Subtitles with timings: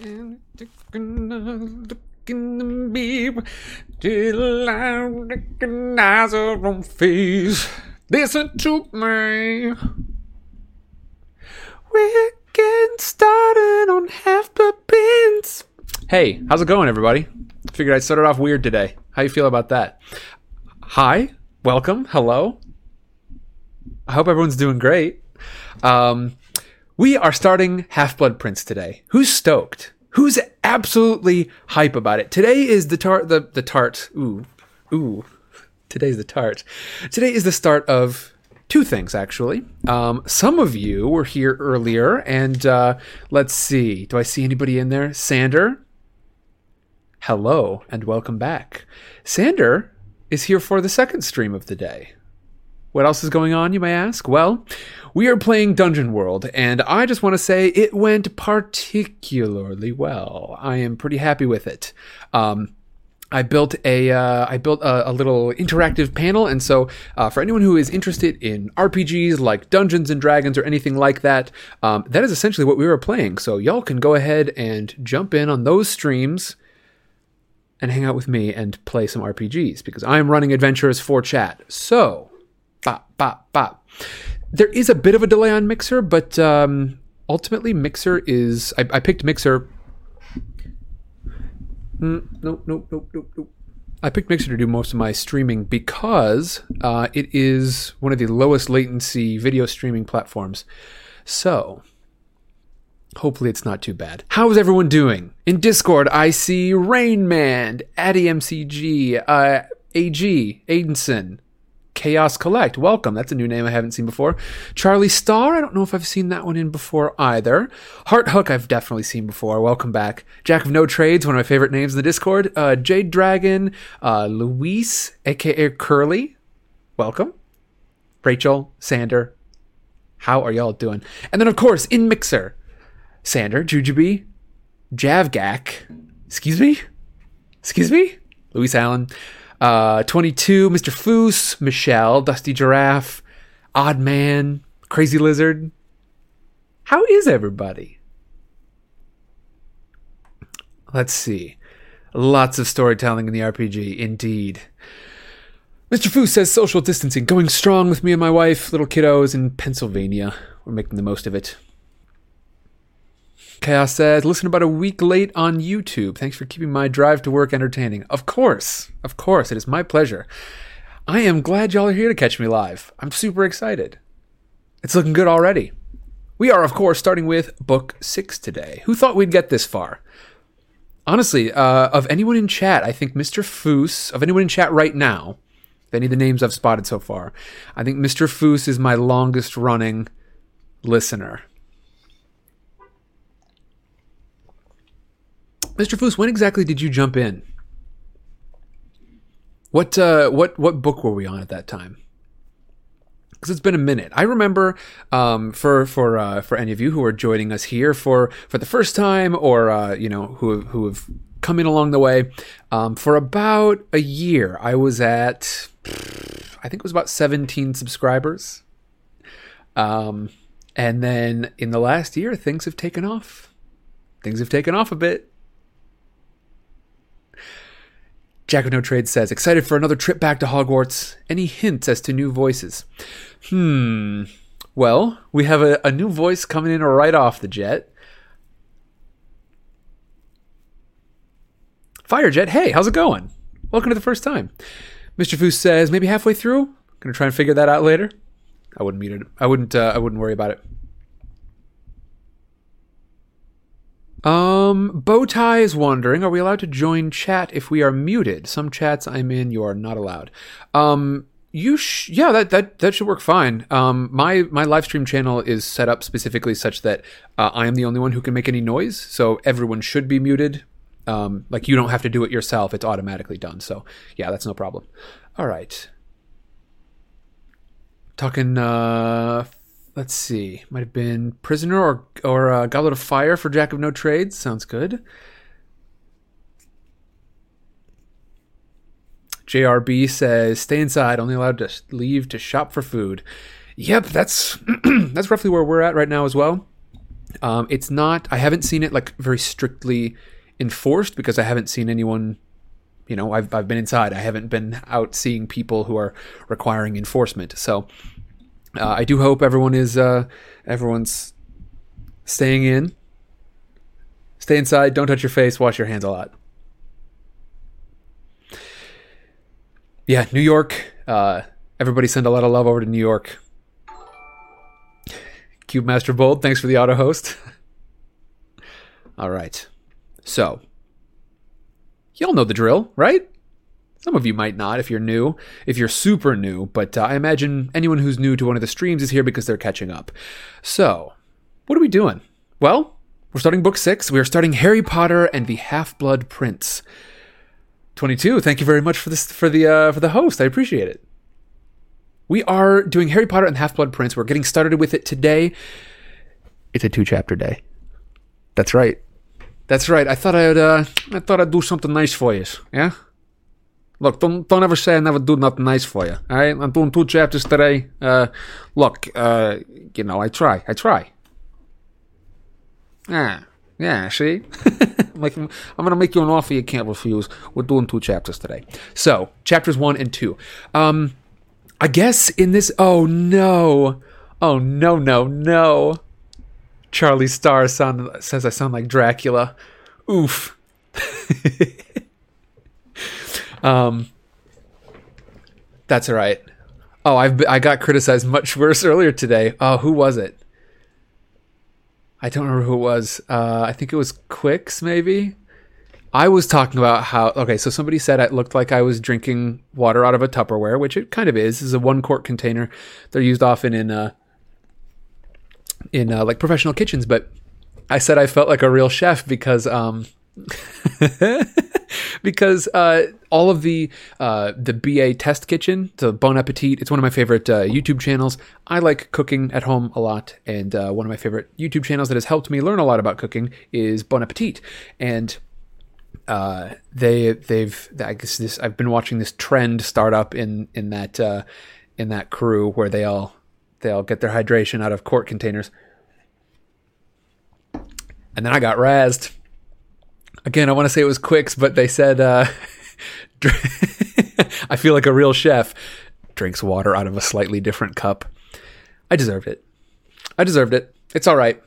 [0.00, 0.68] Look
[2.26, 3.44] in the mirror
[4.00, 7.68] till I recognize her own face.
[8.10, 9.72] Listen to me.
[11.92, 15.62] We're getting started on half the pins.
[16.08, 17.28] Hey, how's it going, everybody?
[17.72, 18.96] Figured I'd start it off weird today.
[19.12, 20.00] How you feel about that?
[20.82, 21.30] Hi,
[21.64, 22.58] welcome, hello.
[24.08, 25.22] I hope everyone's doing great.
[25.84, 26.36] Um,
[26.96, 29.02] we are starting Half Blood Prince today.
[29.08, 29.93] Who's stoked?
[30.14, 32.30] Who's absolutely hype about it?
[32.30, 33.28] Today is the tart.
[33.28, 34.10] The the tart.
[34.16, 34.44] Ooh,
[34.92, 35.24] ooh.
[35.88, 36.64] Today's the tart.
[37.10, 38.32] Today is the start of
[38.68, 39.64] two things actually.
[39.86, 42.98] Um, some of you were here earlier, and uh,
[43.30, 44.06] let's see.
[44.06, 45.12] Do I see anybody in there?
[45.12, 45.84] Sander.
[47.22, 48.86] Hello and welcome back.
[49.24, 49.92] Sander
[50.30, 52.12] is here for the second stream of the day.
[52.94, 54.28] What else is going on, you may ask?
[54.28, 54.64] Well,
[55.14, 60.56] we are playing Dungeon World, and I just want to say it went particularly well.
[60.60, 61.92] I am pretty happy with it.
[62.32, 62.76] Um,
[63.32, 67.40] I built a uh, I built a, a, little interactive panel, and so uh, for
[67.40, 71.50] anyone who is interested in RPGs like Dungeons and Dragons or anything like that,
[71.82, 73.38] um, that is essentially what we were playing.
[73.38, 76.54] So y'all can go ahead and jump in on those streams
[77.80, 81.20] and hang out with me and play some RPGs because I am running adventures for
[81.20, 81.60] chat.
[81.66, 82.30] So
[82.84, 83.88] bop, bop, bop.
[84.52, 88.72] There is a bit of a delay on Mixer, but um, ultimately, Mixer is.
[88.78, 89.68] I, I picked Mixer.
[91.98, 93.50] Mm, nope, nope, nope, nope, nope.
[94.02, 98.18] I picked Mixer to do most of my streaming because uh, it is one of
[98.18, 100.64] the lowest latency video streaming platforms.
[101.24, 101.82] So,
[103.16, 104.22] hopefully, it's not too bad.
[104.28, 105.32] How is everyone doing?
[105.46, 109.62] In Discord, I see Rainman, Addy MCG, uh,
[109.94, 111.38] AG, Aidenson,
[111.94, 112.76] Chaos Collect.
[112.76, 113.14] Welcome.
[113.14, 114.36] That's a new name I haven't seen before.
[114.74, 115.54] Charlie Star.
[115.54, 117.70] I don't know if I've seen that one in before either.
[118.06, 118.50] Heart Hook.
[118.50, 119.60] I've definitely seen before.
[119.60, 120.24] Welcome back.
[120.44, 121.26] Jack of No Trades.
[121.26, 122.52] One of my favorite names in the Discord.
[122.56, 123.72] Uh, Jade Dragon.
[124.02, 126.36] Uh, Luis, aka Curly.
[126.96, 127.34] Welcome.
[128.24, 128.72] Rachel.
[128.78, 129.34] Sander.
[130.24, 131.02] How are y'all doing?
[131.32, 132.56] And then of course in Mixer,
[133.22, 134.24] Sander, Jujubee,
[134.94, 135.86] Javgak.
[136.26, 136.80] Excuse me.
[137.58, 138.16] Excuse me.
[138.54, 139.08] Luis Allen.
[139.60, 140.90] Uh, 22, Mr.
[140.90, 143.22] Foos, Michelle, Dusty Giraffe,
[143.74, 145.70] Odd Man, Crazy Lizard.
[146.84, 147.98] How is everybody?
[150.92, 151.56] Let's see.
[152.12, 154.60] Lots of storytelling in the RPG, indeed.
[155.90, 156.08] Mr.
[156.08, 160.34] Foos says social distancing going strong with me and my wife, little kiddos in Pennsylvania.
[160.64, 161.56] We're making the most of it.
[163.60, 166.18] Chaos says, listen about a week late on YouTube.
[166.18, 168.04] Thanks for keeping my drive to work entertaining.
[168.10, 170.26] Of course, of course, it is my pleasure.
[171.06, 172.92] I am glad y'all are here to catch me live.
[173.00, 173.98] I'm super excited.
[174.82, 175.72] It's looking good already.
[176.38, 178.82] We are, of course, starting with Book 6 today.
[178.84, 180.00] Who thought we'd get this far?
[181.06, 183.42] Honestly, uh, of anyone in chat, I think Mr.
[183.42, 185.38] Foos, of anyone in chat right now,
[185.94, 187.32] any of the names I've spotted so far,
[187.76, 188.26] I think Mr.
[188.26, 190.08] Foos is my longest running
[190.82, 191.42] listener.
[195.76, 195.98] Mr.
[195.98, 197.42] Foos, when exactly did you jump in?
[199.70, 201.96] What uh, what what book were we on at that time?
[203.32, 204.12] Because it's been a minute.
[204.14, 204.76] I remember
[205.10, 208.58] um, for for uh, for any of you who are joining us here for for
[208.58, 211.06] the first time, or uh, you know who who have
[211.40, 212.30] come in along the way.
[212.70, 215.68] Um, for about a year, I was at
[216.62, 218.62] I think it was about seventeen subscribers.
[219.74, 220.28] Um,
[220.76, 223.52] and then in the last year, things have taken off.
[224.22, 225.32] Things have taken off a bit.
[228.46, 231.16] Jack of No Trade says, excited for another trip back to Hogwarts.
[231.30, 232.84] Any hints as to new voices?
[233.48, 234.24] Hmm.
[234.74, 237.90] Well, we have a, a new voice coming in right off the jet.
[242.06, 243.30] Firejet, hey, how's it going?
[243.70, 244.50] Welcome to the first time.
[245.18, 245.36] Mr.
[245.38, 246.74] Foos says, maybe halfway through.
[247.00, 248.10] Gonna try and figure that out later.
[248.76, 249.26] I wouldn't mute it.
[249.38, 249.74] I wouldn't.
[249.74, 250.60] Uh, I wouldn't worry about it.
[254.24, 258.46] Um, Bowtie is wondering, are we allowed to join chat if we are muted?
[258.46, 260.30] Some chats I'm in, you are not allowed.
[260.72, 263.66] Um, you sh- yeah, that, that, that should work fine.
[263.70, 267.04] Um, my, my live stream channel is set up specifically such that,
[267.36, 268.98] uh, I am the only one who can make any noise.
[268.98, 270.64] So everyone should be muted.
[271.06, 272.72] Um, like you don't have to do it yourself.
[272.72, 273.60] It's automatically done.
[273.60, 273.84] So
[274.16, 274.86] yeah, that's no problem.
[275.36, 275.90] All right.
[278.16, 279.44] Talking, uh,
[279.96, 283.80] let's see, might have been Prisoner or or uh, Goblet of Fire for Jack of
[283.80, 284.36] No Trades.
[284.36, 285.02] Sounds good.
[289.46, 291.20] JRB says, "Stay inside.
[291.20, 293.22] Only allowed to leave to shop for food."
[293.76, 296.66] Yep, that's that's roughly where we're at right now as well.
[297.42, 298.28] Um, it's not.
[298.30, 300.16] I haven't seen it like very strictly
[300.60, 302.38] enforced because I haven't seen anyone.
[303.06, 304.12] You know, I've I've been inside.
[304.12, 306.14] I haven't been out seeing people who are
[306.48, 307.58] requiring enforcement.
[307.58, 307.86] So
[308.76, 310.24] uh, I do hope everyone is uh,
[310.66, 311.32] everyone's
[312.24, 312.94] staying in.
[314.38, 314.94] Stay inside.
[314.94, 315.58] Don't touch your face.
[315.58, 316.32] Wash your hands a lot.
[320.06, 320.92] Yeah, New York.
[321.06, 321.42] Uh,
[321.80, 323.38] everybody send a lot of love over to New York.
[325.66, 327.36] Cube Master Bold, thanks for the auto host.
[329.18, 329.66] All right.
[330.24, 330.60] So,
[332.14, 333.28] y'all know the drill, right?
[334.04, 335.34] Some of you might not if you're new,
[335.64, 338.66] if you're super new, but uh, I imagine anyone who's new to one of the
[338.66, 340.12] streams is here because they're catching up.
[340.60, 341.14] So,
[341.66, 342.20] what are we doing?
[342.60, 342.98] Well,
[343.32, 344.10] we're starting book six.
[344.10, 346.82] We are starting Harry Potter and the Half Blood Prince.
[347.96, 348.42] 22.
[348.42, 350.38] Thank you very much for this for the uh, for the host.
[350.38, 351.02] I appreciate it.
[352.28, 354.18] We are doing Harry Potter and the Half Blood Prince.
[354.18, 355.52] We're getting started with it today.
[356.74, 357.62] It's a two chapter day.
[358.54, 359.00] That's right.
[359.66, 360.06] That's right.
[360.06, 362.44] I thought I'd uh, I thought I'd do something nice for you.
[362.70, 362.90] Yeah.
[364.04, 366.16] Look, don't don't ever say I never do nothing nice for you.
[366.28, 367.88] All right, I'm doing two chapters today.
[368.02, 368.26] Uh,
[368.74, 369.60] look, uh,
[369.94, 370.62] you know, I try.
[370.68, 371.10] I try.
[373.08, 373.46] Ah,
[373.78, 374.10] yeah.
[374.10, 374.42] See,
[375.14, 375.48] like I'm
[375.78, 377.30] gonna make you an offer you can't refuse.
[377.54, 378.64] We're doing two chapters today.
[378.92, 380.36] So chapters one and two.
[380.74, 381.14] Um,
[381.80, 382.70] I guess in this.
[382.78, 384.02] Oh no!
[384.42, 384.98] Oh no!
[384.98, 385.26] No!
[385.26, 385.96] No!
[386.90, 389.56] Charlie Starr sound, says I sound like Dracula.
[390.10, 390.58] Oof.
[393.64, 394.10] um,
[395.86, 396.40] that's all right.
[397.04, 399.54] Oh, I've I got criticized much worse earlier today.
[399.58, 400.38] Oh, who was it?
[402.22, 403.20] I don't remember who it was.
[403.28, 405.34] Uh, I think it was Quicks, maybe.
[406.12, 409.62] I was talking about how okay, so somebody said it looked like I was drinking
[409.74, 411.58] water out of a Tupperware, which it kind of is.
[411.58, 412.70] This is a one quart container.
[413.10, 414.12] They're used often in uh,
[415.92, 417.30] in uh, like professional kitchens, but
[417.90, 420.06] I said I felt like a real chef because um,
[422.22, 423.90] because uh, all of the
[424.20, 428.00] uh, the BA Test Kitchen, the Bon Appetit, it's one of my favorite uh, YouTube
[428.00, 428.38] channels.
[428.66, 432.08] I like cooking at home a lot, and uh, one of my favorite YouTube channels
[432.08, 434.60] that has helped me learn a lot about cooking is Bon Appetit,
[434.98, 435.36] and
[436.28, 440.90] uh, they they've I guess this I've been watching this trend start up in in
[440.90, 441.42] that uh,
[441.98, 443.34] in that crew where they all
[443.80, 445.70] they all get their hydration out of quart containers.
[448.36, 449.32] And then I got razzed.
[450.44, 452.46] Again, I want to say it was Quicks, but they said uh,
[454.70, 455.74] I feel like a real chef
[456.34, 458.24] drinks water out of a slightly different cup.
[459.10, 459.64] I deserved it.
[460.38, 460.94] I deserved it.
[461.14, 461.62] It's all right.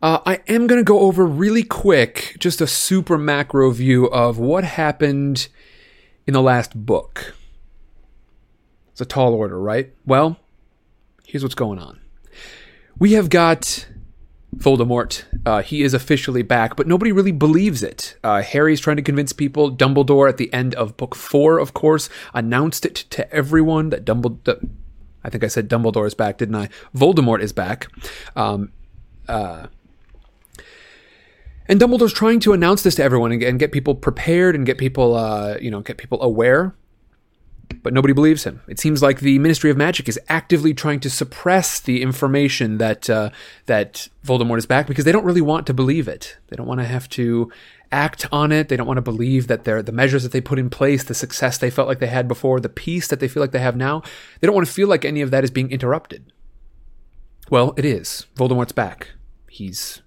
[0.00, 4.38] Uh, I am going to go over really quick, just a super macro view of
[4.38, 5.48] what happened
[6.26, 7.34] in the last book.
[8.90, 9.92] It's a tall order, right?
[10.04, 10.38] Well,
[11.24, 12.00] here's what's going on.
[12.98, 13.86] We have got
[14.56, 15.24] Voldemort.
[15.46, 18.16] Uh, he is officially back, but nobody really believes it.
[18.22, 19.74] Uh, Harry's trying to convince people.
[19.74, 24.68] Dumbledore, at the end of book four, of course, announced it to everyone that Dumbledore.
[25.24, 26.68] I think I said Dumbledore is back, didn't I?
[26.94, 27.86] Voldemort is back.
[28.36, 28.72] Um,
[29.28, 29.68] uh,
[31.68, 34.78] and Dumbledore's trying to announce this to everyone and, and get people prepared and get
[34.78, 36.74] people, uh, you know, get people aware.
[37.72, 38.60] But nobody believes him.
[38.68, 43.08] It seems like the Ministry of Magic is actively trying to suppress the information that
[43.08, 43.30] uh,
[43.66, 46.38] that Voldemort is back because they don't really want to believe it.
[46.48, 47.50] They don't want to have to
[47.90, 48.68] act on it.
[48.68, 51.58] They don't want to believe that the measures that they put in place, the success
[51.58, 54.02] they felt like they had before, the peace that they feel like they have now,
[54.40, 56.32] they don't want to feel like any of that is being interrupted.
[57.50, 58.26] Well, it is.
[58.34, 59.10] Voldemort's back.
[59.48, 60.00] He's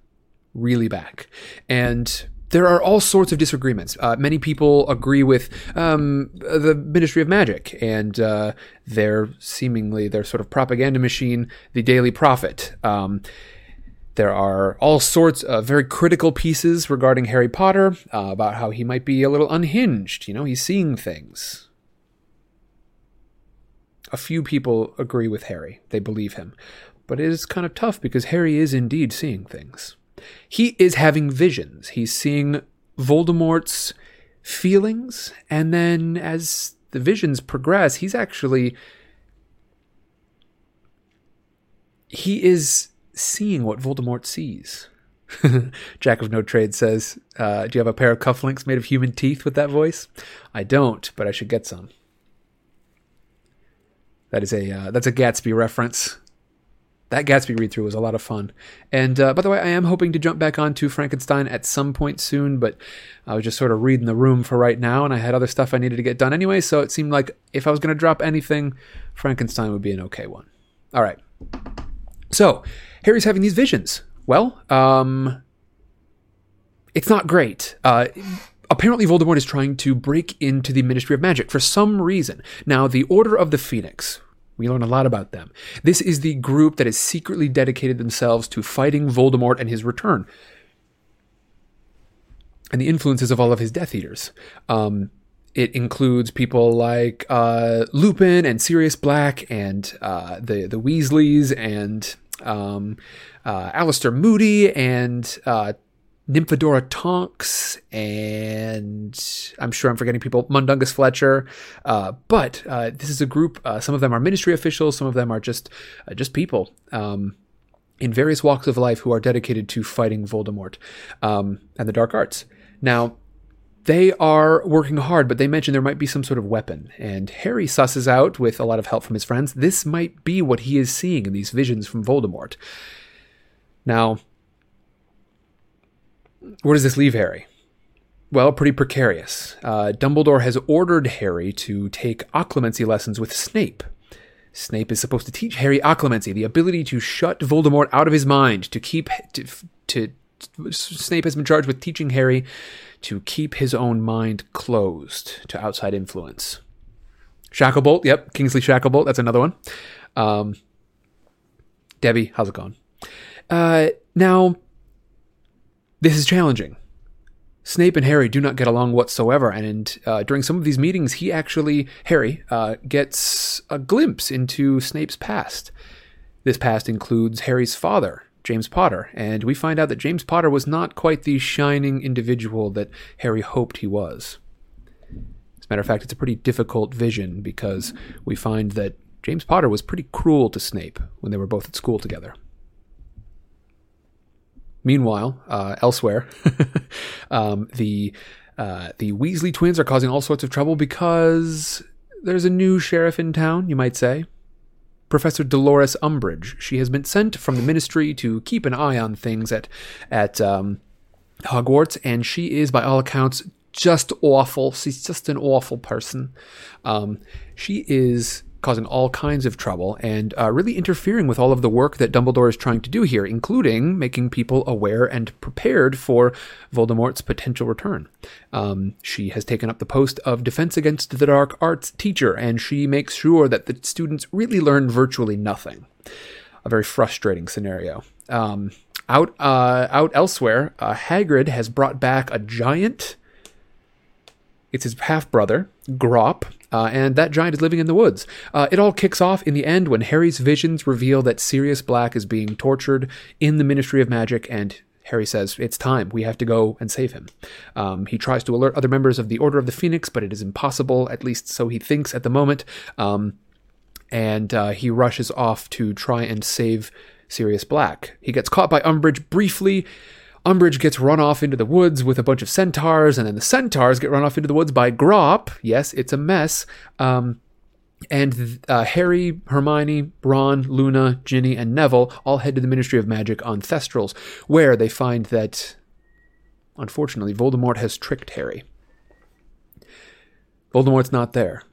[0.56, 1.28] really back.
[1.70, 3.98] And there are all sorts of disagreements.
[4.00, 8.54] Uh, many people agree with um, the Ministry of Magic and uh,
[8.86, 12.76] their seemingly their sort of propaganda machine, the Daily Prophet.
[12.84, 13.22] Um,
[14.16, 18.84] there are all sorts of very critical pieces regarding Harry Potter uh, about how he
[18.84, 20.28] might be a little unhinged.
[20.28, 21.70] You know, he's seeing things.
[24.12, 26.54] A few people agree with Harry; they believe him,
[27.08, 29.98] but it is kind of tough because Harry is indeed seeing things
[30.48, 31.90] he is having visions.
[31.90, 32.62] He's seeing
[32.98, 33.94] Voldemort's
[34.42, 38.76] feelings, and then as the visions progress, he's actually
[42.08, 44.88] he is seeing what Voldemort sees.
[46.00, 48.86] Jack of no trade says, uh, "Do you have a pair of cufflinks made of
[48.86, 50.08] human teeth with that voice?"
[50.54, 51.90] I don't, but I should get some.
[54.30, 56.18] That is a uh, that's a Gatsby reference
[57.16, 58.52] that Gatsby read through was a lot of fun.
[58.92, 61.94] And uh, by the way, I am hoping to jump back onto Frankenstein at some
[61.94, 62.76] point soon, but
[63.26, 65.48] I was just sort of reading the room for right now, and I had other
[65.48, 67.96] stuff I needed to get done anyway, so it seemed like if I was going
[67.96, 68.74] to drop anything,
[69.14, 70.50] Frankenstein would be an okay one.
[70.94, 71.18] All right.
[72.34, 72.64] So,
[73.06, 74.02] Harry's having these visions.
[74.26, 75.42] Well, um,
[76.94, 77.78] it's not great.
[77.86, 78.08] Uh,
[78.70, 82.44] apparently, Voldemort is trying to break into the Ministry of Magic for some reason.
[82.66, 84.20] Now, the Order of the Phoenix.
[84.58, 85.52] We learn a lot about them.
[85.84, 90.26] This is the group that has secretly dedicated themselves to fighting Voldemort and his return,
[92.72, 94.32] and the influences of all of his Death Eaters.
[94.70, 95.12] Um,
[95.54, 102.16] it includes people like uh, Lupin and Sirius Black and uh, the the Weasleys and
[102.44, 102.98] um,
[103.46, 105.74] uh, Alastor Moody and uh,
[106.30, 111.46] Nymphadora Tonks, and I'm sure I'm forgetting people, Mundungus Fletcher.
[111.84, 113.60] Uh, but uh, this is a group.
[113.64, 114.98] Uh, some of them are ministry officials.
[114.98, 115.70] Some of them are just
[116.08, 117.36] uh, just people um,
[118.00, 120.78] in various walks of life who are dedicated to fighting Voldemort
[121.22, 122.46] um, and the dark arts.
[122.82, 123.18] Now,
[123.86, 126.92] they are working hard, but they mention there might be some sort of weapon.
[126.98, 130.42] And Harry susses out, with a lot of help from his friends, this might be
[130.42, 132.56] what he is seeing in these visions from Voldemort.
[133.86, 134.18] Now,
[136.62, 137.48] where does this leave Harry?
[138.32, 139.56] Well, pretty precarious.
[139.64, 143.84] Uh, Dumbledore has ordered Harry to take occlumency lessons with Snape.
[144.52, 148.26] Snape is supposed to teach Harry occlumency, the ability to shut Voldemort out of his
[148.26, 149.46] mind, to keep to,
[149.88, 150.12] to
[150.72, 152.46] Snape has been charged with teaching Harry
[153.02, 156.62] to keep his own mind closed to outside influence.
[157.52, 159.54] Shacklebolt, yep, Kingsley Shacklebolt, that's another one.
[160.16, 160.56] Um,
[162.02, 162.76] Debbie, how's it going?
[163.50, 164.56] Uh, now,
[166.06, 166.76] this is challenging.
[167.64, 171.14] Snape and Harry do not get along whatsoever, and uh, during some of these meetings,
[171.14, 175.72] he actually, Harry, uh, gets a glimpse into Snape's past.
[176.44, 180.68] This past includes Harry's father, James Potter, and we find out that James Potter was
[180.68, 184.38] not quite the shining individual that Harry hoped he was.
[185.58, 187.96] As a matter of fact, it's a pretty difficult vision because
[188.26, 188.94] we find that
[189.24, 192.36] James Potter was pretty cruel to Snape when they were both at school together.
[194.86, 196.28] Meanwhile, uh, elsewhere,
[197.32, 198.14] um, the
[198.58, 201.84] uh, the Weasley twins are causing all sorts of trouble because
[202.24, 204.26] there's a new sheriff in town, you might say.
[205.10, 206.60] Professor Dolores Umbridge.
[206.60, 209.68] She has been sent from the ministry to keep an eye on things at
[210.10, 210.80] at um,
[211.44, 214.72] Hogwarts, and she is, by all accounts, just awful.
[214.72, 216.34] She's just an awful person.
[216.84, 217.20] Um,
[217.56, 221.70] she is causing all kinds of trouble and uh, really interfering with all of the
[221.70, 226.34] work that Dumbledore is trying to do here, including making people aware and prepared for
[226.74, 228.10] Voldemort's potential return.
[228.52, 232.60] Um, she has taken up the post of Defense Against the Dark Arts teacher, and
[232.60, 235.86] she makes sure that the students really learn virtually nothing.
[236.66, 238.04] A very frustrating scenario.
[238.30, 238.72] Um,
[239.08, 243.16] out, uh, out elsewhere, uh, Hagrid has brought back a giant.
[244.72, 246.46] It's his half brother, Grawp,
[246.76, 248.28] uh, and that giant is living in the woods.
[248.54, 252.18] Uh, it all kicks off in the end when Harry's visions reveal that Sirius Black
[252.18, 256.10] is being tortured in the Ministry of Magic, and Harry says, It's time.
[256.10, 257.28] We have to go and save him.
[257.78, 260.34] Um, he tries to alert other members of the Order of the Phoenix, but it
[260.34, 262.66] is impossible, at least so he thinks at the moment.
[262.98, 263.40] Um,
[264.12, 266.92] and uh, he rushes off to try and save
[267.30, 268.18] Sirius Black.
[268.20, 269.86] He gets caught by Umbridge briefly.
[270.46, 273.42] Umbridge gets run off into the woods with a bunch of centaurs, and then the
[273.42, 275.50] centaurs get run off into the woods by Grawp.
[275.64, 276.68] Yes, it's a mess.
[277.00, 277.42] Um,
[278.12, 283.08] and uh, Harry, Hermione, Ron, Luna, Ginny, and Neville all head to the Ministry of
[283.08, 284.16] Magic on Thestrals,
[284.48, 285.76] where they find that,
[286.78, 288.64] unfortunately, Voldemort has tricked Harry.
[290.74, 291.64] Voldemort's not there.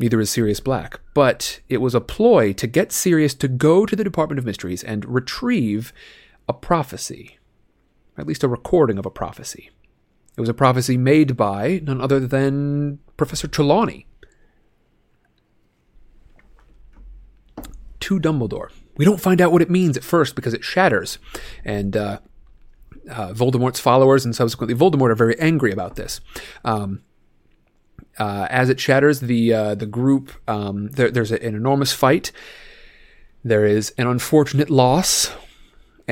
[0.00, 0.98] Neither is Sirius Black.
[1.14, 4.82] But it was a ploy to get Sirius to go to the Department of Mysteries
[4.82, 5.92] and retrieve
[6.48, 7.38] a prophecy
[8.18, 9.70] at least a recording of a prophecy.
[10.36, 14.06] It was a prophecy made by none other than Professor Trelawney
[18.00, 18.70] to Dumbledore.
[18.96, 21.18] We don't find out what it means at first because it shatters,
[21.64, 22.18] and uh,
[23.10, 26.20] uh, Voldemort's followers and subsequently Voldemort are very angry about this.
[26.64, 27.02] Um,
[28.18, 32.32] uh, as it shatters, the uh, the group um, there, there's an enormous fight.
[33.44, 35.32] There is an unfortunate loss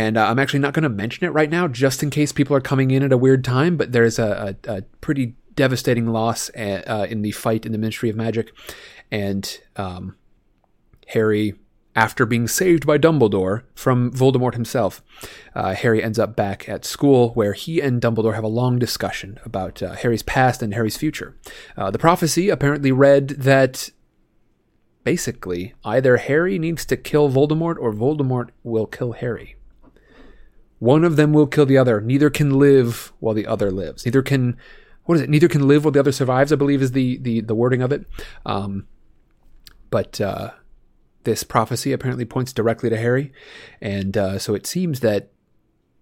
[0.00, 2.56] and uh, I'm actually not going to mention it right now, just in case people
[2.56, 3.76] are coming in at a weird time.
[3.76, 7.78] But there's a, a, a pretty devastating loss uh, uh, in the fight in the
[7.78, 8.50] Ministry of Magic,
[9.10, 10.16] and um,
[11.08, 11.54] Harry,
[11.94, 15.02] after being saved by Dumbledore from Voldemort himself,
[15.54, 19.38] uh, Harry ends up back at school where he and Dumbledore have a long discussion
[19.44, 21.36] about uh, Harry's past and Harry's future.
[21.76, 23.90] Uh, the prophecy apparently read that
[25.04, 29.56] basically either Harry needs to kill Voldemort or Voldemort will kill Harry.
[30.80, 32.00] One of them will kill the other.
[32.00, 34.04] Neither can live while the other lives.
[34.04, 34.56] Neither can,
[35.04, 35.30] what is it?
[35.30, 36.52] Neither can live while the other survives.
[36.52, 38.06] I believe is the the the wording of it.
[38.44, 38.88] Um,
[39.90, 40.50] but uh,
[41.24, 43.32] this prophecy apparently points directly to Harry,
[43.80, 45.30] and uh, so it seems that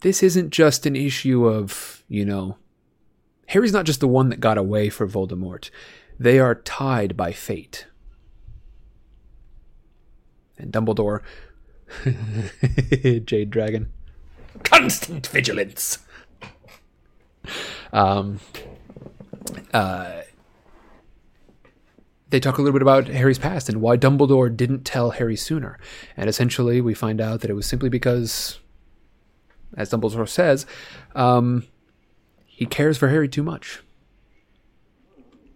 [0.01, 2.57] this isn't just an issue of, you know,
[3.49, 5.71] Harry's not just the one that got away for Voldemort.
[6.19, 7.87] They are tied by fate.
[10.57, 11.23] And Dumbledore,
[13.25, 13.93] Jade Dragon,
[14.63, 15.99] constant vigilance.
[17.93, 18.41] Um,
[19.73, 20.23] uh,
[22.31, 25.79] they talk a little bit about Harry's past and why Dumbledore didn't tell Harry sooner.
[26.17, 28.59] And essentially, we find out that it was simply because,
[29.77, 30.67] as Dumbledore says,
[31.15, 31.65] um,
[32.47, 33.81] he cares for Harry too much.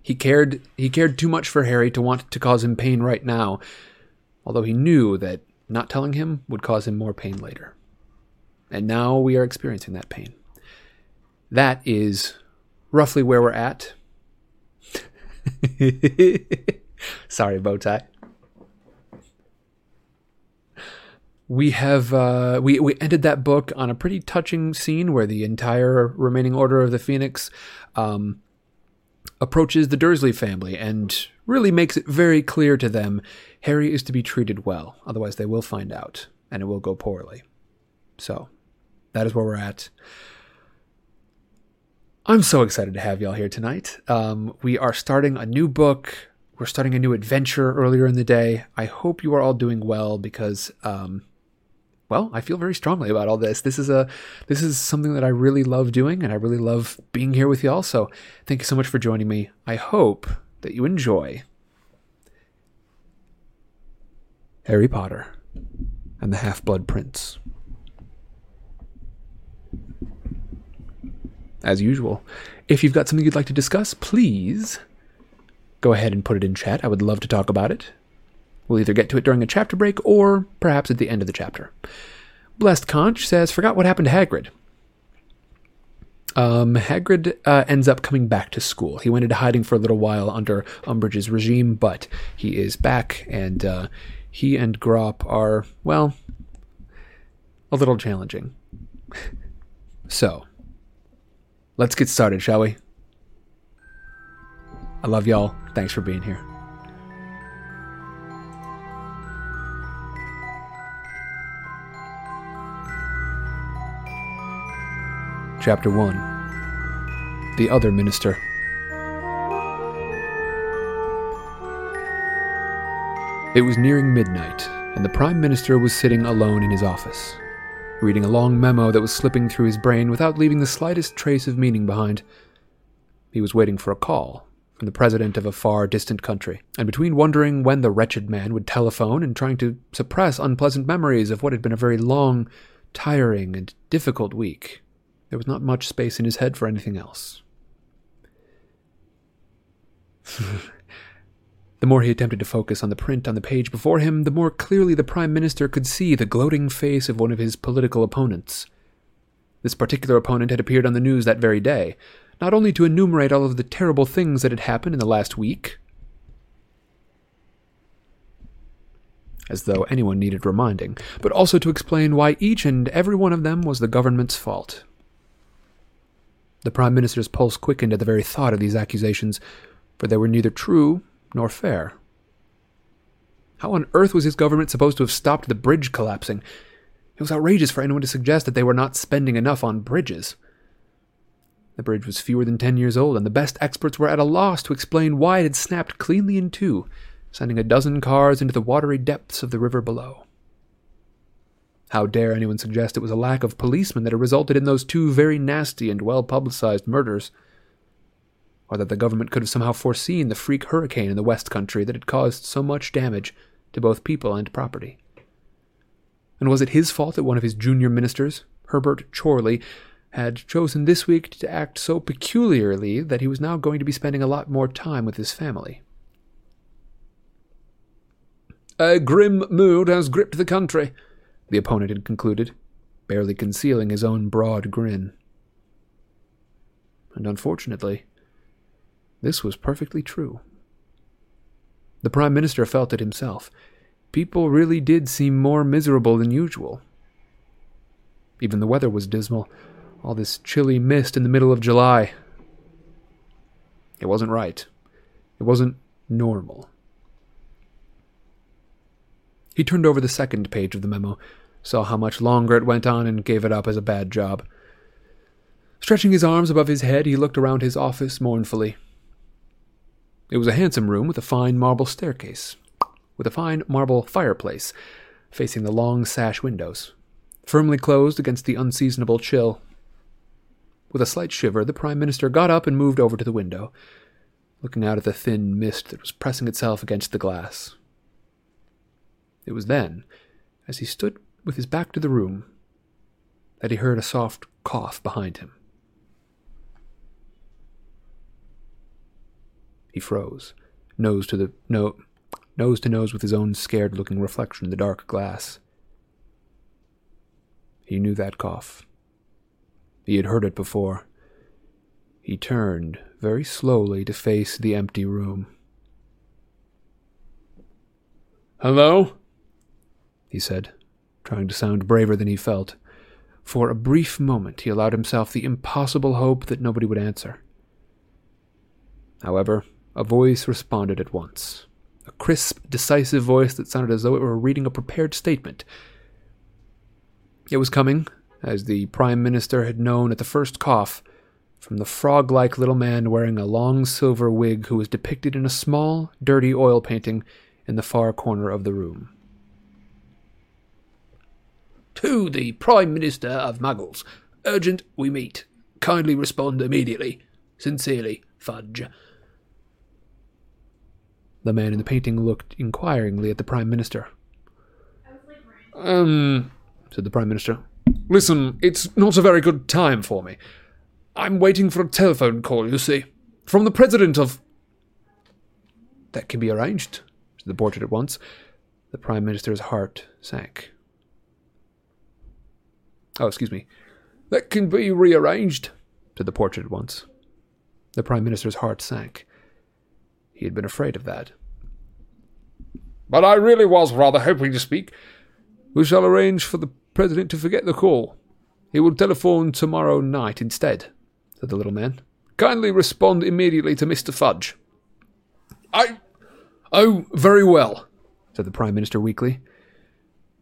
[0.02, 3.24] He cared he cared too much for Harry to want to cause him pain right
[3.24, 3.60] now,
[4.44, 7.74] although he knew that not telling him would cause him more pain later.
[8.72, 10.32] And now we are experiencing that pain.
[11.50, 12.32] That is
[12.90, 13.92] roughly where we're at.
[17.28, 18.02] Sorry, Bowtie.
[21.48, 25.44] We have uh, we we ended that book on a pretty touching scene where the
[25.44, 27.50] entire remaining Order of the Phoenix
[27.94, 28.40] um,
[29.38, 33.20] approaches the Dursley family and really makes it very clear to them
[33.62, 36.94] Harry is to be treated well, otherwise they will find out and it will go
[36.94, 37.42] poorly.
[38.16, 38.48] So
[39.12, 39.88] that is where we're at.
[42.24, 43.98] I'm so excited to have y'all here tonight.
[44.06, 46.30] Um, we are starting a new book.
[46.58, 48.64] We're starting a new adventure earlier in the day.
[48.76, 51.24] I hope you are all doing well because, um,
[52.08, 53.62] well, I feel very strongly about all this.
[53.62, 54.08] This is a
[54.46, 57.64] this is something that I really love doing, and I really love being here with
[57.64, 57.82] y'all.
[57.82, 58.08] So,
[58.46, 59.50] thank you so much for joining me.
[59.66, 60.28] I hope
[60.60, 61.42] that you enjoy
[64.66, 65.26] Harry Potter
[66.20, 67.40] and the Half Blood Prince.
[71.64, 72.22] As usual.
[72.68, 74.78] If you've got something you'd like to discuss, please
[75.80, 76.84] go ahead and put it in chat.
[76.84, 77.92] I would love to talk about it.
[78.68, 81.26] We'll either get to it during a chapter break or perhaps at the end of
[81.26, 81.72] the chapter.
[82.58, 84.48] Blessed Conch says, Forgot what happened to Hagrid.
[86.34, 88.98] Um, Hagrid uh, ends up coming back to school.
[88.98, 93.26] He went into hiding for a little while under Umbridge's regime, but he is back,
[93.28, 93.88] and uh,
[94.30, 96.14] he and Grawp are, well,
[97.70, 98.54] a little challenging.
[100.08, 100.46] so,
[101.78, 102.76] Let's get started, shall we?
[105.02, 105.54] I love y'all.
[105.74, 106.38] Thanks for being here.
[115.62, 118.36] Chapter 1 The Other Minister.
[123.54, 127.36] It was nearing midnight, and the Prime Minister was sitting alone in his office
[128.02, 131.46] reading a long memo that was slipping through his brain without leaving the slightest trace
[131.46, 132.22] of meaning behind.
[133.30, 136.86] He was waiting for a call from the president of a far distant country, and
[136.86, 141.42] between wondering when the wretched man would telephone and trying to suppress unpleasant memories of
[141.42, 142.48] what had been a very long,
[142.92, 144.82] tiring, and difficult week,
[145.30, 147.42] there was not much space in his head for anything else.
[151.82, 154.30] The more he attempted to focus on the print on the page before him, the
[154.30, 158.04] more clearly the Prime Minister could see the gloating face of one of his political
[158.04, 158.66] opponents.
[159.62, 161.96] This particular opponent had appeared on the news that very day,
[162.40, 165.36] not only to enumerate all of the terrible things that had happened in the last
[165.36, 165.78] week,
[169.50, 173.42] as though anyone needed reminding, but also to explain why each and every one of
[173.42, 174.84] them was the government's fault.
[176.62, 179.40] The Prime Minister's pulse quickened at the very thought of these accusations,
[179.98, 181.02] for they were neither true
[181.34, 181.94] nor fair.
[183.58, 186.42] How on earth was his government supposed to have stopped the bridge collapsing?
[187.16, 190.36] It was outrageous for anyone to suggest that they were not spending enough on bridges.
[191.76, 194.24] The bridge was fewer than ten years old, and the best experts were at a
[194.24, 196.86] loss to explain why it had snapped cleanly in two,
[197.30, 200.24] sending a dozen cars into the watery depths of the river below.
[201.90, 204.84] How dare anyone suggest it was a lack of policemen that had resulted in those
[204.84, 207.30] two very nasty and well publicized murders?
[208.72, 211.84] Or that the government could have somehow foreseen the freak hurricane in the West Country
[211.84, 213.34] that had caused so much damage
[213.74, 214.96] to both people and property.
[216.40, 219.60] And was it his fault that one of his junior ministers, Herbert Chorley,
[220.12, 223.92] had chosen this week to act so peculiarly that he was now going to be
[223.92, 225.82] spending a lot more time with his family?
[228.78, 230.92] A grim mood has gripped the country,
[231.50, 232.54] the opponent had concluded,
[233.06, 235.12] barely concealing his own broad grin.
[237.14, 238.06] And unfortunately,
[239.22, 240.40] this was perfectly true.
[242.02, 243.50] The Prime Minister felt it himself.
[244.10, 246.82] People really did seem more miserable than usual.
[248.40, 249.48] Even the weather was dismal,
[250.02, 252.12] all this chilly mist in the middle of July.
[254.00, 254.66] It wasn't right.
[255.38, 255.76] It wasn't
[256.08, 256.68] normal.
[259.54, 261.18] He turned over the second page of the memo,
[261.62, 264.44] saw how much longer it went on, and gave it up as a bad job.
[265.80, 268.76] Stretching his arms above his head, he looked around his office mournfully.
[270.32, 272.56] It was a handsome room with a fine marble staircase,
[273.18, 274.72] with a fine marble fireplace
[275.30, 276.94] facing the long sash windows,
[277.44, 279.60] firmly closed against the unseasonable chill.
[280.90, 283.74] With a slight shiver, the Prime Minister got up and moved over to the window,
[284.62, 287.76] looking out at the thin mist that was pressing itself against the glass.
[289.44, 290.02] It was then,
[290.66, 292.44] as he stood with his back to the room,
[293.60, 295.52] that he heard a soft cough behind him.
[299.92, 300.54] He froze,
[300.96, 301.96] nose to the no,
[302.56, 305.58] nose to nose with his own scared-looking reflection in the dark glass.
[307.84, 308.86] He knew that cough.
[310.04, 311.06] He had heard it before.
[312.22, 315.46] He turned very slowly to face the empty room.
[318.60, 319.14] Hello?
[320.28, 320.72] he said,
[321.24, 322.76] trying to sound braver than he felt.
[323.44, 327.42] For a brief moment he allowed himself the impossible hope that nobody would answer.
[329.22, 331.66] However, a voice responded at once.
[332.06, 335.64] A crisp, decisive voice that sounded as though it were reading a prepared statement.
[337.50, 338.06] It was coming,
[338.42, 341.02] as the Prime Minister had known at the first cough,
[341.60, 345.46] from the frog like little man wearing a long silver wig who was depicted in
[345.46, 347.22] a small, dirty oil painting
[347.66, 349.10] in the far corner of the room.
[351.96, 354.02] To the Prime Minister of Muggles.
[354.44, 355.44] Urgent, we meet.
[355.78, 357.20] Kindly respond immediately.
[357.58, 358.82] Sincerely, Fudge.
[361.44, 364.08] The man in the painting looked inquiringly at the Prime Minister.
[365.74, 366.52] Um,
[366.92, 367.58] said the Prime Minister.
[368.08, 370.36] Listen, it's not a very good time for me.
[371.16, 373.04] I'm waiting for a telephone call, you see,
[373.46, 374.40] from the President of.
[376.12, 377.00] That can be arranged,
[377.38, 378.18] said the portrait at once.
[378.90, 380.72] The Prime Minister's heart sank.
[383.18, 383.66] Oh, excuse me.
[384.30, 385.70] That can be rearranged,
[386.16, 387.06] said the portrait at once.
[387.94, 389.26] The Prime Minister's heart sank.
[390.32, 391.32] He had been afraid of that.
[393.08, 394.92] But I really was rather hoping to speak.
[395.74, 398.16] We shall arrange for the President to forget the call.
[398.72, 400.86] He will telephone tomorrow night instead,
[401.38, 402.00] said the little man.
[402.36, 404.12] Kindly respond immediately to Mr.
[404.12, 404.56] Fudge.
[405.72, 405.98] I.
[406.72, 407.86] Oh, very well,
[408.32, 409.40] said the Prime Minister weakly.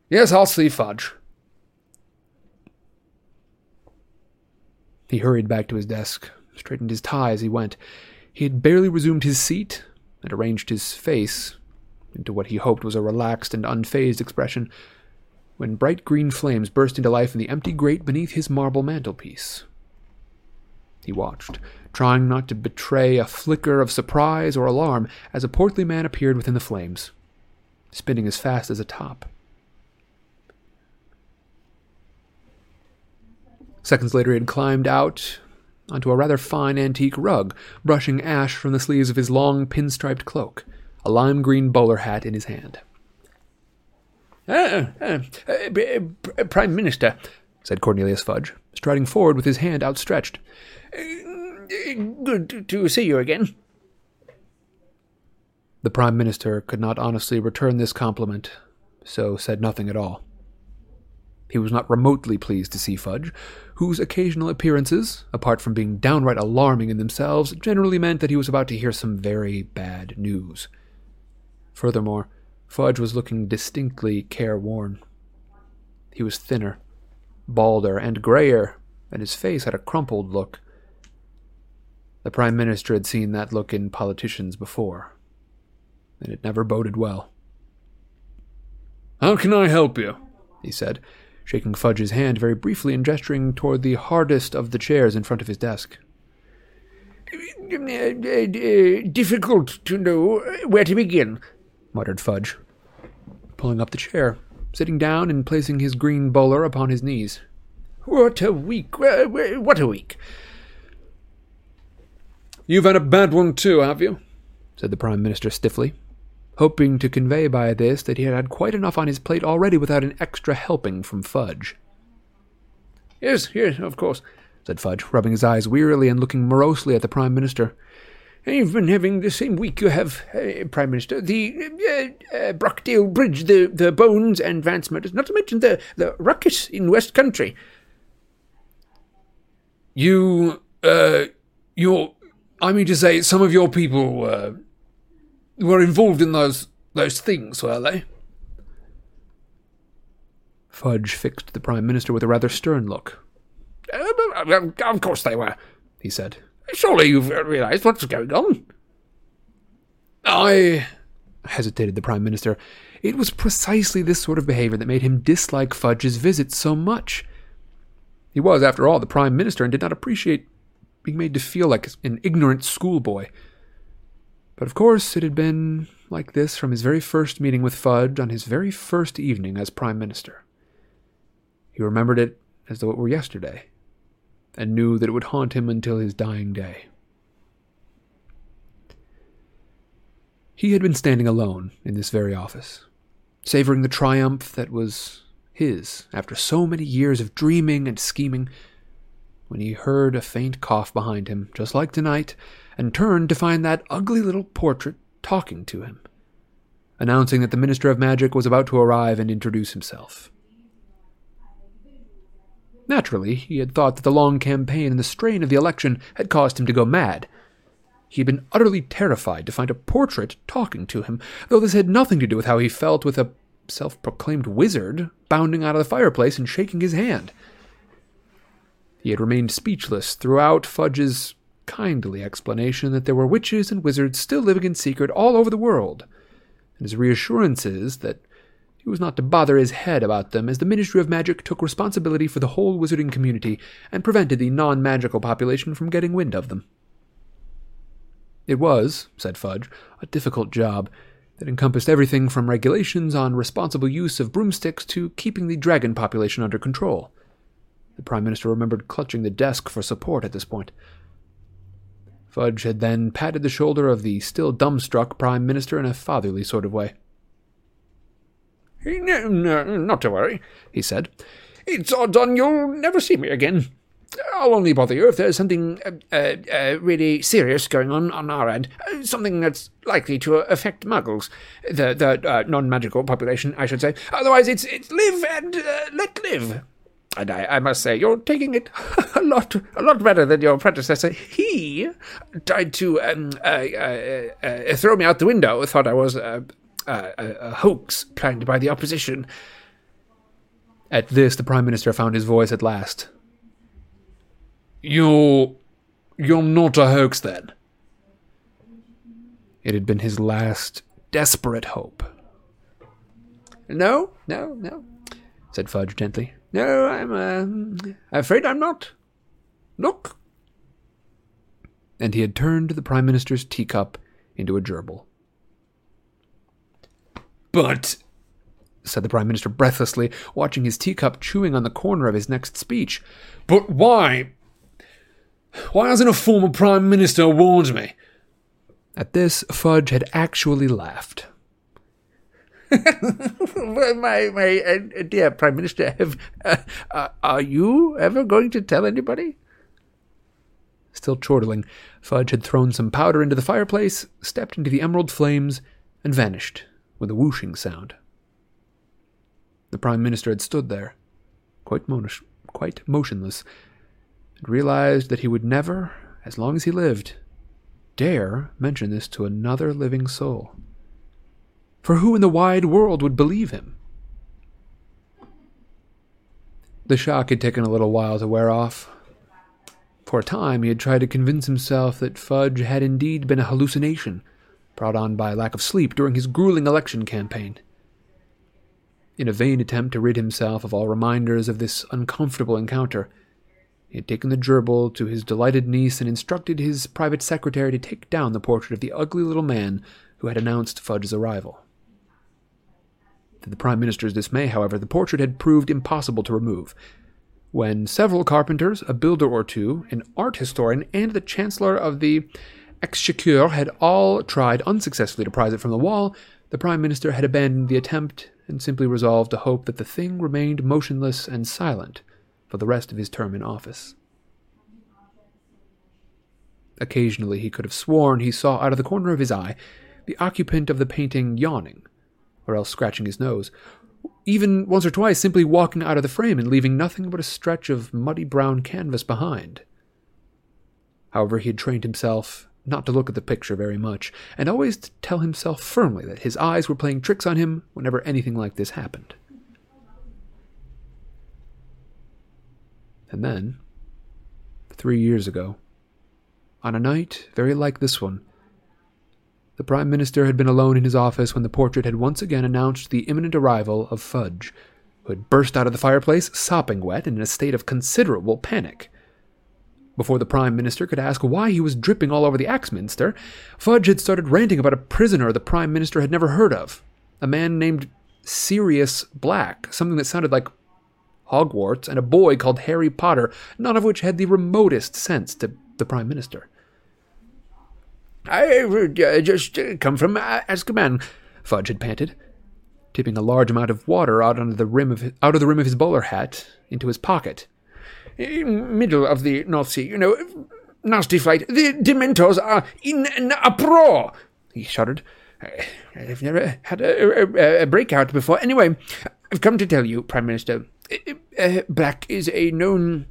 [0.08, 1.12] Yes, I'll see Fudge.
[5.08, 7.76] He hurried back to his desk, straightened his tie as he went.
[8.32, 9.84] He had barely resumed his seat
[10.22, 11.56] and arranged his face
[12.14, 14.70] into what he hoped was a relaxed and unfazed expression
[15.56, 19.64] when bright green flames burst into life in the empty grate beneath his marble mantelpiece.
[21.04, 21.58] He watched,
[21.92, 26.36] trying not to betray a flicker of surprise or alarm as a portly man appeared
[26.36, 27.10] within the flames,
[27.90, 29.26] spinning as fast as a top.
[33.82, 35.40] Seconds later, he had climbed out
[35.90, 40.24] onto a rather fine antique rug, brushing ash from the sleeves of his long pinstriped
[40.24, 40.64] cloak,
[41.04, 42.80] a lime green bowler hat in his hand.
[44.48, 44.86] Uh,
[46.50, 47.16] Prime Minister,
[47.62, 50.38] said Cornelius Fudge, striding forward with his hand outstretched.
[52.24, 53.54] Good to see you again.
[55.82, 58.50] The Prime Minister could not honestly return this compliment,
[59.04, 60.22] so said nothing at all.
[61.50, 63.32] He was not remotely pleased to see Fudge,
[63.74, 68.48] whose occasional appearances, apart from being downright alarming in themselves, generally meant that he was
[68.48, 70.68] about to hear some very bad news.
[71.72, 72.28] Furthermore,
[72.68, 75.00] Fudge was looking distinctly careworn.
[76.12, 76.78] He was thinner,
[77.48, 78.76] balder, and grayer,
[79.10, 80.60] and his face had a crumpled look.
[82.22, 85.16] The Prime Minister had seen that look in politicians before,
[86.20, 87.32] and it never boded well.
[89.20, 90.16] How can I help you?
[90.62, 91.00] he said,
[91.50, 95.42] shaking Fudge's hand very briefly and gesturing toward the hardest of the chairs in front
[95.42, 95.98] of his desk.
[99.12, 101.40] Difficult to know where to begin,
[101.92, 102.56] muttered Fudge,
[103.56, 104.38] pulling up the chair,
[104.72, 107.40] sitting down and placing his green bowler upon his knees.
[108.04, 109.00] What a week!
[109.00, 110.18] What a week!
[112.68, 114.20] You've had a bad one too, have you?
[114.76, 115.94] said the Prime Minister stiffly,
[116.60, 119.78] hoping to convey by this that he had had quite enough on his plate already
[119.78, 121.74] without an extra helping from Fudge.
[123.18, 124.20] Yes, yes, of course,
[124.66, 127.74] said Fudge, rubbing his eyes wearily and looking morosely at the Prime Minister.
[128.44, 131.22] You've been having the same week you have, uh, Prime Minister.
[131.22, 135.80] The uh, uh, Brockdale Bridge, the, the Bones and Vance murders, not to mention the,
[135.96, 137.56] the ruckus in West Country.
[139.94, 141.24] You, uh,
[141.74, 142.14] your,
[142.60, 144.50] I mean to say, some of your people, uh,
[145.60, 148.04] were involved in those those things, were they?
[150.68, 153.24] Fudge fixed the Prime Minister with a rather stern look.
[153.92, 155.54] Uh, of course they were,
[156.00, 156.38] he said.
[156.72, 158.64] Surely you've realized what's going on.
[160.24, 160.86] I
[161.44, 162.56] hesitated the Prime Minister.
[163.02, 167.24] It was precisely this sort of behavior that made him dislike Fudge's visits so much.
[168.32, 170.48] He was, after all, the Prime Minister and did not appreciate
[171.02, 173.28] being made to feel like an ignorant schoolboy.
[174.60, 178.20] But of course, it had been like this from his very first meeting with Fudge
[178.20, 180.44] on his very first evening as Prime Minister.
[181.72, 183.68] He remembered it as though it were yesterday,
[184.58, 186.88] and knew that it would haunt him until his dying day.
[190.54, 192.84] He had been standing alone in this very office,
[193.46, 195.22] savoring the triumph that was
[195.54, 198.50] his after so many years of dreaming and scheming,
[199.48, 202.36] when he heard a faint cough behind him, just like tonight,
[202.80, 206.00] and turned to find that ugly little portrait talking to him,
[206.98, 210.30] announcing that the Minister of Magic was about to arrive and introduce himself.
[212.88, 216.30] Naturally, he had thought that the long campaign and the strain of the election had
[216.30, 217.28] caused him to go mad,
[218.08, 221.86] he had been utterly terrified to find a portrait talking to him, though this had
[221.86, 223.28] nothing to do with how he felt with a
[223.68, 227.30] self proclaimed wizard bounding out of the fireplace and shaking his hand.
[229.02, 231.34] He had remained speechless throughout Fudge's
[231.70, 235.56] kindly explanation that there were witches and wizards still living in secret all over the
[235.56, 236.04] world,
[236.76, 238.18] and his reassurances that
[238.76, 241.62] he was not to bother his head about them, as the Ministry of Magic took
[241.62, 243.60] responsibility for the whole wizarding community
[243.92, 246.64] and prevented the non magical population from getting wind of them.
[248.48, 249.70] It was, said Fudge,
[250.02, 250.90] a difficult job
[251.38, 256.42] that encompassed everything from regulations on responsible use of broomsticks to keeping the dragon population
[256.42, 257.12] under control.
[257.94, 260.72] The Prime Minister remembered clutching the desk for support at this point.
[262.30, 266.44] Fudge had then patted the shoulder of the still dumbstruck Prime Minister in a fatherly
[266.44, 266.94] sort of way.
[268.84, 270.40] No, no, not to worry,
[270.72, 271.10] he said.
[271.66, 273.66] It's odds on you'll never see me again.
[274.34, 278.30] I'll only bother you if there's something uh, uh, uh, really serious going on on
[278.30, 281.30] our end, uh, something that's likely to affect Muggles,
[281.70, 283.94] the the uh, non-magical population, I should say.
[284.12, 286.62] Otherwise, it's it's live and uh, let live.
[287.16, 288.70] And I, I must say, you're taking it
[289.16, 291.10] a lot a lot better than your predecessor.
[291.10, 291.88] He
[292.46, 295.64] tried to um, uh, uh, uh, throw me out the window.
[295.66, 296.44] Thought I was a,
[296.86, 299.26] a hoax planned by the opposition.
[300.92, 303.08] At this, the Prime Minister found his voice at last.
[304.82, 305.56] You're.
[306.16, 307.52] you're not a hoax then?
[309.62, 312.02] It had been his last desperate hope.
[313.68, 314.84] No, no, no,
[315.52, 316.34] said Fudge gently.
[316.52, 318.92] No, I'm uh, afraid I'm not.
[319.78, 320.16] Look.
[321.98, 323.98] And he had turned the Prime Minister's teacup
[324.36, 325.04] into a gerbil.
[327.52, 327.96] But,
[328.84, 332.56] said the Prime Minister breathlessly, watching his teacup chewing on the corner of his next
[332.56, 333.02] speech.
[333.46, 334.32] But why?
[335.72, 337.94] Why hasn't a former Prime Minister warned me?
[338.96, 341.26] At this, Fudge had actually laughed.
[343.56, 346.56] my my uh, dear Prime Minister, have, uh,
[346.90, 349.36] uh, are you ever going to tell anybody?
[350.92, 351.64] Still chortling,
[352.00, 355.60] Fudge had thrown some powder into the fireplace, stepped into the emerald flames,
[356.04, 356.64] and vanished
[356.98, 357.94] with a whooshing sound.
[359.70, 360.94] The Prime Minister had stood there,
[361.64, 362.08] quite, mon-
[362.48, 363.44] quite motionless,
[364.38, 365.92] and realized that he would never,
[366.24, 367.14] as long as he lived,
[367.96, 370.52] dare mention this to another living soul.
[371.82, 373.76] For who in the wide world would believe him?
[376.86, 378.90] The shock had taken a little while to wear off.
[380.04, 383.44] For a time, he had tried to convince himself that Fudge had indeed been a
[383.44, 384.22] hallucination,
[384.74, 387.58] brought on by lack of sleep during his grueling election campaign.
[389.16, 393.08] In a vain attempt to rid himself of all reminders of this uncomfortable encounter,
[393.88, 397.78] he had taken the gerbil to his delighted niece and instructed his private secretary to
[397.78, 399.84] take down the portrait of the ugly little man
[400.18, 401.60] who had announced Fudge's arrival.
[403.42, 406.74] To the Prime Minister's dismay, however, the portrait had proved impossible to remove.
[407.52, 412.28] When several carpenters, a builder or two, an art historian, and the Chancellor of the
[412.82, 416.14] Exchequer had all tried unsuccessfully to prise it from the wall,
[416.50, 420.20] the Prime Minister had abandoned the attempt and simply resolved to hope that the thing
[420.20, 422.02] remained motionless and silent
[422.48, 423.94] for the rest of his term in office.
[426.80, 429.54] Occasionally he could have sworn he saw out of the corner of his eye
[430.06, 431.82] the occupant of the painting yawning,
[432.50, 433.50] or else scratching his nose,
[434.26, 437.24] even once or twice simply walking out of the frame and leaving nothing but a
[437.24, 439.62] stretch of muddy brown canvas behind.
[441.10, 444.76] However, he had trained himself not to look at the picture very much, and always
[444.76, 448.56] to tell himself firmly that his eyes were playing tricks on him whenever anything like
[448.56, 449.14] this happened.
[453.10, 453.58] And then,
[454.70, 455.56] three years ago,
[456.62, 458.20] on a night very like this one,
[459.60, 462.46] the Prime Minister had been alone in his office when the portrait had once again
[462.46, 464.54] announced the imminent arrival of Fudge,
[465.04, 468.38] who had burst out of the fireplace, sopping wet and in a state of considerable
[468.38, 468.90] panic.
[469.98, 473.14] Before the Prime Minister could ask why he was dripping all over the Axminster,
[473.58, 476.82] Fudge had started ranting about a prisoner the Prime Minister had never heard of,
[477.20, 477.90] a man named
[478.22, 480.48] Sirius Black, something that sounded like
[481.30, 485.52] Hogwarts, and a boy called Harry Potter, none of which had the remotest sense to
[485.76, 486.48] the Prime Minister.
[488.26, 491.02] I've uh, just uh, come from uh, Azkaban,
[491.42, 492.14] Fudge had panted,
[492.92, 495.46] tipping a large amount of water out, under the rim of his, out of the
[495.46, 497.46] rim of his bowler hat into his pocket.
[498.18, 500.16] In Middle of the North Sea, you know,
[500.84, 501.46] nasty flight.
[501.48, 504.12] The Dementors are in an uproar,
[504.52, 505.02] he shuddered.
[505.96, 508.38] I've never had a, a, a breakout before.
[508.40, 508.76] Anyway,
[509.32, 510.66] I've come to tell you, Prime Minister,
[511.68, 513.06] Black is a known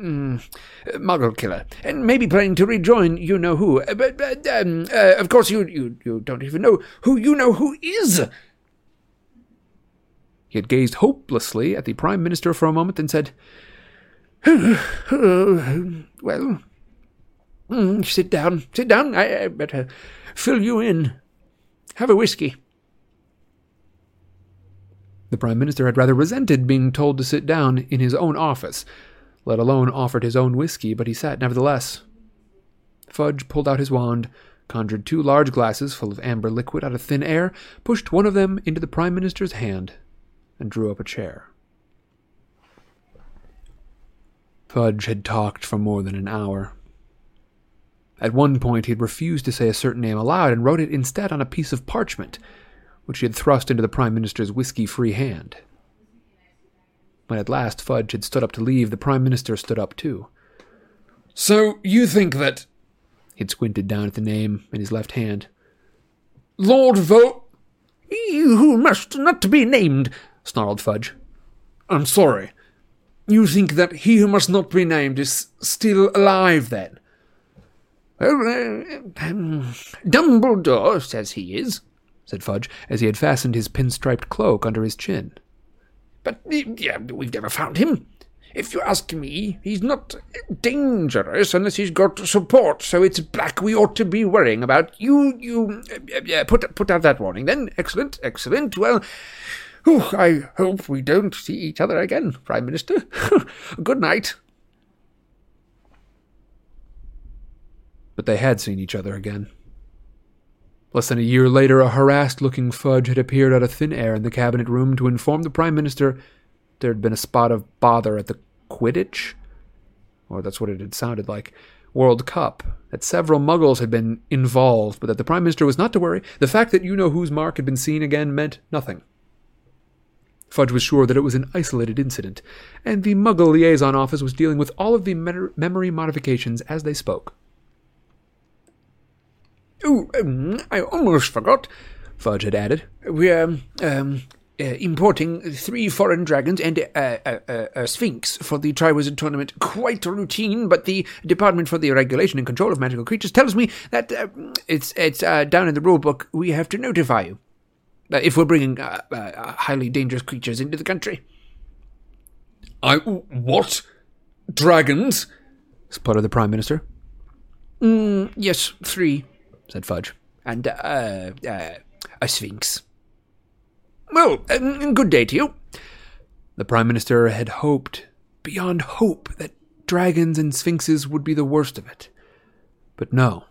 [0.00, 0.48] mm,
[0.94, 3.82] Muggle killer, and maybe planning to rejoin you know who.
[3.82, 7.34] Uh, but, but um, uh, of course, you, you you don't even know who you
[7.34, 8.26] know who is.
[10.48, 13.32] He had gazed hopelessly at the Prime Minister for a moment and said,
[14.46, 14.78] Well,
[15.10, 16.04] mm,
[18.04, 19.16] sit down, sit down.
[19.16, 19.88] I, I better
[20.34, 21.12] fill you in.
[21.96, 22.54] Have a whiskey.
[25.30, 28.84] The Prime Minister had rather resented being told to sit down in his own office,
[29.44, 32.02] let alone offered his own whiskey, but he sat nevertheless.
[33.08, 34.28] Fudge pulled out his wand,
[34.68, 37.52] conjured two large glasses full of amber liquid out of thin air,
[37.84, 39.92] pushed one of them into the Prime Minister's hand,
[40.58, 41.50] and drew up a chair.
[44.68, 46.72] Fudge had talked for more than an hour.
[48.20, 50.90] At one point, he had refused to say a certain name aloud and wrote it
[50.90, 52.38] instead on a piece of parchment,
[53.04, 55.56] which he had thrust into the Prime Minister's whiskey free hand.
[57.26, 60.28] When at last Fudge had stood up to leave, the Prime Minister stood up too.
[61.34, 62.66] So you think that.
[63.34, 65.48] He'd squinted down at the name in his left hand.
[66.56, 67.44] Lord Vo.
[68.10, 70.10] You who must not be named,
[70.44, 71.14] snarled Fudge.
[71.88, 72.52] I'm sorry.
[73.26, 77.00] You think that he who must not be named is still alive, then?
[78.20, 79.74] Well, uh, um,
[80.06, 81.80] Dumbledore says he is,
[82.26, 85.32] said Fudge, as he had fastened his pinstriped cloak under his chin.
[86.24, 88.06] But yeah, we've never found him.
[88.54, 90.14] If you ask me, he's not
[90.62, 94.98] dangerous unless he's got support, so it's Black we ought to be worrying about.
[95.00, 95.82] You, you,
[96.32, 97.70] uh, put, put out that warning then.
[97.76, 98.78] Excellent, excellent.
[98.78, 99.02] Well,
[99.82, 103.00] whew, I hope we don't see each other again, Prime Minister.
[103.82, 104.36] Good night.
[108.14, 109.50] But they had seen each other again.
[110.94, 114.14] Less than a year later, a harassed looking Fudge had appeared out of thin air
[114.14, 116.16] in the cabinet room to inform the Prime Minister
[116.78, 118.38] there had been a spot of bother at the
[118.70, 119.34] Quidditch,
[120.28, 121.52] or that's what it had sounded like,
[121.92, 125.92] World Cup, that several muggles had been involved, but that the Prime Minister was not
[125.94, 126.22] to worry.
[126.38, 129.02] The fact that you know whose mark had been seen again meant nothing.
[130.48, 132.40] Fudge was sure that it was an isolated incident,
[132.84, 136.94] and the Muggle Liaison Office was dealing with all of the memory modifications as they
[136.94, 137.34] spoke.
[139.84, 141.68] Oh, um, I almost forgot,
[142.16, 142.84] Fudge had added.
[143.04, 144.22] We're um,
[144.58, 149.52] uh, importing three foreign dragons and a, a, sphinx for the Triwizard tournament.
[149.58, 153.70] Quite routine, but the Department for the Regulation and Control of Magical Creatures tells me
[153.90, 154.28] that uh,
[154.68, 156.28] it's it's uh, down in the rule book.
[156.32, 157.38] We have to notify you
[158.12, 161.22] uh, if we're bringing uh, uh, highly dangerous creatures into the country.
[162.82, 163.82] I what?
[164.52, 165.26] Dragons?
[165.90, 166.82] sputtered the Prime Minister.
[167.80, 169.24] Mm, yes, three
[169.68, 170.14] said Fudge.
[170.44, 171.74] And, uh, uh,
[172.20, 172.82] a sphinx.
[174.12, 175.54] Well, uh, good day to you.
[176.56, 178.06] The Prime Minister had hoped,
[178.42, 179.52] beyond hope, that
[179.86, 182.08] dragons and sphinxes would be the worst of it.
[182.96, 183.44] But no.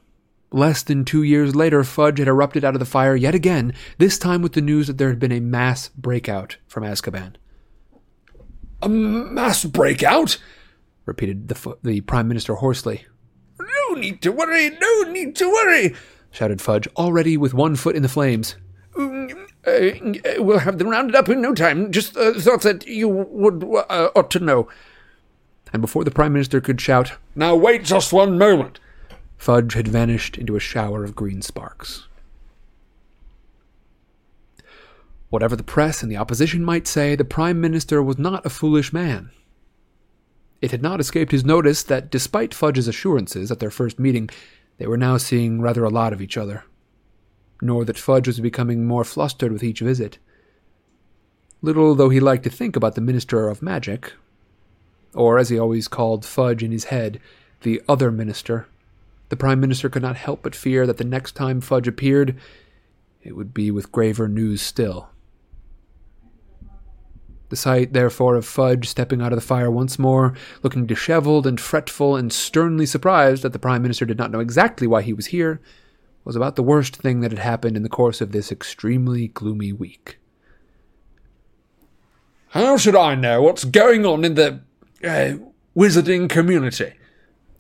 [0.52, 4.20] Less than two years later, Fudge had erupted out of the fire yet again, this
[4.20, 7.36] time with the news that there had been a mass breakout from Azkaban.
[8.82, 10.38] A mass breakout?
[11.06, 13.06] repeated the, the Prime Minister hoarsely.
[13.94, 15.94] No need to worry, no need to worry,
[16.32, 18.56] shouted Fudge, already with one foot in the flames.
[18.96, 21.92] Mm, uh, we'll have them rounded up in no time.
[21.92, 24.68] Just uh, thought that you would uh, ought to know.
[25.72, 28.80] And before the Prime Minister could shout, Now wait just one moment,
[29.38, 32.08] Fudge had vanished into a shower of green sparks.
[35.30, 38.92] Whatever the press and the opposition might say, the Prime Minister was not a foolish
[38.92, 39.30] man.
[40.64, 44.30] It had not escaped his notice that, despite Fudge's assurances at their first meeting,
[44.78, 46.64] they were now seeing rather a lot of each other,
[47.62, 50.20] nor that Fudge was becoming more flustered with each visit.
[51.62, 54.14] Little though he liked to think about the Minister of Magic,
[55.14, 57.20] or as he always called Fudge in his head,
[57.64, 58.66] the other minister.
[59.28, 62.38] The Prime Minister could not help but fear that the next time Fudge appeared,
[63.22, 65.10] it would be with graver news still.
[67.54, 70.34] The sight, therefore, of Fudge stepping out of the fire once more,
[70.64, 74.88] looking disheveled and fretful and sternly surprised that the Prime Minister did not know exactly
[74.88, 75.62] why he was here,
[76.26, 79.72] was about the worst thing that had happened in the course of this extremely gloomy
[79.72, 80.18] week.
[82.50, 84.62] How should I know what's going on in the
[85.04, 85.34] uh,
[85.78, 86.94] wizarding community?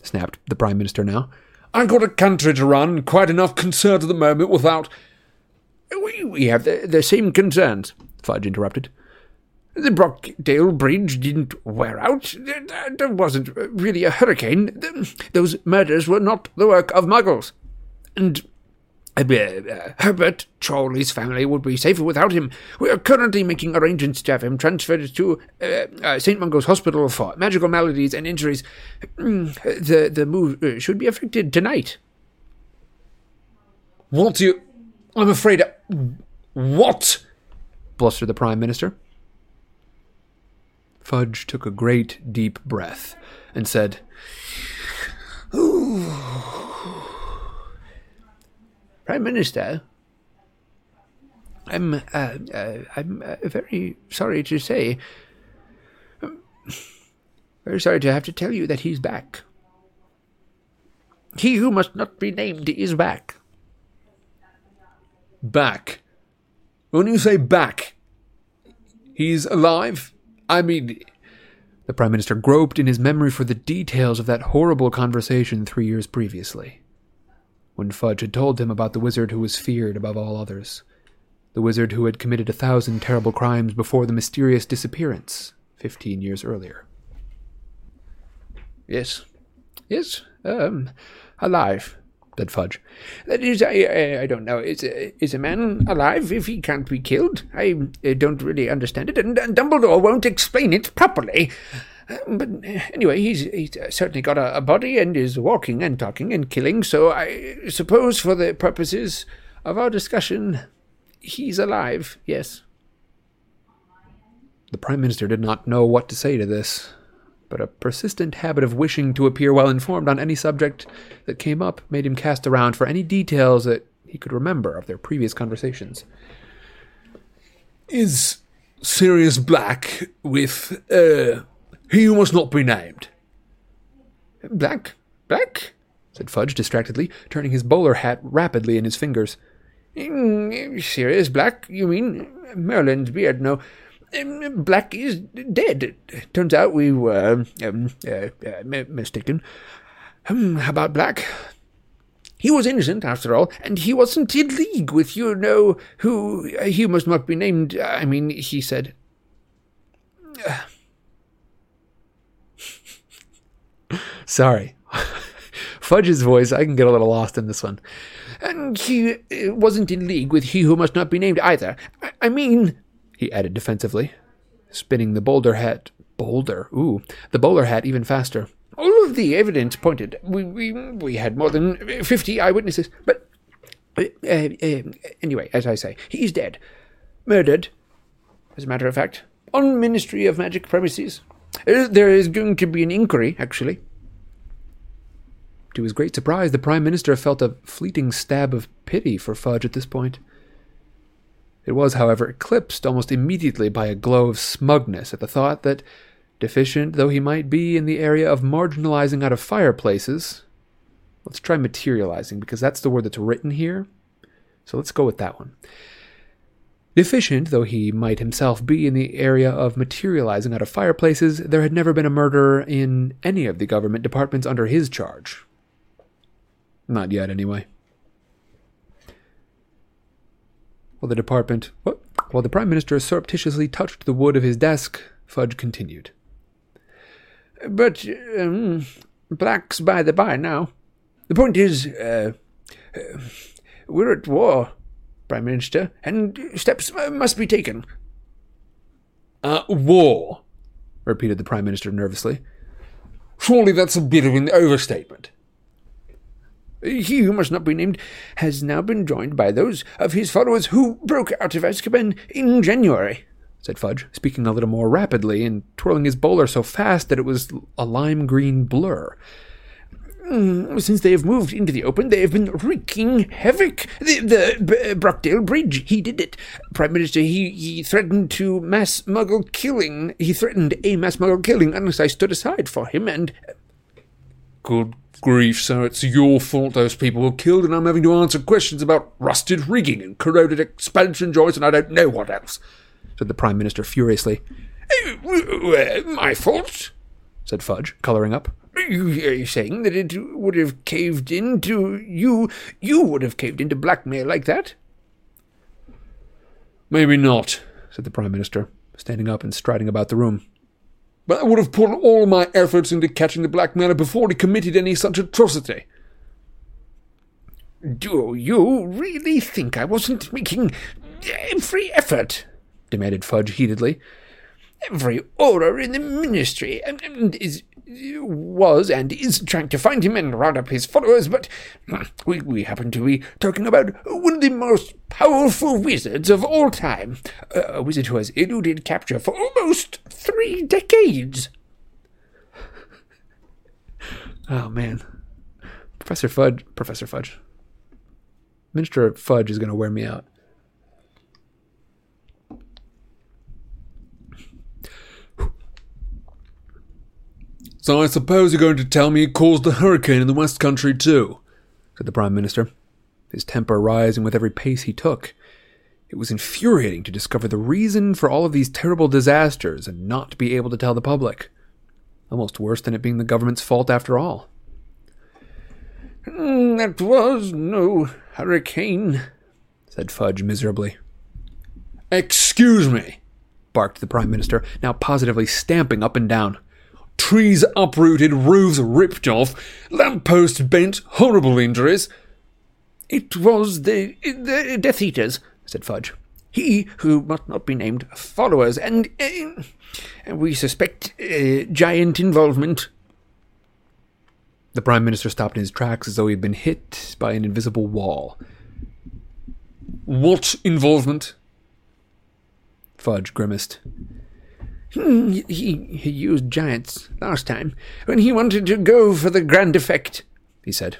[0.01, 1.29] snapped the Prime Minister now.
[1.71, 4.89] I've got a country to run, quite enough concern at the moment without.
[5.91, 8.89] We, we have the, the same concerns, Fudge interrupted.
[9.75, 12.35] The Brockdale Bridge didn't wear out.
[12.97, 14.79] There wasn't really a hurricane.
[15.33, 17.53] Those murders were not the work of muggles.
[18.15, 18.43] And
[19.15, 22.51] uh, uh, Herbert Chorley's family would be safer without him.
[22.79, 25.65] We are currently making arrangements to have him transferred to uh,
[26.03, 26.39] uh, St.
[26.39, 28.63] Mungo's Hospital for magical maladies and injuries.
[29.17, 29.53] Mm,
[29.85, 31.97] the, the move uh, should be effected tonight.
[34.11, 34.61] Do you.
[35.15, 35.63] I'm afraid.
[36.53, 37.25] What?
[37.97, 38.95] blustered the Prime Minister.
[41.03, 43.15] Fudge took a great deep breath
[43.53, 43.99] and said,
[45.51, 46.07] Prime
[49.21, 49.81] Minister,
[51.67, 54.97] I'm, uh, uh, I'm uh, very sorry to say,
[56.21, 56.41] um,
[57.65, 59.41] very sorry to have to tell you that he's back.
[61.37, 63.35] He who must not be named is back.
[65.41, 65.99] Back.
[66.91, 67.95] When you say back,
[69.13, 70.12] he's alive?
[70.49, 70.99] I mean,
[71.85, 75.85] the Prime Minister groped in his memory for the details of that horrible conversation three
[75.85, 76.81] years previously,
[77.75, 80.83] when Fudge had told him about the wizard who was feared above all others,
[81.53, 86.43] the wizard who had committed a thousand terrible crimes before the mysterious disappearance fifteen years
[86.43, 86.85] earlier.
[88.87, 89.25] Yes,
[89.87, 90.89] yes, um,
[91.39, 91.97] alive,
[92.37, 92.81] said Fudge.
[93.27, 94.59] That is, I, I, I don't know.
[94.59, 97.43] Is is a man alive if he can't be killed?
[97.53, 97.75] I
[98.05, 101.51] uh, don't really understand it, and, and Dumbledore won't explain it properly.
[102.09, 105.97] Uh, but uh, anyway, he's, he's certainly got a, a body and is walking and
[105.97, 109.25] talking and killing, so I suppose for the purposes
[109.63, 110.59] of our discussion,
[111.19, 112.61] he's alive, yes.
[114.71, 116.93] The Prime Minister did not know what to say to this,
[117.53, 120.87] but a persistent habit of wishing to appear well informed on any subject
[121.25, 124.87] that came up made him cast around for any details that he could remember of
[124.87, 126.03] their previous conversations.
[127.89, 128.37] is
[128.81, 131.43] Sirius Black with, uh,
[131.91, 133.09] he who must not be named?
[134.49, 134.95] Black?
[135.27, 135.73] Black?
[136.11, 139.37] said Fudge distractedly, turning his bowler hat rapidly in his fingers.
[139.95, 142.27] Mm, Sirius Black, you mean?
[142.55, 143.59] Merlin's beard, no.
[144.19, 145.95] Um, Black is dead.
[146.33, 149.41] Turns out we were um, uh, uh, mistaken.
[150.29, 151.25] Um, about Black?
[152.37, 156.51] He was innocent, after all, and he wasn't in league with you know who.
[156.57, 157.79] Uh, he must not be named.
[157.79, 158.93] I mean, he said.
[164.25, 164.75] Sorry.
[165.79, 167.79] Fudge's voice, I can get a little lost in this one.
[168.41, 171.75] And he uh, wasn't in league with he who must not be named either.
[172.21, 172.77] I mean,
[173.23, 174.11] he added defensively,
[174.69, 175.91] spinning the boulder hat.
[176.17, 177.01] Boulder, ooh,
[177.31, 178.47] the bowler hat even faster.
[178.77, 180.19] all of the evidence pointed.
[180.23, 183.27] We we we had more than fifty eyewitnesses, but
[183.97, 184.49] uh, uh,
[185.21, 186.57] anyway, as I say, he's dead,
[187.25, 187.69] murdered.
[188.57, 191.21] As a matter of fact, on Ministry of Magic premises.
[191.67, 193.79] Uh, there is going to be an inquiry, actually.
[195.75, 199.65] To his great surprise, the Prime Minister felt a fleeting stab of pity for Fudge
[199.65, 200.19] at this point.
[201.65, 205.81] It was, however, eclipsed almost immediately by a glow of smugness at the thought that,
[206.39, 210.43] deficient though he might be in the area of marginalizing out of fireplaces,
[211.25, 213.87] let's try materializing because that's the word that's written here.
[214.65, 215.55] So let's go with that one.
[216.95, 221.61] Deficient though he might himself be in the area of materializing out of fireplaces, there
[221.61, 225.45] had never been a murder in any of the government departments under his charge.
[226.87, 227.65] Not yet, anyway.
[231.03, 231.99] While the department, what?
[232.31, 236.11] While the Prime Minister surreptitiously touched the wood of his desk, Fudge continued.
[237.67, 238.07] But
[238.39, 238.85] um,
[239.29, 240.69] Black's by the by now.
[241.27, 242.31] The point is, uh,
[242.95, 243.19] uh,
[243.85, 244.71] we're at war,
[245.27, 247.85] Prime Minister, and steps must be taken.
[249.43, 250.43] Uh, war?
[251.03, 252.39] repeated the Prime Minister nervously.
[253.37, 255.31] Surely that's a bit of an overstatement.
[256.83, 257.97] He who must not be named
[258.35, 262.61] has now been joined by those of his followers who broke out of Azkaban in
[262.61, 263.25] January,
[263.61, 267.23] said Fudge, speaking a little more rapidly and twirling his bowler so fast that it
[267.23, 269.17] was a lime green blur.
[270.29, 273.87] Mm, since they have moved into the open, they have been wreaking havoc.
[273.99, 276.37] The, the B- Brockdale Bridge, he did it.
[276.73, 280.15] Prime Minister, he, he threatened to mass muggle killing.
[280.19, 283.33] He threatened a mass muggle killing unless I stood aside for him, and.
[284.63, 288.39] Good grief, sir, it's your fault those people were killed, and I'm having to answer
[288.39, 292.59] questions about rusted rigging and corroded expansion joints, and I don't know what else,
[293.17, 294.41] said the Prime Minister furiously.
[295.25, 296.91] Uh, my fault?
[297.45, 298.49] said Fudge, colouring up.
[298.89, 302.49] You're saying that it would have caved into you?
[302.81, 304.75] You would have caved into blackmail like that?
[306.89, 310.45] Maybe not, said the Prime Minister, standing up and striding about the room.
[311.25, 314.75] But I would have put all my efforts into catching the blackmailer before he committed
[314.75, 315.85] any such atrocity.
[317.97, 320.71] Do you really think I wasn't making
[321.51, 322.45] every effort?
[322.89, 323.99] demanded Fudge heatedly.
[324.91, 326.81] Every order in the ministry
[327.39, 327.63] is
[328.19, 331.47] was and is trying to find him and round up his followers, but
[332.25, 336.69] we, we happen to be talking about one of the most powerful wizards of all
[336.69, 337.17] time,
[337.53, 341.49] a wizard who has eluded capture for almost three decades.
[344.49, 345.01] Oh man,
[345.99, 347.39] Professor Fudge, Professor Fudge,
[348.73, 350.25] Minister Fudge is going to wear me out.
[357.83, 360.57] So I suppose you're going to tell me it caused the hurricane in the West
[360.57, 361.39] Country too,
[361.97, 362.69] said the Prime Minister,
[363.29, 365.35] his temper rising with every pace he took.
[366.07, 370.37] It was infuriating to discover the reason for all of these terrible disasters and not
[370.37, 371.51] be able to tell the public.
[372.31, 374.47] Almost worse than it being the government's fault after all.
[376.25, 378.05] Mm, that was no
[378.35, 379.23] hurricane,
[379.89, 380.95] said Fudge miserably.
[382.09, 383.19] Excuse me,
[383.73, 386.57] barked the Prime Minister, now positively stamping up and down.
[387.17, 389.55] Trees uprooted, roofs ripped off,
[389.89, 392.09] lampposts bent, horrible injuries.
[393.09, 396.13] It was the, the Death Eaters, said Fudge.
[396.51, 402.89] He who must not be named followers, and uh, we suspect uh, giant involvement.
[404.73, 407.45] The Prime Minister stopped in his tracks as though he had been hit by an
[407.45, 408.37] invisible wall.
[410.05, 411.35] What involvement?
[412.97, 413.79] Fudge grimaced.
[414.93, 417.75] Hmm, he, he used giants last time,
[418.05, 420.23] when he wanted to go for the grand effect,
[420.63, 420.97] he said.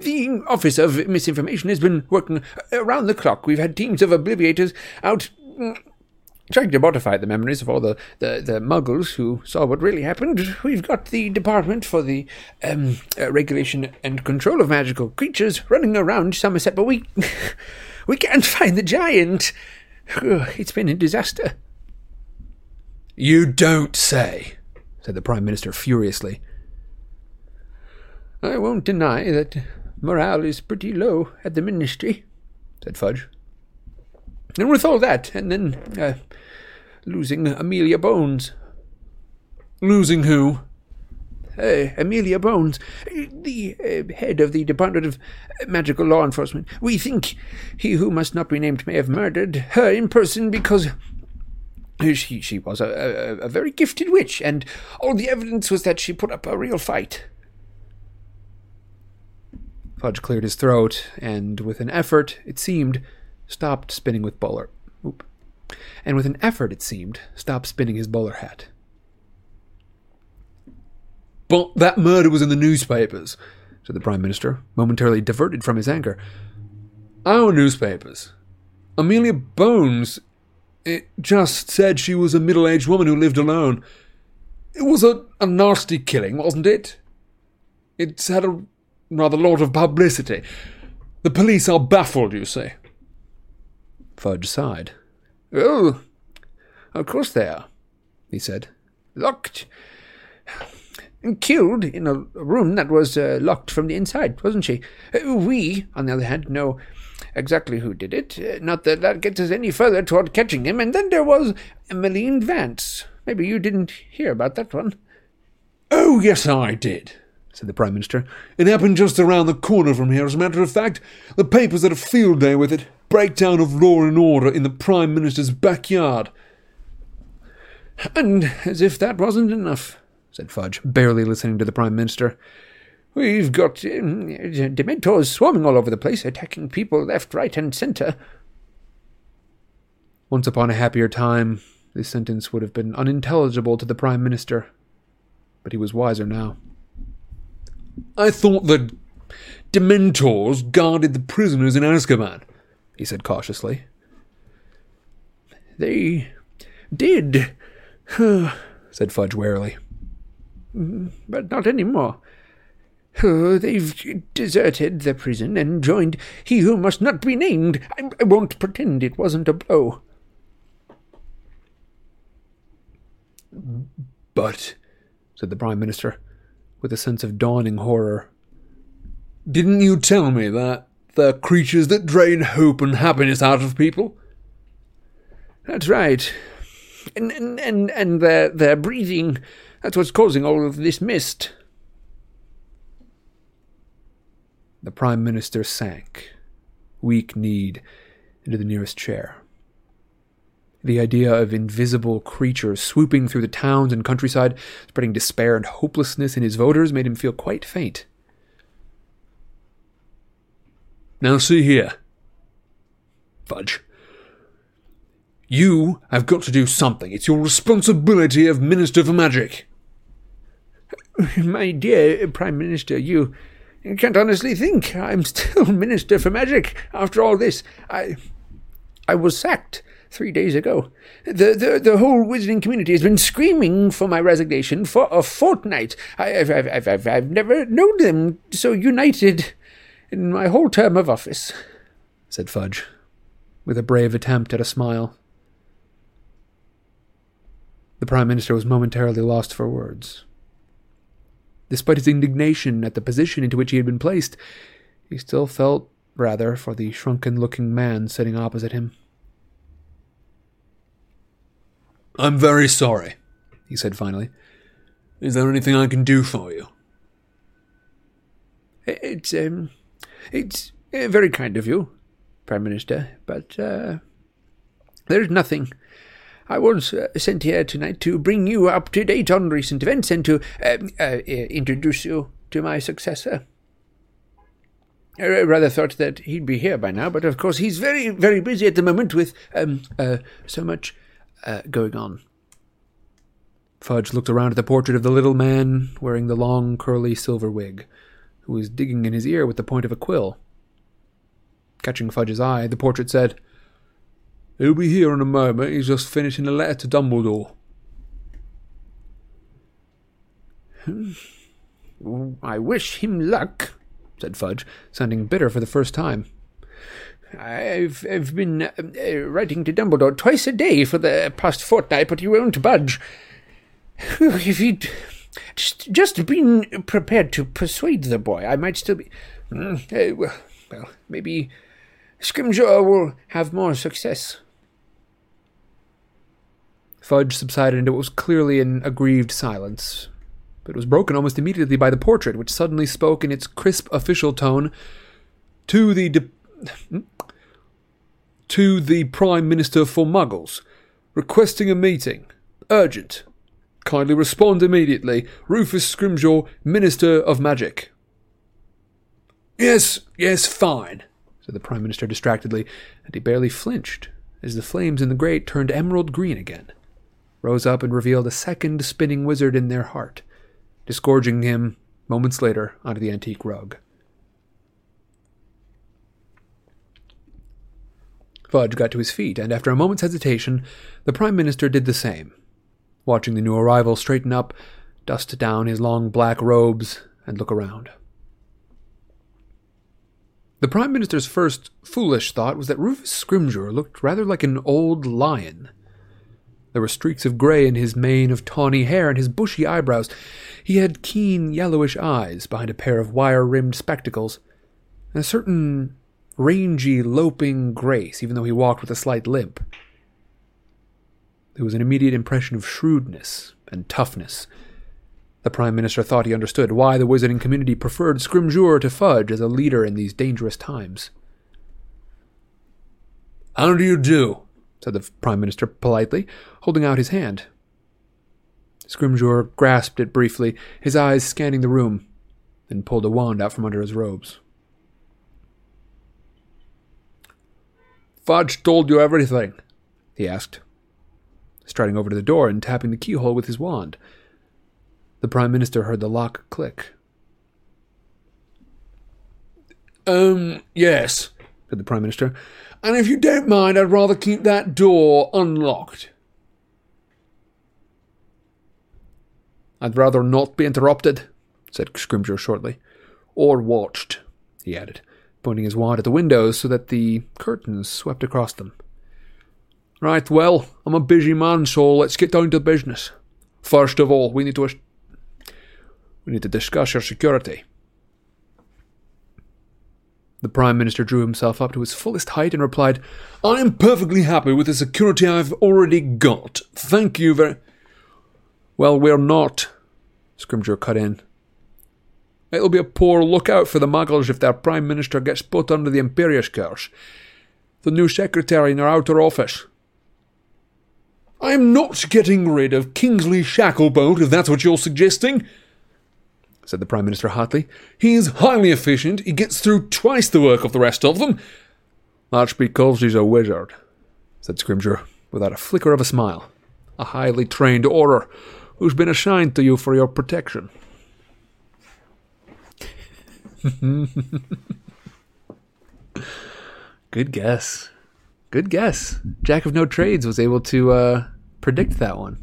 [0.00, 2.42] The Office of Misinformation has been working
[2.72, 3.46] around the clock.
[3.46, 4.74] We've had teams of obliviators
[5.04, 5.78] out mm,
[6.50, 10.02] trying to modify the memories of all the, the, the muggles who saw what really
[10.02, 10.56] happened.
[10.64, 12.26] We've got the Department for the
[12.64, 17.04] um, uh, Regulation and Control of Magical Creatures running around Somerset, but we,
[18.08, 19.52] we can't find the giant.
[20.08, 21.54] It's been a disaster.
[23.18, 24.58] You don't say,
[25.00, 26.42] said the Prime Minister furiously.
[28.42, 29.56] I won't deny that
[30.02, 32.26] morale is pretty low at the ministry,
[32.84, 33.26] said Fudge.
[34.58, 36.14] And with all that, and then uh,
[37.06, 38.52] losing Amelia Bones.
[39.80, 40.60] Losing who?
[41.58, 45.18] Uh, Amelia Bones, the uh, head of the Department of
[45.66, 46.68] Magical Law Enforcement.
[46.82, 47.34] We think
[47.78, 50.88] he who must not be named may have murdered her in person because
[52.00, 54.64] she, she was a, a, a very gifted witch, and
[55.00, 57.24] all the evidence was that she put up a real fight.
[59.98, 63.00] Fudge cleared his throat, and with an effort, it seemed,
[63.46, 64.68] stopped spinning with bowler.
[65.04, 65.24] Oop.
[66.04, 68.66] And with an effort, it seemed, stopped spinning his bowler hat.
[71.48, 73.36] But that murder was in the newspapers,
[73.84, 76.18] said the Prime Minister, momentarily diverted from his anger.
[77.24, 78.32] Our newspapers.
[78.98, 80.20] Amelia Bones
[80.86, 83.82] it just said she was a middle aged woman who lived alone.
[84.72, 86.98] It was a, a nasty killing, wasn't it?
[87.98, 88.60] It's had a
[89.10, 90.42] rather lot of publicity.
[91.22, 92.68] The police are baffled, you see.
[94.16, 94.92] Fudge sighed.
[95.52, 96.02] Oh,
[96.94, 97.66] of course they are,
[98.30, 98.68] he said.
[99.16, 99.66] Locked.
[101.22, 104.82] And killed in a room that was uh, locked from the inside, wasn't she?
[105.12, 106.78] Uh, we, on the other hand, know
[107.36, 108.38] exactly who did it.
[108.38, 110.80] Uh, not that that gets us any further toward catching him.
[110.80, 111.54] And then there was
[111.90, 113.04] Emmeline Vance.
[113.26, 114.94] Maybe you didn't hear about that one.
[115.90, 117.12] Oh, yes, I did,
[117.52, 118.24] said the Prime Minister.
[118.58, 121.00] It happened just around the corner from here, as a matter of fact.
[121.36, 122.86] The papers had a field day with it.
[123.08, 126.30] Breakdown of law and order in the Prime Minister's backyard.
[128.16, 129.98] And as if that wasn't enough,
[130.32, 132.36] said Fudge, barely listening to the Prime Minister.
[133.16, 138.14] We've got um, Dementors swarming all over the place, attacking people left, right, and centre.
[140.28, 141.62] Once upon a happier time,
[141.96, 144.66] This sentence would have been unintelligible to the Prime Minister,
[145.62, 146.58] but he was wiser now.
[148.18, 148.94] I thought that
[149.72, 152.42] Dementors guarded the prisoners in Azkaban,
[152.98, 153.84] he said cautiously.
[155.78, 156.32] They
[156.94, 157.56] did,
[158.90, 159.78] said Fudge warily.
[160.74, 162.20] But not any more.
[163.22, 167.80] Oh, they've deserted the prison and joined he who must not be named.
[167.98, 170.02] I, I won't pretend it wasn't a blow.
[174.34, 174.74] But,
[175.34, 176.20] said the Prime Minister,
[176.82, 178.28] with a sense of dawning horror,
[179.50, 184.16] didn't you tell me that they're creatures that drain hope and happiness out of people?
[185.66, 186.32] That's right.
[187.14, 189.38] And and and, and their their breathing
[189.82, 191.52] that's what's causing all of this mist.
[194.86, 196.30] The Prime Minister sank,
[197.02, 197.82] weak kneed,
[198.44, 199.38] into the nearest chair.
[200.84, 204.56] The idea of invisible creatures swooping through the towns and countryside,
[204.86, 208.06] spreading despair and hopelessness in his voters, made him feel quite faint.
[211.20, 211.94] Now, see here.
[213.44, 213.80] Fudge.
[215.48, 217.10] You have got to do something.
[217.10, 219.66] It's your responsibility of Minister for Magic.
[221.36, 223.34] My dear Prime Minister, you
[223.94, 227.62] can't honestly think I'm still Minister for Magic after all this.
[227.88, 228.16] I
[229.08, 230.90] I was sacked three days ago.
[231.24, 235.96] The, the, the whole wizarding community has been screaming for my resignation for a fortnight.
[236.18, 239.52] I, have I've, I've, I've never known them so united
[240.10, 241.52] in my whole term of office,
[242.28, 242.84] said Fudge,
[243.64, 245.16] with a brave attempt at a smile.
[247.98, 250.24] The Prime Minister was momentarily lost for words.
[251.68, 254.36] Despite his indignation at the position into which he had been placed,
[255.10, 258.92] he still felt rather for the shrunken looking man sitting opposite him.
[262.18, 263.14] I'm very sorry,
[263.68, 264.30] he said finally.
[265.20, 266.68] Is there anything I can do for you?
[268.86, 269.70] It's, um,
[270.30, 271.90] it's uh, very kind of you,
[272.46, 273.98] Prime Minister, but, uh,
[275.06, 275.72] there's nothing.
[276.48, 280.10] I was uh, sent here tonight to bring you up to date on recent events
[280.10, 283.46] and to um, uh, introduce you to my successor.
[285.18, 288.40] I rather thought that he'd be here by now, but of course he's very, very
[288.40, 290.94] busy at the moment with um, uh, so much
[291.44, 292.20] uh, going on.
[293.80, 297.50] Fudge looked around at the portrait of the little man wearing the long, curly silver
[297.50, 297.86] wig,
[298.40, 300.36] who was digging in his ear with the point of a quill.
[301.82, 303.36] Catching Fudge's eye, the portrait said,
[304.58, 305.72] He'll be here in a moment.
[305.72, 307.52] He's just finishing a letter to Dumbledore.
[312.42, 313.74] I wish him luck,
[314.20, 316.26] said Fudge, sounding bitter for the first time.
[317.36, 318.72] I've, I've been uh,
[319.28, 323.00] writing to Dumbledore twice a day for the past fortnight, but he won't budge.
[323.98, 324.88] if he'd
[325.54, 329.10] just, just been prepared to persuade the boy, I might still be.
[329.52, 329.78] Uh,
[330.14, 331.50] well, maybe
[332.20, 334.38] Scrimgeour will have more success.
[337.06, 340.08] Fudge subsided into what was clearly an aggrieved silence,
[340.64, 343.88] but it was broken almost immediately by the portrait, which suddenly spoke in its crisp
[343.92, 344.72] official tone
[345.68, 346.28] to the de-
[346.88, 346.98] hmm?
[348.48, 350.62] to the Prime Minister for Muggles,
[351.14, 352.26] requesting a meeting.
[352.70, 353.22] Urgent.
[353.84, 355.28] Kindly respond immediately.
[355.46, 357.92] Rufus Scrimgeour, Minister of Magic.
[359.56, 361.04] Yes, yes, fine,
[361.40, 362.66] said the Prime Minister distractedly,
[363.04, 364.08] and he barely flinched
[364.42, 366.72] as the flames in the grate turned emerald green again
[367.42, 370.22] rose up and revealed a second spinning wizard in their heart,
[370.86, 371.76] disgorging him
[372.08, 373.76] moments later onto the antique rug.
[378.48, 380.64] Fudge got to his feet, and after a moment's hesitation,
[381.04, 382.32] the Prime Minister did the same,
[383.04, 384.54] watching the new arrival straighten up,
[385.04, 387.90] dust down his long black robes, and look around.
[390.60, 395.04] The Prime Minister's first foolish thought was that Rufus Scrimgeour looked rather like an old
[395.04, 395.68] lion
[396.76, 400.10] there were streaks of gray in his mane of tawny hair and his bushy eyebrows.
[400.62, 404.40] He had keen yellowish eyes behind a pair of wire rimmed spectacles,
[405.14, 405.96] and a certain
[406.36, 409.64] rangy, loping grace, even though he walked with a slight limp.
[411.54, 414.46] There was an immediate impression of shrewdness and toughness.
[415.44, 419.40] The Prime Minister thought he understood why the wizarding community preferred Scrimgeour to Fudge as
[419.40, 421.08] a leader in these dangerous times.
[423.56, 424.45] How do you do?
[424.86, 426.28] Said the Prime Minister politely,
[426.60, 427.46] holding out his hand.
[428.86, 432.06] Scrimgeour grasped it briefly, his eyes scanning the room,
[432.68, 434.38] then pulled a wand out from under his robes.
[438.24, 439.54] Fudge told you everything?
[440.14, 440.60] he asked.
[441.64, 443.96] striding over to the door and tapping the keyhole with his wand.
[445.20, 446.92] The Prime Minister heard the lock click.
[450.06, 451.30] Um, yes,
[451.68, 452.34] said the Prime Minister.
[452.86, 456.10] And if you don't mind, I'd rather keep that door unlocked.
[459.80, 461.22] I'd rather not be interrupted,
[461.72, 462.78] said Scrimgeour shortly.
[463.34, 464.20] Or watched,
[464.62, 465.00] he added,
[465.42, 468.72] pointing his wand at the windows so that the curtains swept across them.
[470.00, 473.10] Right, well, I'm a busy man, so let's get down to business.
[473.62, 474.68] First of all, we need to
[476.24, 477.64] we need to discuss your security.
[480.42, 483.00] The Prime Minister drew himself up to his fullest height and replied,
[483.42, 486.60] I am perfectly happy with the security I've already got.
[486.74, 487.56] Thank you very.
[488.76, 489.70] Well, we're not,
[490.38, 491.20] Scrimgeour cut in.
[492.52, 495.90] It'll be a poor lookout for the Muggles if their Prime Minister gets put under
[495.90, 496.90] the Imperius curse.
[497.82, 499.66] The new secretary in our outer office.
[501.40, 505.46] I am not getting rid of Kingsley Shacklebolt, if that's what you're suggesting,
[506.66, 507.66] said the Prime Minister hotly.
[507.96, 509.20] He is highly efficient.
[509.20, 511.38] He gets through twice the work of the rest of them.
[512.30, 513.72] That's because he's a wizard,
[514.40, 516.50] said Scrimgeour, without a flicker of a smile.
[516.98, 518.26] A highly trained Auror
[518.78, 520.70] who's been assigned to you for your protection.
[527.10, 527.90] Good guess.
[528.50, 529.20] Good guess.
[529.42, 531.26] Jack of no trades was able to uh,
[531.60, 532.42] predict that one.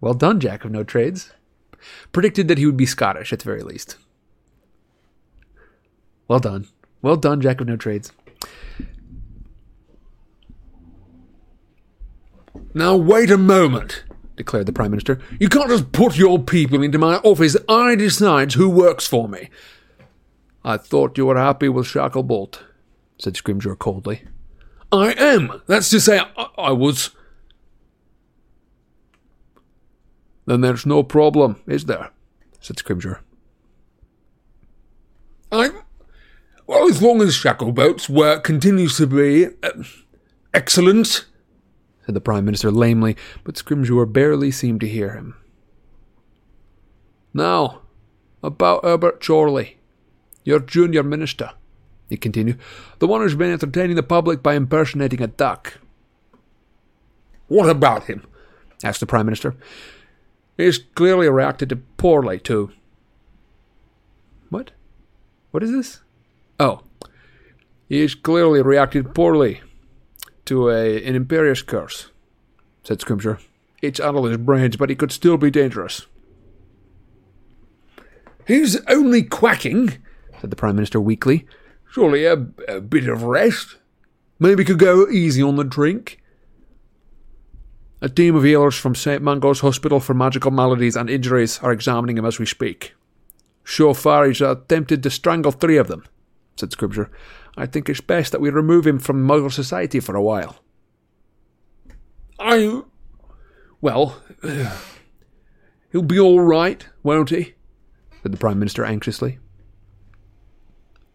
[0.00, 1.32] Well done, Jack of no trades.
[2.12, 3.96] Predicted that he would be Scottish at the very least.
[6.28, 6.68] Well done.
[7.02, 8.12] Well done, Jack of no trades.
[12.72, 14.04] Now, wait a moment,
[14.36, 15.20] declared the Prime Minister.
[15.38, 17.56] You can't just put your people into my office.
[17.68, 19.50] I decide who works for me.
[20.64, 22.60] I thought you were happy with Shacklebolt,
[23.18, 24.22] said Scrimgeour coldly.
[24.90, 25.62] I am.
[25.66, 27.10] That's to say, I, I was.
[30.46, 32.10] Then there's no problem, is there?
[32.60, 33.18] said Scrimgeour.
[35.52, 35.70] I.
[36.66, 39.46] Well, as long as Shacklebolt's work continues to be.
[39.62, 39.84] Uh,
[40.52, 41.26] excellent,
[42.06, 45.36] said the Prime Minister lamely, but Scrimgeour barely seemed to hear him.
[47.32, 47.82] Now,
[48.42, 49.78] about Herbert Chorley,
[50.44, 51.50] your junior minister,
[52.08, 52.58] he continued,
[52.98, 55.74] the one who's been entertaining the public by impersonating a duck.
[57.48, 58.26] What about him?
[58.82, 59.54] asked the Prime Minister.
[60.56, 62.70] He's clearly reacted poorly to.
[64.50, 64.70] What?
[65.50, 66.00] What is this?
[66.60, 66.82] Oh.
[67.88, 69.60] He's clearly reacted poorly
[70.46, 72.10] to a, an Imperius curse,
[72.82, 73.40] said Scrimgeour.
[73.82, 76.06] It's out of his brains, but he could still be dangerous.
[78.46, 79.98] He's only quacking,
[80.40, 81.46] said the Prime Minister weakly.
[81.90, 83.76] Surely a, a bit of rest.
[84.38, 86.20] Maybe could go easy on the drink.
[88.04, 89.22] A team of healers from St.
[89.22, 92.94] Mungo's Hospital for Magical Maladies and Injuries are examining him as we speak.
[93.64, 96.04] So far, he's attempted to strangle three of them,
[96.54, 97.08] said Scrimgeour.
[97.56, 100.56] I think it's best that we remove him from Muggle society for a while.
[102.38, 102.82] I.
[103.80, 104.20] Well,
[105.90, 107.54] he'll be all right, won't he?
[108.22, 109.38] said the Prime Minister anxiously.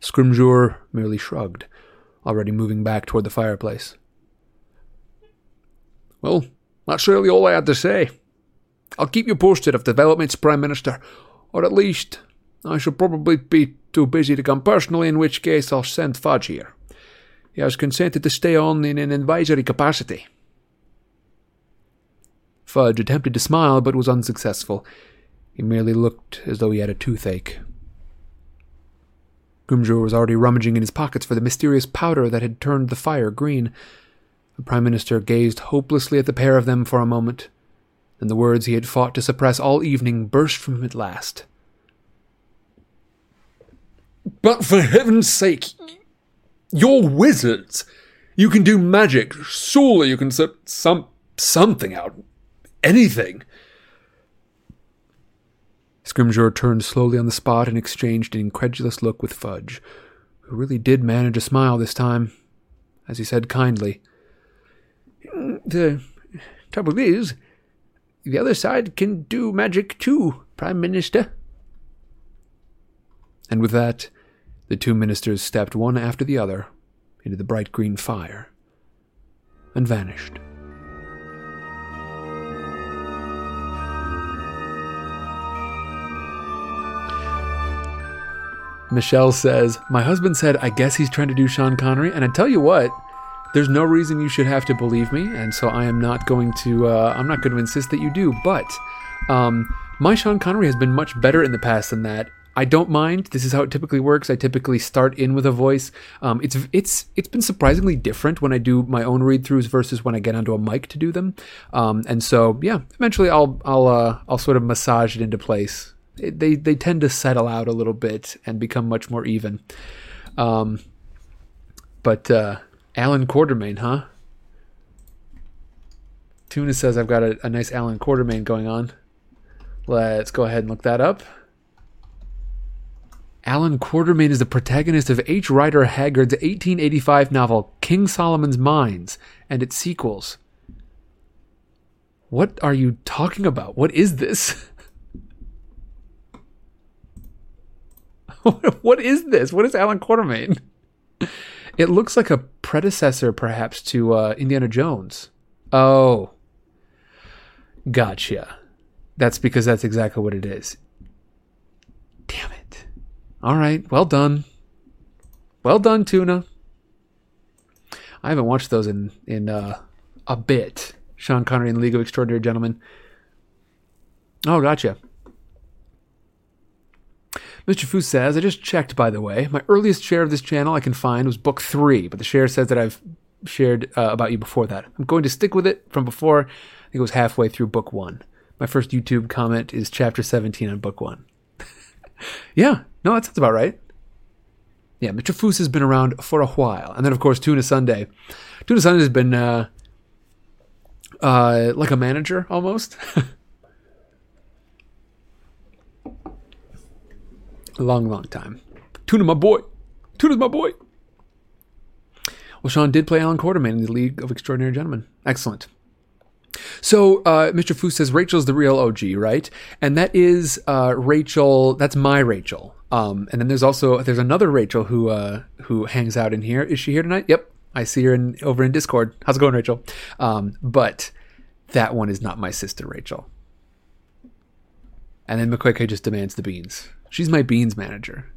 [0.02, 1.66] Scrimgeour merely shrugged,
[2.26, 3.96] already moving back toward the fireplace.
[6.24, 6.46] Well,
[6.90, 8.10] that's really all I had to say.
[8.98, 11.00] I'll keep you posted of developments, Prime Minister,
[11.54, 12.20] or at least
[12.66, 16.48] I shall probably be too busy to come personally, in which case I'll send Fudge
[16.48, 16.74] here.
[17.54, 20.28] He has consented to stay on in an advisory capacity.
[22.66, 24.86] Fudge attempted to smile, but was unsuccessful.
[25.54, 27.60] He merely looked as though he had a toothache.
[29.68, 32.96] Scrimgeour was already rummaging in his pockets for the mysterious powder that had turned the
[32.96, 33.72] fire green.
[34.60, 37.48] The Prime Minister gazed hopelessly at the pair of them for a moment.
[38.18, 41.46] Then the words he had fought to suppress all evening burst from him at last.
[44.42, 45.68] But for heaven's sake,
[46.74, 47.86] you're wizards.
[48.36, 49.34] You can do magic.
[49.34, 51.08] Surely you can sort some
[51.38, 52.22] something out.
[52.84, 53.44] Anything.
[56.04, 59.82] Scrimgeour turned slowly on the spot and exchanged an incredulous look with Fudge,
[60.42, 62.34] who really did manage a smile this time,
[63.08, 64.02] as he said kindly,
[65.24, 66.02] The
[66.72, 67.36] trouble is,
[68.24, 71.34] the other side can do magic too, Prime Minister.
[73.50, 74.10] And with that,
[74.68, 76.68] the two ministers stepped one after the other
[77.24, 78.50] into the bright green fire
[79.76, 80.40] and vanished.
[88.92, 92.12] Michelle says, My husband said, I guess he's trying to do Sean Connery.
[92.12, 92.92] And I tell you what,
[93.54, 96.54] There's no reason you should have to believe me, and so I am not going
[96.64, 96.88] to.
[96.88, 98.34] Uh, I'm not going to insist that you do.
[98.44, 98.72] But
[99.28, 102.30] um, my Sean Connery has been much better in the past than that.
[102.56, 103.28] I don't mind.
[103.28, 104.30] This is how it typically works.
[104.30, 105.92] I typically start in with a voice.
[106.22, 110.04] Um, it's it's it's been surprisingly different when I do my own read throughs versus
[110.04, 111.36] when I get onto a mic to do them.
[111.74, 115.94] Um, and so yeah, eventually I'll I'll uh, I'll sort of massage it into place.
[116.18, 119.62] It, they they tend to settle out a little bit and become much more even.
[120.38, 120.82] Um,
[122.04, 122.60] but uh,
[122.96, 124.06] Allan Quatermain, huh?
[126.50, 128.92] Tuna says I've got a, a nice Allan Quatermain going on.
[129.88, 131.22] Let's go ahead and look that up.
[133.46, 135.50] Allan Quatermain is the protagonist of H.
[135.50, 139.18] Rider Haggard's 1885 novel King Solomon's Mines
[139.50, 140.38] and its sequels.
[142.30, 143.78] What are you talking about?
[143.78, 144.70] What is this?
[148.82, 149.52] what is this?
[149.52, 150.60] What is Allan Quatermain?
[151.80, 155.30] It looks like a predecessor, perhaps, to uh, Indiana Jones.
[155.72, 156.32] Oh.
[157.90, 158.58] Gotcha.
[159.16, 160.76] That's because that's exactly what it is.
[162.28, 162.86] Damn it.
[163.42, 163.90] All right.
[163.90, 164.44] Well done.
[165.64, 166.44] Well done, Tuna.
[168.22, 169.80] I haven't watched those in, in uh,
[170.28, 170.92] a bit.
[171.16, 172.82] Sean Connery in League of Extraordinary Gentlemen.
[174.46, 174.98] Oh, gotcha.
[177.70, 177.86] Mr.
[177.86, 179.48] Fu says, I just checked, by the way.
[179.52, 182.48] My earliest share of this channel I can find was book three, but the share
[182.48, 183.00] says that I've
[183.46, 184.86] shared uh, about you before that.
[184.98, 186.40] I'm going to stick with it from before.
[186.40, 188.24] I think it was halfway through book one.
[188.60, 191.26] My first YouTube comment is chapter 17 on book one.
[192.56, 193.80] yeah, no, that sounds about right.
[195.00, 195.32] Yeah, Mr.
[195.32, 196.92] Foos has been around for a while.
[196.94, 198.08] And then, of course, Tuna Sunday.
[198.66, 199.68] Tuna Sunday has been uh,
[201.22, 202.98] uh, like a manager almost.
[207.84, 208.62] long, long time.
[209.08, 209.60] Tuna, my boy.
[210.18, 210.72] Tuna's my boy.
[212.62, 215.08] Well, Sean did play Allan Quatermain in the League of Extraordinary Gentlemen.
[215.26, 215.68] Excellent.
[216.82, 217.76] So, uh, Mr.
[217.76, 219.50] Fu says Rachel's the real OG, right?
[219.82, 221.76] And that is uh, Rachel.
[221.76, 222.76] That's my Rachel.
[222.92, 226.64] Um, and then there's also there's another Rachel who uh, who hangs out in here.
[226.64, 227.26] Is she here tonight?
[227.28, 229.16] Yep, I see her in over in Discord.
[229.26, 229.84] How's it going, Rachel?
[230.20, 231.12] Um, but
[231.70, 233.28] that one is not my sister, Rachel.
[235.28, 236.90] And then McQuack just demands the beans.
[237.10, 238.32] She's my beans manager.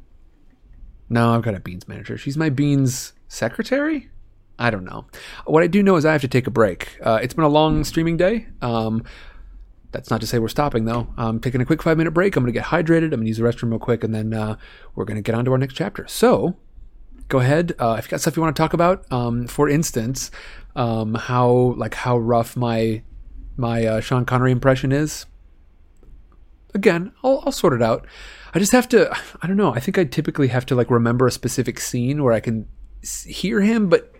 [1.09, 2.17] No, I've got a beans manager.
[2.17, 4.09] She's my beans secretary.
[4.57, 5.05] I don't know.
[5.45, 6.97] What I do know is I have to take a break.
[7.01, 8.47] Uh, it's been a long streaming day.
[8.61, 9.03] Um,
[9.91, 11.07] that's not to say we're stopping though.
[11.17, 12.35] I'm taking a quick five minute break.
[12.35, 13.05] I'm going to get hydrated.
[13.05, 14.57] I'm going to use the restroom real quick, and then uh,
[14.95, 16.07] we're going to get on to our next chapter.
[16.07, 16.57] So
[17.29, 17.73] go ahead.
[17.79, 20.31] Uh, if you got stuff you want to talk about, um, for instance,
[20.75, 23.03] um, how like how rough my
[23.55, 25.25] my uh, Sean Connery impression is.
[26.73, 28.05] Again, I'll, I'll sort it out.
[28.53, 29.15] I just have to.
[29.41, 29.73] I don't know.
[29.73, 32.67] I think I typically have to like remember a specific scene where I can
[33.25, 34.13] hear him, but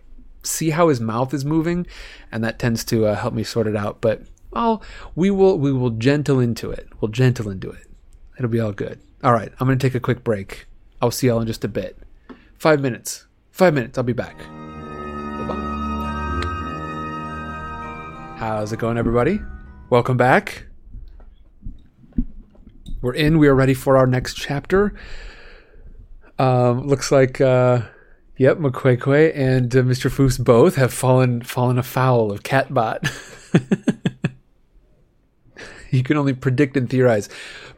[0.44, 1.88] see how his mouth is moving,
[2.32, 4.02] and that tends to uh, help me sort it out.
[4.02, 4.84] But well,
[5.16, 6.90] we will we will gentle into it.
[7.00, 7.88] We'll gentle into it.
[8.38, 9.00] It'll be all good.
[9.24, 10.66] All right, I'm gonna take a quick break.
[11.02, 11.98] I'll see y'all in just a bit.
[12.58, 13.28] Five minutes.
[13.52, 13.98] Five minutes.
[13.98, 14.38] I'll be back.
[14.38, 15.70] Bye-bye.
[18.38, 19.40] How's it going, everybody?
[19.90, 20.66] Welcome back.
[23.04, 23.38] We're in.
[23.38, 24.94] We are ready for our next chapter.
[26.40, 27.82] Um, looks like uh,
[28.38, 30.10] Yep, McQuaquay and uh, Mr.
[30.10, 33.04] Foose both have fallen fallen afoul of Catbot.
[35.92, 37.28] you can only predict and theorize,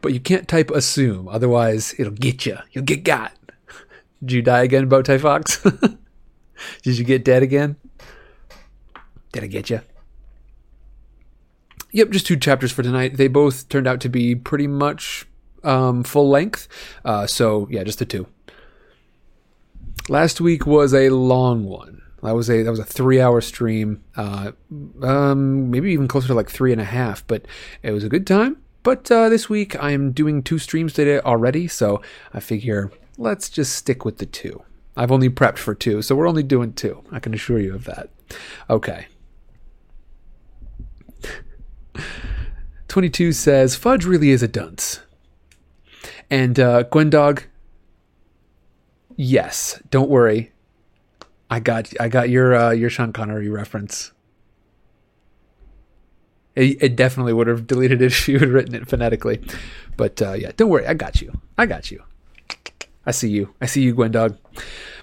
[0.00, 1.26] but you can't type assume.
[1.26, 2.58] Otherwise, it'll get you.
[2.70, 3.32] You'll get got.
[4.20, 5.60] Did you die again, Bowtie Fox?
[6.82, 7.74] Did you get dead again?
[9.32, 9.80] Did I get you?
[11.96, 13.16] Yep, just two chapters for tonight.
[13.16, 15.26] They both turned out to be pretty much
[15.64, 16.68] um, full length.
[17.06, 18.26] Uh, so yeah, just the two.
[20.10, 22.02] Last week was a long one.
[22.22, 24.52] That was a that was a three hour stream, uh,
[25.00, 27.26] um, maybe even closer to like three and a half.
[27.26, 27.46] But
[27.82, 28.58] it was a good time.
[28.82, 32.02] But uh, this week I am doing two streams today already, so
[32.34, 34.62] I figure let's just stick with the two.
[34.98, 37.04] I've only prepped for two, so we're only doing two.
[37.10, 38.10] I can assure you of that.
[38.68, 39.06] Okay.
[42.96, 45.00] 22 says, Fudge really is a dunce.
[46.30, 47.42] And uh, Gwendog,
[49.16, 50.52] Yes, don't worry.
[51.50, 54.12] I got I got your uh, your Sean Connery reference.
[56.54, 59.42] It, it, definitely would have deleted it if you had written it phonetically,
[59.98, 60.86] but uh, yeah, don't worry.
[60.86, 61.38] I got you.
[61.58, 62.02] I got you.
[63.04, 63.52] I see you.
[63.60, 64.38] I see you, Gwendog.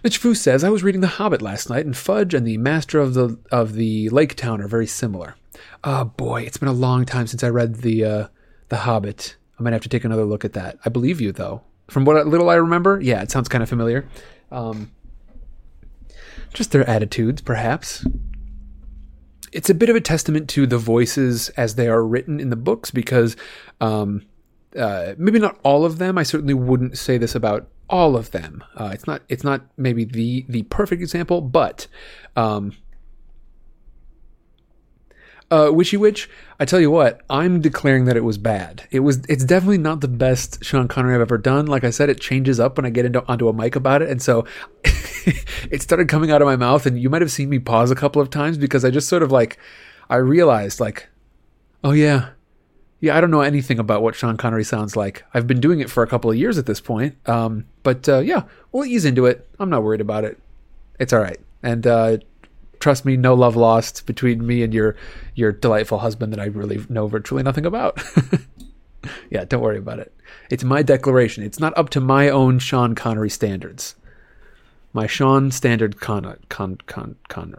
[0.03, 2.99] Mitch Fu says I was reading The Hobbit last night, and Fudge and the Master
[2.99, 5.35] of the of the Lake Town are very similar.
[5.83, 8.27] Oh boy, it's been a long time since I read the uh,
[8.69, 9.35] the Hobbit.
[9.59, 10.77] I might have to take another look at that.
[10.85, 11.61] I believe you though.
[11.89, 14.07] From what little I remember, yeah, it sounds kind of familiar.
[14.51, 14.91] Um,
[16.53, 18.05] just their attitudes, perhaps.
[19.51, 22.55] It's a bit of a testament to the voices as they are written in the
[22.55, 23.35] books because
[23.81, 24.25] um,
[24.77, 26.17] uh, maybe not all of them.
[26.17, 28.63] I certainly wouldn't say this about all of them.
[28.75, 29.21] Uh, it's not.
[29.29, 31.87] It's not maybe the the perfect example, but
[32.35, 32.73] um,
[35.53, 36.29] uh, Wishy Witch,
[36.59, 38.87] I tell you what, I'm declaring that it was bad.
[38.89, 39.23] It was.
[39.29, 41.67] It's definitely not the best Sean Connery I've ever done.
[41.67, 44.09] Like I said, it changes up when I get into onto a mic about it,
[44.09, 44.45] and so
[44.83, 46.87] it started coming out of my mouth.
[46.87, 49.21] And you might have seen me pause a couple of times because I just sort
[49.21, 49.59] of like,
[50.09, 51.07] I realized like,
[51.83, 52.29] oh yeah,
[52.99, 55.23] yeah, I don't know anything about what Sean Connery sounds like.
[55.35, 57.15] I've been doing it for a couple of years at this point.
[57.29, 59.47] Um, but uh, yeah, we'll ease into it.
[59.59, 60.39] I'm not worried about it.
[60.99, 61.39] It's all right.
[61.61, 62.17] And uh,
[62.83, 64.97] trust me, no love lost between me and your
[65.35, 68.03] your delightful husband that I really know virtually nothing about.
[69.29, 70.13] yeah, don't worry about it.
[70.49, 71.45] It's my declaration.
[71.45, 73.95] It's not up to my own Sean Connery standards.
[74.91, 77.55] My Sean standard con con con con.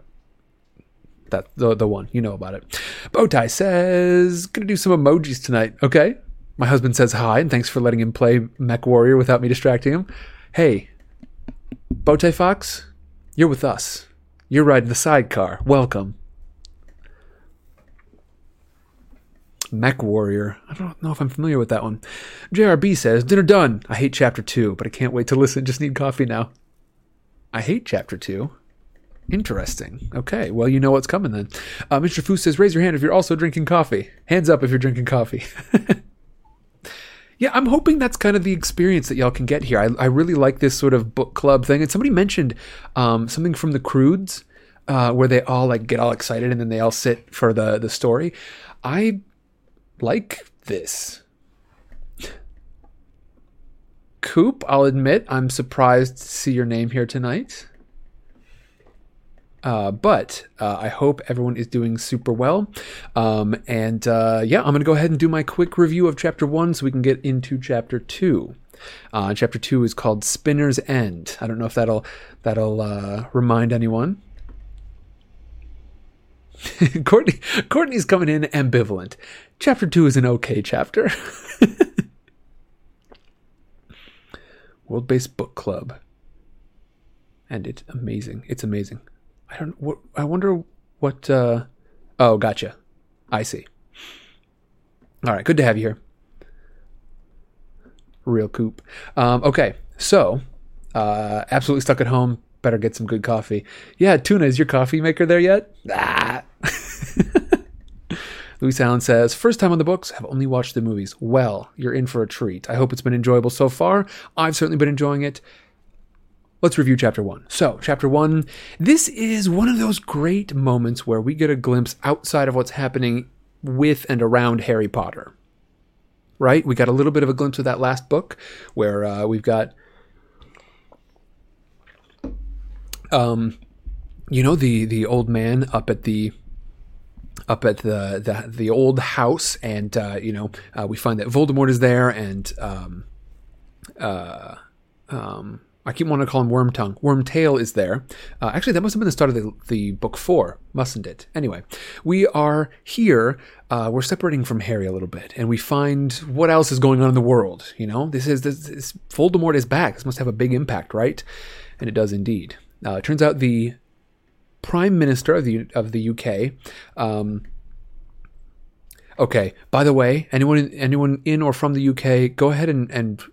[1.31, 2.79] That the the one you know about it.
[3.11, 5.73] Bowtie says gonna do some emojis tonight.
[5.81, 6.17] Okay.
[6.57, 9.91] My husband says hi and thanks for letting him play Mech Warrior without me distracting
[9.91, 10.07] him.
[10.53, 10.89] Hey,
[11.91, 12.85] Bowtie Fox,
[13.35, 14.05] you're with us.
[14.55, 15.59] You're riding the sidecar.
[15.65, 16.15] Welcome.
[19.69, 20.55] Mech Warrior.
[20.69, 21.99] I don't know if I'm familiar with that one.
[22.53, 23.83] JRB says, Dinner done.
[23.89, 25.65] I hate chapter two, but I can't wait to listen.
[25.65, 26.51] Just need coffee now.
[27.51, 28.51] I hate chapter two.
[29.29, 30.09] Interesting.
[30.15, 31.49] Okay, well, you know what's coming then.
[31.91, 32.23] Uh, Mr.
[32.23, 34.09] Fu says, raise your hand if you're also drinking coffee.
[34.27, 35.43] Hands up if you're drinking coffee.
[37.37, 39.79] yeah, I'm hoping that's kind of the experience that y'all can get here.
[39.79, 41.81] I, I really like this sort of book club thing.
[41.81, 42.55] And somebody mentioned
[42.95, 44.45] um, something from the Croods
[44.87, 47.77] uh, where they all like get all excited and then they all sit for the
[47.77, 48.33] the story.
[48.83, 49.19] I
[50.01, 51.23] like this.
[54.21, 57.67] Coop, I'll admit, I'm surprised to see your name here tonight.
[59.65, 62.71] Uh, but uh, I hope everyone is doing super well.
[63.15, 66.15] Um, and uh, yeah, I'm going to go ahead and do my quick review of
[66.15, 68.55] chapter one so we can get into chapter two.
[69.11, 71.35] Uh, chapter two is called Spinner's End.
[71.41, 72.05] I don't know if that'll
[72.43, 74.21] that'll uh, remind anyone.
[77.05, 77.39] Courtney,
[77.69, 79.15] Courtney's coming in ambivalent.
[79.59, 81.09] Chapter two is an okay chapter.
[84.87, 85.97] World Based Book Club,
[87.49, 88.43] and it's amazing.
[88.47, 88.99] It's amazing.
[89.55, 89.81] I don't.
[89.81, 90.63] What, I wonder
[90.99, 91.29] what.
[91.29, 91.65] Uh,
[92.19, 92.75] oh, gotcha.
[93.31, 93.65] I see.
[95.25, 95.97] All right, good to have you here.
[98.25, 98.81] Real coop.
[99.15, 100.41] Um, okay, so
[100.93, 102.41] uh, absolutely stuck at home.
[102.61, 103.65] Better get some good coffee.
[103.97, 104.45] Yeah, tuna.
[104.45, 105.73] Is your coffee maker there yet?
[105.91, 106.43] Ah.
[108.61, 111.15] Louis Allen says, First time on the books, have only watched the movies.
[111.19, 112.69] Well, you're in for a treat.
[112.69, 114.07] I hope it's been enjoyable so far.
[114.37, 115.41] I've certainly been enjoying it.
[116.65, 117.45] Let's review chapter one.
[117.47, 118.47] So, chapter one,
[118.79, 122.71] this is one of those great moments where we get a glimpse outside of what's
[122.71, 123.29] happening
[123.61, 125.37] with and around Harry Potter.
[126.39, 126.65] Right?
[126.65, 128.35] We got a little bit of a glimpse of that last book
[128.73, 129.75] where uh, we've got,
[133.11, 133.59] um,
[134.31, 136.31] you know, the the old man up at the
[137.47, 141.27] up at the the, the old house, and uh, you know, uh, we find that
[141.27, 143.03] Voldemort is there, and um,
[143.99, 144.55] uh,
[145.09, 146.99] um, I keep wanting to call him Wormtongue.
[147.01, 148.05] Wormtail is there.
[148.41, 151.27] Uh, actually, that must have been the start of the, the book four, mustn't it?
[151.35, 151.61] Anyway,
[152.03, 153.37] we are here.
[153.69, 157.01] Uh, we're separating from Harry a little bit, and we find what else is going
[157.01, 157.73] on in the world.
[157.77, 159.93] You know, this is this, this Voldemort is back.
[159.93, 161.23] This must have a big impact, right?
[161.79, 162.55] And it does indeed.
[162.83, 163.75] Uh, it turns out the
[164.63, 166.53] Prime Minister of the of the UK.
[166.97, 167.43] Um,
[169.19, 169.53] okay.
[169.69, 173.23] By the way, anyone anyone in or from the UK, go ahead and, and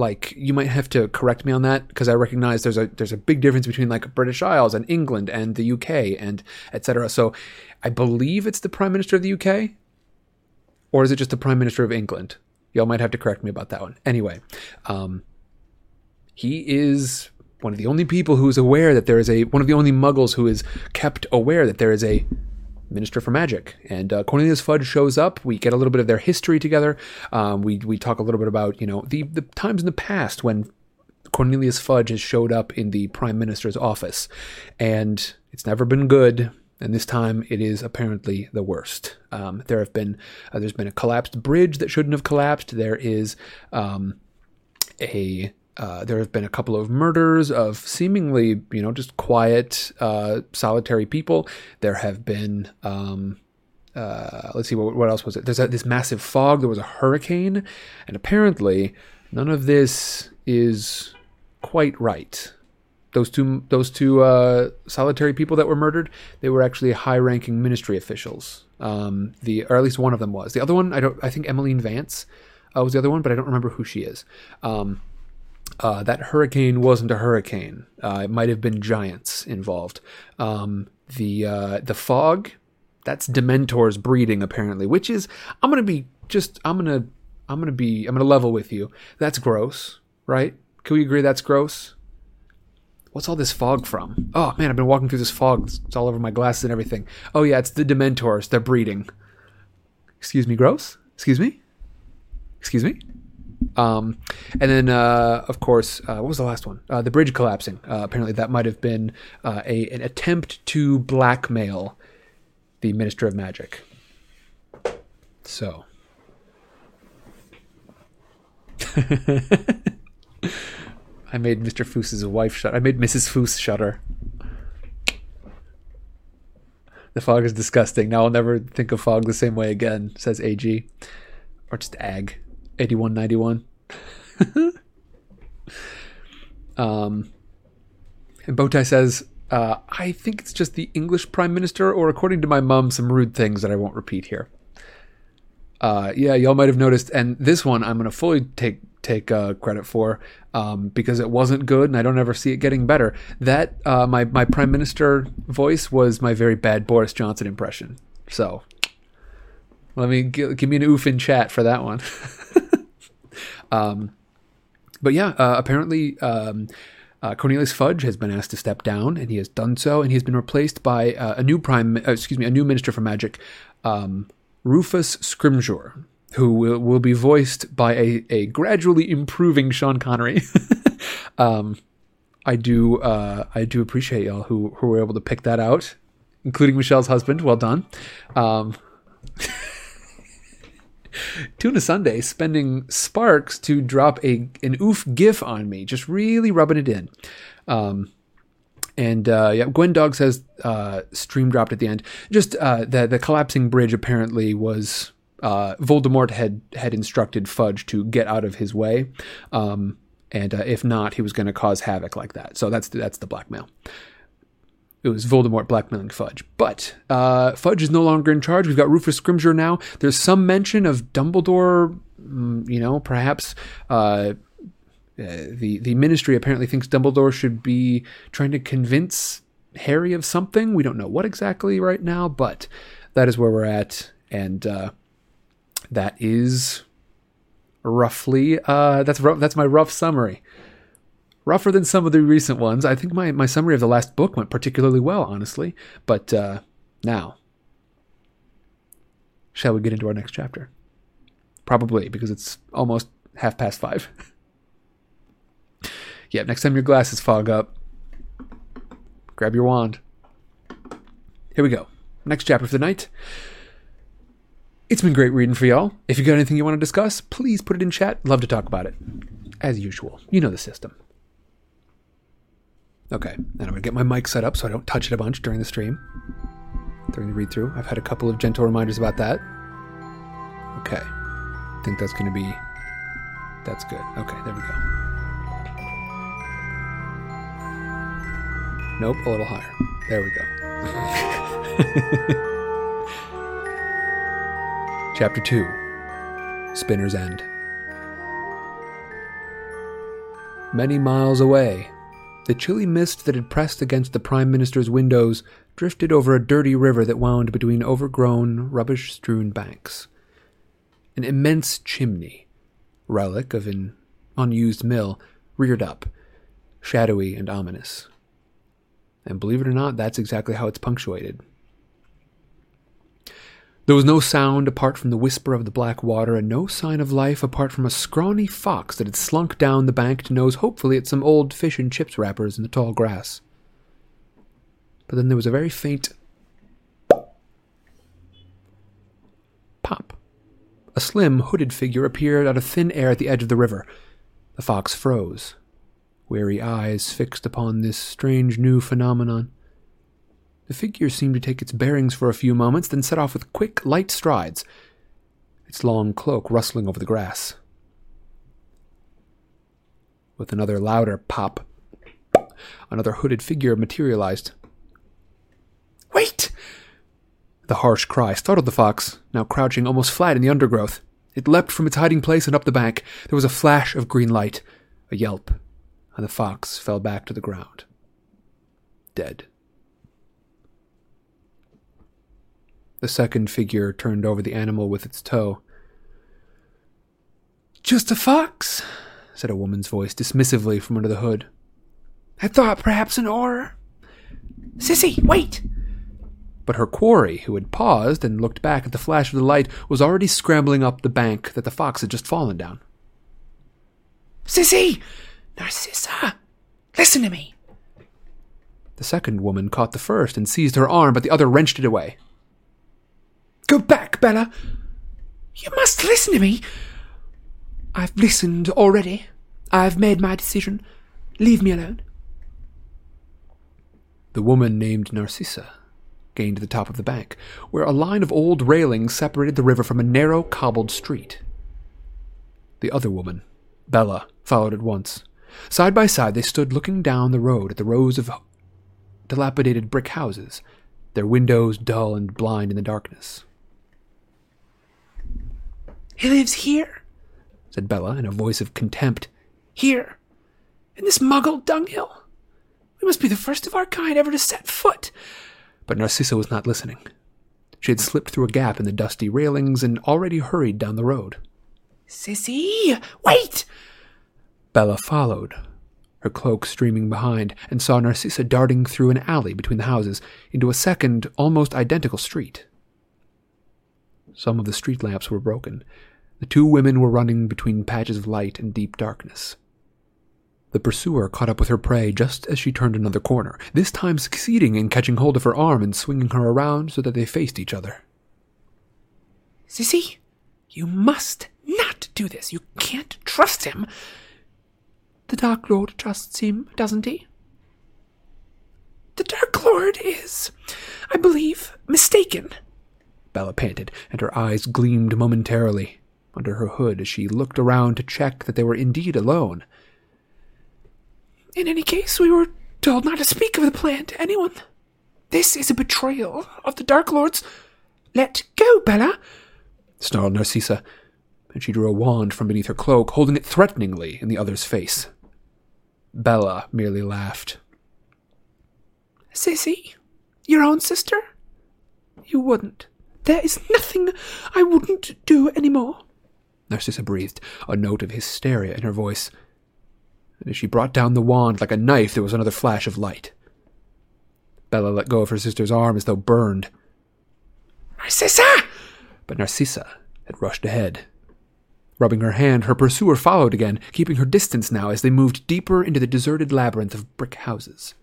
[0.00, 3.12] like you might have to correct me on that because I recognize there's a there's
[3.12, 6.42] a big difference between like British Isles and England and the UK and
[6.72, 7.08] etc.
[7.08, 7.32] So
[7.84, 9.70] I believe it's the Prime Minister of the UK,
[10.90, 12.36] or is it just the Prime Minister of England?
[12.72, 13.96] Y'all might have to correct me about that one.
[14.04, 14.40] Anyway,
[14.86, 15.22] um,
[16.34, 17.30] he is
[17.60, 19.74] one of the only people who is aware that there is a one of the
[19.74, 22.24] only Muggles who is kept aware that there is a
[22.90, 23.76] Minister for Magic.
[23.88, 25.44] And uh, Cornelius Fudge shows up.
[25.44, 26.96] We get a little bit of their history together.
[27.32, 29.92] Um, we we talk a little bit about you know the the times in the
[29.92, 30.70] past when
[31.32, 34.28] Cornelius Fudge has showed up in the Prime Minister's office,
[34.78, 36.50] and it's never been good.
[36.82, 39.18] And this time, it is apparently the worst.
[39.30, 40.16] Um, there have been
[40.52, 42.76] uh, there's been a collapsed bridge that shouldn't have collapsed.
[42.76, 43.36] There is
[43.72, 44.14] um,
[45.00, 49.92] a uh, there have been a couple of murders of seemingly, you know, just quiet,
[50.00, 51.48] uh, solitary people.
[51.80, 53.40] There have been, um,
[53.94, 55.44] uh, let's see, what, what, else was it?
[55.44, 56.60] There's a, this massive fog.
[56.60, 57.64] There was a hurricane,
[58.06, 58.94] and apparently,
[59.32, 61.14] none of this is
[61.62, 62.52] quite right.
[63.12, 66.10] those two those two uh, solitary people that were murdered,
[66.40, 68.64] they were actually high-ranking ministry officials.
[68.80, 70.52] Um, the or at least one of them was.
[70.52, 71.18] The other one, I don't.
[71.22, 72.26] I think Emmeline Vance
[72.76, 74.24] uh, was the other one, but I don't remember who she is.
[74.62, 75.00] Um,
[75.80, 77.86] uh, that hurricane wasn't a hurricane.
[78.02, 80.00] Uh, it might have been giants involved.
[80.38, 82.50] Um, the uh, the fog,
[83.04, 85.26] that's Dementors breeding apparently, which is
[85.62, 87.06] I'm gonna be just I'm gonna
[87.48, 88.90] I'm gonna be I'm gonna level with you.
[89.18, 90.54] That's gross, right?
[90.84, 91.94] Can we agree that's gross?
[93.12, 94.30] What's all this fog from?
[94.34, 95.68] Oh man, I've been walking through this fog.
[95.86, 97.06] It's all over my glasses and everything.
[97.34, 98.48] Oh yeah, it's the Dementors.
[98.48, 99.08] They're breeding.
[100.18, 100.98] Excuse me, gross.
[101.14, 101.60] Excuse me.
[102.58, 103.00] Excuse me.
[103.76, 104.18] Um,
[104.60, 106.80] and then, uh, of course, uh, what was the last one?
[106.88, 107.80] Uh, the bridge collapsing.
[107.88, 109.12] Uh, apparently, that might have been
[109.44, 111.96] uh, a an attempt to blackmail
[112.80, 113.82] the Minister of Magic.
[115.44, 115.84] So.
[121.32, 121.86] I made Mr.
[121.86, 122.74] Foos's wife shut.
[122.74, 123.28] I made Mrs.
[123.30, 124.00] Foos shudder.
[127.12, 128.08] The fog is disgusting.
[128.08, 130.88] Now I'll never think of fog the same way again, says AG.
[131.70, 132.36] Or just AG.
[132.80, 133.64] 8191.
[136.76, 137.32] um,
[138.46, 142.46] and Bowtie says, uh, I think it's just the English Prime Minister, or according to
[142.46, 144.48] my mom, some rude things that I won't repeat here.
[145.80, 149.54] Uh, yeah, y'all might have noticed, and this one I'm to fully take take uh,
[149.54, 150.20] credit for
[150.52, 153.14] um, because it wasn't good, and I don't ever see it getting better.
[153.40, 157.98] That uh, my my prime minister voice was my very bad Boris Johnson impression.
[158.28, 158.62] So
[159.96, 162.00] let me give, give me an oof in chat for that one.
[163.70, 164.12] um,
[165.02, 166.18] but yeah, uh, apparently.
[166.20, 166.68] Um,
[167.22, 170.10] uh, Cornelius Fudge has been asked to step down, and he has done so, and
[170.10, 172.92] he has been replaced by uh, a new prime, uh, excuse me, a new minister
[172.92, 173.38] for magic,
[173.84, 174.26] um,
[174.64, 176.04] Rufus Scrimgeour,
[176.34, 180.40] who will, will be voiced by a, a gradually improving Sean Connery.
[181.38, 181.76] um,
[182.46, 185.94] I do uh, I do appreciate y'all who who were able to pick that out,
[186.42, 187.42] including Michelle's husband.
[187.42, 187.84] Well done.
[191.58, 196.78] Tuna Sunday spending sparks to drop a an oof gif on me, just really rubbing
[196.78, 197.08] it in.
[197.68, 198.12] Um,
[198.96, 202.02] and uh, yeah, Gwen Dog says uh, stream dropped at the end.
[202.30, 208.04] Just uh, the the collapsing bridge apparently was uh, Voldemort had had instructed Fudge to
[208.04, 209.10] get out of his way,
[209.52, 209.96] um,
[210.32, 212.56] and uh, if not, he was going to cause havoc like that.
[212.58, 213.68] So that's that's the blackmail.
[215.02, 218.66] It was Voldemort blackmailing Fudge, but uh, Fudge is no longer in charge.
[218.66, 219.78] We've got Rufus Scrimgeour now.
[220.00, 223.54] There's some mention of Dumbledore, mm, you know, perhaps.
[223.88, 224.34] Uh,
[225.16, 229.42] the the ministry apparently thinks Dumbledore should be trying to convince
[229.76, 230.74] Harry of something.
[230.74, 232.66] We don't know what exactly right now, but
[233.14, 234.90] that is where we're at, and uh,
[235.90, 236.82] that is
[237.82, 240.42] roughly uh, that's that's my rough summary.
[241.50, 242.84] Rougher than some of the recent ones.
[242.84, 245.74] I think my, my summary of the last book went particularly well, honestly.
[246.06, 246.60] But uh,
[247.02, 247.38] now,
[249.52, 250.70] shall we get into our next chapter?
[251.66, 254.08] Probably because it's almost half past five.
[256.30, 257.74] yeah, next time your glasses fog up,
[259.34, 259.98] grab your wand.
[261.56, 261.88] Here we go.
[262.24, 263.08] Next chapter for the night.
[264.88, 265.94] It's been great reading for y'all.
[266.06, 268.24] If you got anything you want to discuss, please put it in chat.
[268.24, 268.94] Love to talk about it.
[269.60, 270.94] As usual, you know the system.
[273.12, 275.16] Okay, and I'm gonna get my mic set up so I don't touch it a
[275.16, 275.98] bunch during the stream,
[277.12, 277.72] during the read through.
[277.74, 279.40] I've had a couple of gentle reminders about that.
[280.78, 282.48] Okay, I think that's gonna be.
[283.66, 284.00] That's good.
[284.16, 284.74] Okay, there we go.
[289.00, 289.74] Nope, a little higher.
[290.08, 290.44] There we go.
[295.16, 295.66] Chapter 2
[296.74, 297.42] Spinner's End.
[300.72, 301.90] Many miles away,
[302.46, 305.42] the chilly mist that had pressed against the Prime Minister's windows
[305.76, 310.08] drifted over a dirty river that wound between overgrown, rubbish strewn banks.
[311.16, 312.46] An immense chimney,
[313.06, 313.94] relic of an
[314.36, 315.20] unused mill,
[315.56, 316.06] reared up,
[316.80, 318.08] shadowy and ominous.
[319.24, 321.40] And believe it or not, that's exactly how it's punctuated.
[323.90, 327.00] There was no sound apart from the whisper of the black water, and no sign
[327.00, 330.54] of life apart from a scrawny fox that had slunk down the bank to nose
[330.54, 333.40] hopefully at some old fish and chips wrappers in the tall grass.
[335.08, 336.10] But then there was a very faint
[339.82, 340.16] pop.
[340.94, 343.84] A slim, hooded figure appeared out of thin air at the edge of the river.
[344.54, 345.56] The fox froze,
[346.28, 349.50] weary eyes fixed upon this strange new phenomenon.
[350.70, 353.52] The figure seemed to take its bearings for a few moments, then set off with
[353.52, 354.64] quick, light strides,
[355.66, 357.54] its long cloak rustling over the grass.
[360.38, 361.66] With another louder pop,
[362.88, 364.52] another hooded figure materialized.
[366.14, 366.52] Wait!
[367.66, 371.00] The harsh cry startled the fox, now crouching almost flat in the undergrowth.
[371.34, 373.02] It leapt from its hiding place and up the bank.
[373.28, 374.62] There was a flash of green light,
[375.10, 375.50] a yelp,
[376.14, 377.86] and the fox fell back to the ground.
[379.16, 379.46] Dead.
[383.00, 385.60] The second figure turned over the animal with its toe.
[387.82, 388.82] Just a fox,
[389.34, 391.46] said a woman's voice dismissively from under the hood.
[392.42, 393.72] I thought perhaps an Auror.
[394.76, 395.62] Sissy, wait!
[396.66, 399.68] But her quarry, who had paused and looked back at the flash of the light,
[399.88, 402.80] was already scrambling up the bank that the fox had just fallen down.
[404.44, 405.00] Sissy!
[405.58, 406.36] Narcissa!
[406.98, 407.54] Listen to me!
[408.96, 411.84] The second woman caught the first and seized her arm, but the other wrenched it
[411.86, 412.18] away.
[413.70, 414.50] Go back, Bella!
[415.54, 416.60] You must listen to me!
[417.94, 419.26] I've listened already.
[419.70, 420.82] I've made my decision.
[421.38, 422.02] Leave me alone.
[424.32, 425.72] The woman named Narcissa
[426.34, 427.36] gained the top of the bank,
[427.70, 431.40] where a line of old railings separated the river from a narrow, cobbled street.
[432.80, 433.42] The other woman,
[433.86, 435.22] Bella, followed at once.
[435.68, 438.32] Side by side, they stood looking down the road at the rows of
[439.28, 440.60] dilapidated brick houses,
[441.14, 443.44] their windows dull and blind in the darkness.
[446.20, 447.00] He lives here,
[447.70, 449.28] said Bella in a voice of contempt.
[449.72, 450.18] Here,
[450.94, 452.24] in this muggle dunghill.
[453.00, 455.12] We must be the first of our kind ever to set foot.
[455.86, 456.98] But Narcissa was not listening.
[457.80, 461.06] She had slipped through a gap in the dusty railings and already hurried down the
[461.06, 461.38] road.
[462.06, 463.64] Sissy, wait!
[464.74, 465.54] Bella followed,
[466.18, 470.20] her cloak streaming behind, and saw Narcissa darting through an alley between the houses
[470.52, 472.66] into a second, almost identical street.
[474.34, 475.82] Some of the street lamps were broken.
[476.40, 479.56] The two women were running between patches of light and deep darkness.
[480.72, 484.16] The pursuer caught up with her prey just as she turned another corner, this time
[484.16, 487.58] succeeding in catching hold of her arm and swinging her around so that they faced
[487.58, 488.02] each other.
[489.68, 490.16] Sissy,
[490.70, 492.52] you must not do this.
[492.52, 493.86] You can't trust him.
[495.28, 497.26] The Dark Lord trusts him, doesn't he?
[499.16, 500.52] The Dark Lord is,
[501.12, 502.50] I believe, mistaken.
[503.32, 505.99] Bella panted, and her eyes gleamed momentarily
[506.34, 509.64] under her hood as she looked around to check that they were indeed alone.
[511.54, 512.48] In any case, we were
[512.80, 514.52] told not to speak of the plan to anyone.
[515.30, 517.42] This is a betrayal of the Dark Lords.
[518.14, 519.18] Let go, Bella,
[519.98, 520.82] snarled Narcissa,
[521.52, 524.64] and she drew a wand from beneath her cloak, holding it threateningly in the other's
[524.64, 525.08] face.
[526.12, 527.58] Bella merely laughed.
[529.32, 529.94] Sissy,
[530.46, 531.16] your own sister?
[532.26, 532.86] You wouldn't.
[533.24, 534.10] There is nothing
[534.54, 535.98] I wouldn't do any more.
[536.70, 539.30] Narcissa breathed, a note of hysteria in her voice.
[540.38, 542.96] And as she brought down the wand like a knife, there was another flash of
[542.96, 543.32] light.
[544.70, 546.70] Bella let go of her sister's arm as though burned.
[547.98, 548.62] Narcissa!
[549.26, 549.86] But Narcissa
[550.24, 551.00] had rushed ahead.
[551.98, 555.82] Rubbing her hand, her pursuer followed again, keeping her distance now as they moved deeper
[555.82, 557.94] into the deserted labyrinth of brick houses.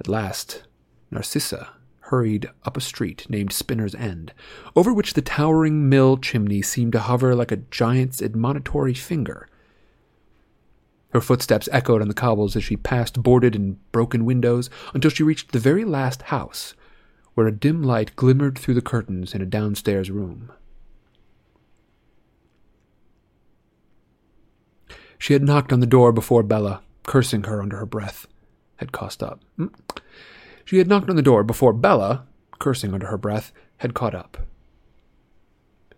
[0.00, 0.62] At last,
[1.10, 1.72] Narcissa
[2.08, 4.32] hurried up a street named Spinner's End,
[4.74, 9.48] over which the towering mill chimney seemed to hover like a giant's admonitory finger.
[11.12, 15.22] Her footsteps echoed on the cobbles as she passed boarded and broken windows until she
[15.22, 16.74] reached the very last house,
[17.34, 20.50] where a dim light glimmered through the curtains in a downstairs room.
[25.18, 28.26] She had knocked on the door before Bella, cursing her under her breath,
[28.76, 29.40] had caught up.
[30.68, 32.26] She had knocked on the door before Bella,
[32.58, 34.36] cursing under her breath, had caught up.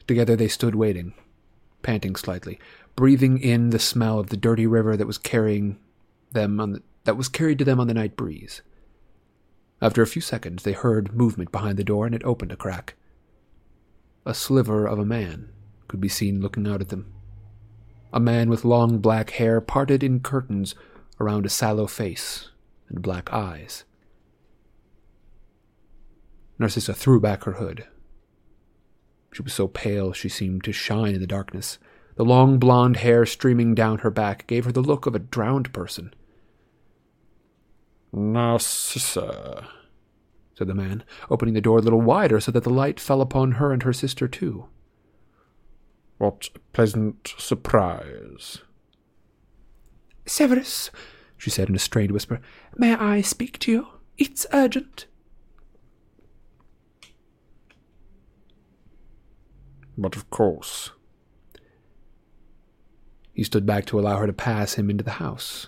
[0.07, 1.13] Together they stood waiting,
[1.83, 2.61] panting slightly,
[2.95, 5.81] breathing in the smell of the dirty river that was carrying
[6.31, 8.63] them on the, that was carried to them on the night breeze.
[9.83, 12.95] After a few seconds, they heard movement behind the door, and it opened a crack.
[14.25, 15.49] A sliver of a man
[15.89, 17.13] could be seen looking out at them
[18.13, 20.77] a man with long black hair parted in curtains
[21.19, 22.51] around a sallow face
[22.89, 23.83] and black eyes.
[26.61, 27.87] Narcissa threw back her hood.
[29.33, 31.79] She was so pale she seemed to shine in the darkness.
[32.17, 35.73] The long blonde hair streaming down her back gave her the look of a drowned
[35.73, 36.13] person.
[38.13, 39.69] Narcissa,
[40.55, 43.53] said the man, opening the door a little wider so that the light fell upon
[43.53, 44.67] her and her sister too.
[46.19, 48.59] What a pleasant surprise.
[50.27, 50.91] Severus,
[51.39, 52.39] she said in a strained whisper,
[52.77, 53.87] may I speak to you?
[54.19, 55.07] It's urgent.
[60.01, 60.93] But of course.
[63.35, 65.67] He stood back to allow her to pass him into the house.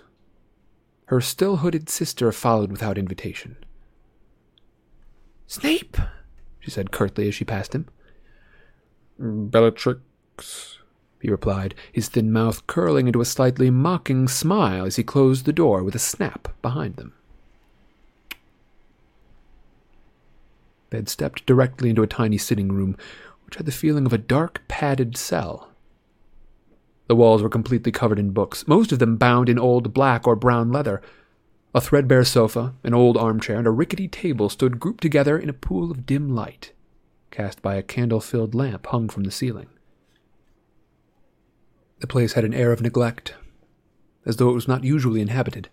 [1.07, 3.57] Her still hooded sister followed without invitation.
[5.47, 5.99] Snape,
[6.61, 7.87] she said curtly as she passed him.
[9.21, 10.79] Mm, Bellatrix,
[11.21, 15.53] he replied, his thin mouth curling into a slightly mocking smile as he closed the
[15.53, 17.13] door with a snap behind them.
[20.89, 22.97] They had stepped directly into a tiny sitting room,
[23.53, 25.69] which had the feeling of a dark, padded cell.
[27.07, 30.35] The walls were completely covered in books, most of them bound in old black or
[30.35, 31.03] brown leather.
[31.74, 35.53] A threadbare sofa, an old armchair, and a rickety table stood grouped together in a
[35.53, 36.73] pool of dim light,
[37.31, 39.69] cast by a candle filled lamp hung from the ceiling.
[41.99, 43.35] The place had an air of neglect,
[44.24, 45.69] as though it was not usually inhabited.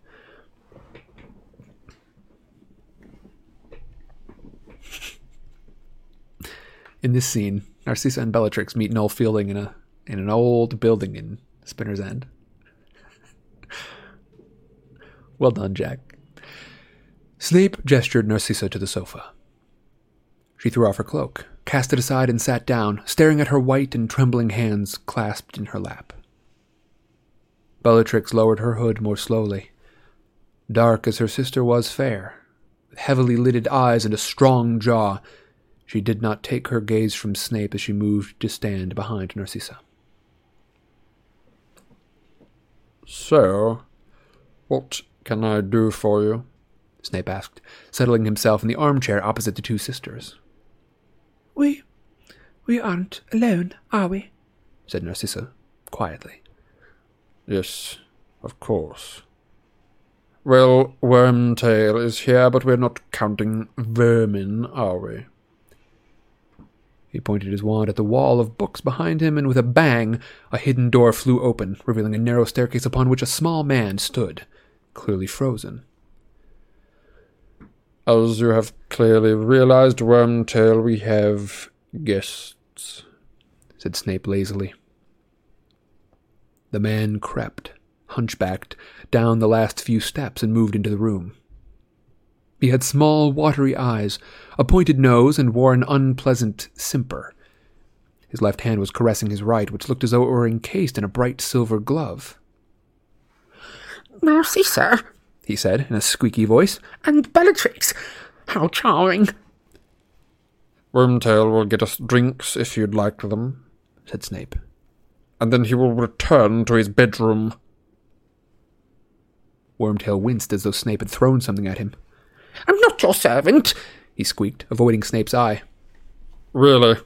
[7.02, 9.74] In this scene, Narcissa and Bellatrix meet Noel Fielding in a
[10.06, 12.28] in an old building in Spinner's End.
[15.40, 15.98] well done, Jack.
[17.40, 19.32] Snape gestured Narcissa to the sofa.
[20.56, 23.96] She threw off her cloak, cast it aside, and sat down, staring at her white
[23.96, 26.14] and trembling hands clasped in her lap.
[27.82, 29.72] Bellatrix lowered her hood more slowly.
[30.72, 32.36] Dark as her sister was fair,
[32.92, 35.22] with heavily lidded eyes and a strong jaw,
[35.90, 39.80] she did not take her gaze from Snape as she moved to stand behind Narcissa.
[43.08, 43.82] So,
[44.68, 46.46] what can I do for you?
[47.02, 47.60] Snape asked,
[47.90, 50.36] settling himself in the armchair opposite the two sisters.
[51.56, 51.82] We.
[52.68, 54.30] we aren't alone, are we?
[54.86, 55.50] said Narcissa,
[55.90, 56.44] quietly.
[57.48, 57.98] Yes,
[58.44, 59.24] of course.
[60.44, 65.26] Well, Wormtail is here, but we're not counting vermin, are we?
[67.10, 70.20] He pointed his wand at the wall of books behind him, and with a bang,
[70.52, 74.46] a hidden door flew open, revealing a narrow staircase upon which a small man stood,
[74.94, 75.84] clearly frozen.
[78.06, 81.70] As you have clearly realized, Wormtail, we have
[82.04, 83.04] guests,
[83.78, 84.74] said Snape lazily.
[86.72, 87.74] The man crept,
[88.08, 88.76] hunchbacked,
[89.10, 91.34] down the last few steps and moved into the room.
[92.60, 94.20] He had small, watery eyes,
[94.58, 97.34] a pointed nose, and wore an unpleasant simper.
[98.28, 101.04] His left hand was caressing his right, which looked as though it were encased in
[101.04, 102.38] a bright silver glove.
[104.22, 105.00] Narcissa,
[105.46, 107.94] he said in a squeaky voice, and Bellatrix.
[108.50, 109.30] How charming.
[110.94, 113.66] Wormtail will get us drinks if you'd like them,
[114.06, 114.56] said Snape
[115.40, 117.54] and then he will return to his bedroom.
[119.80, 121.94] Wormtail winced as though Snape had thrown something at him.
[122.68, 123.74] I'm not your servant,
[124.16, 125.62] he squeaked, avoiding Snape's eye.
[126.54, 126.98] Really?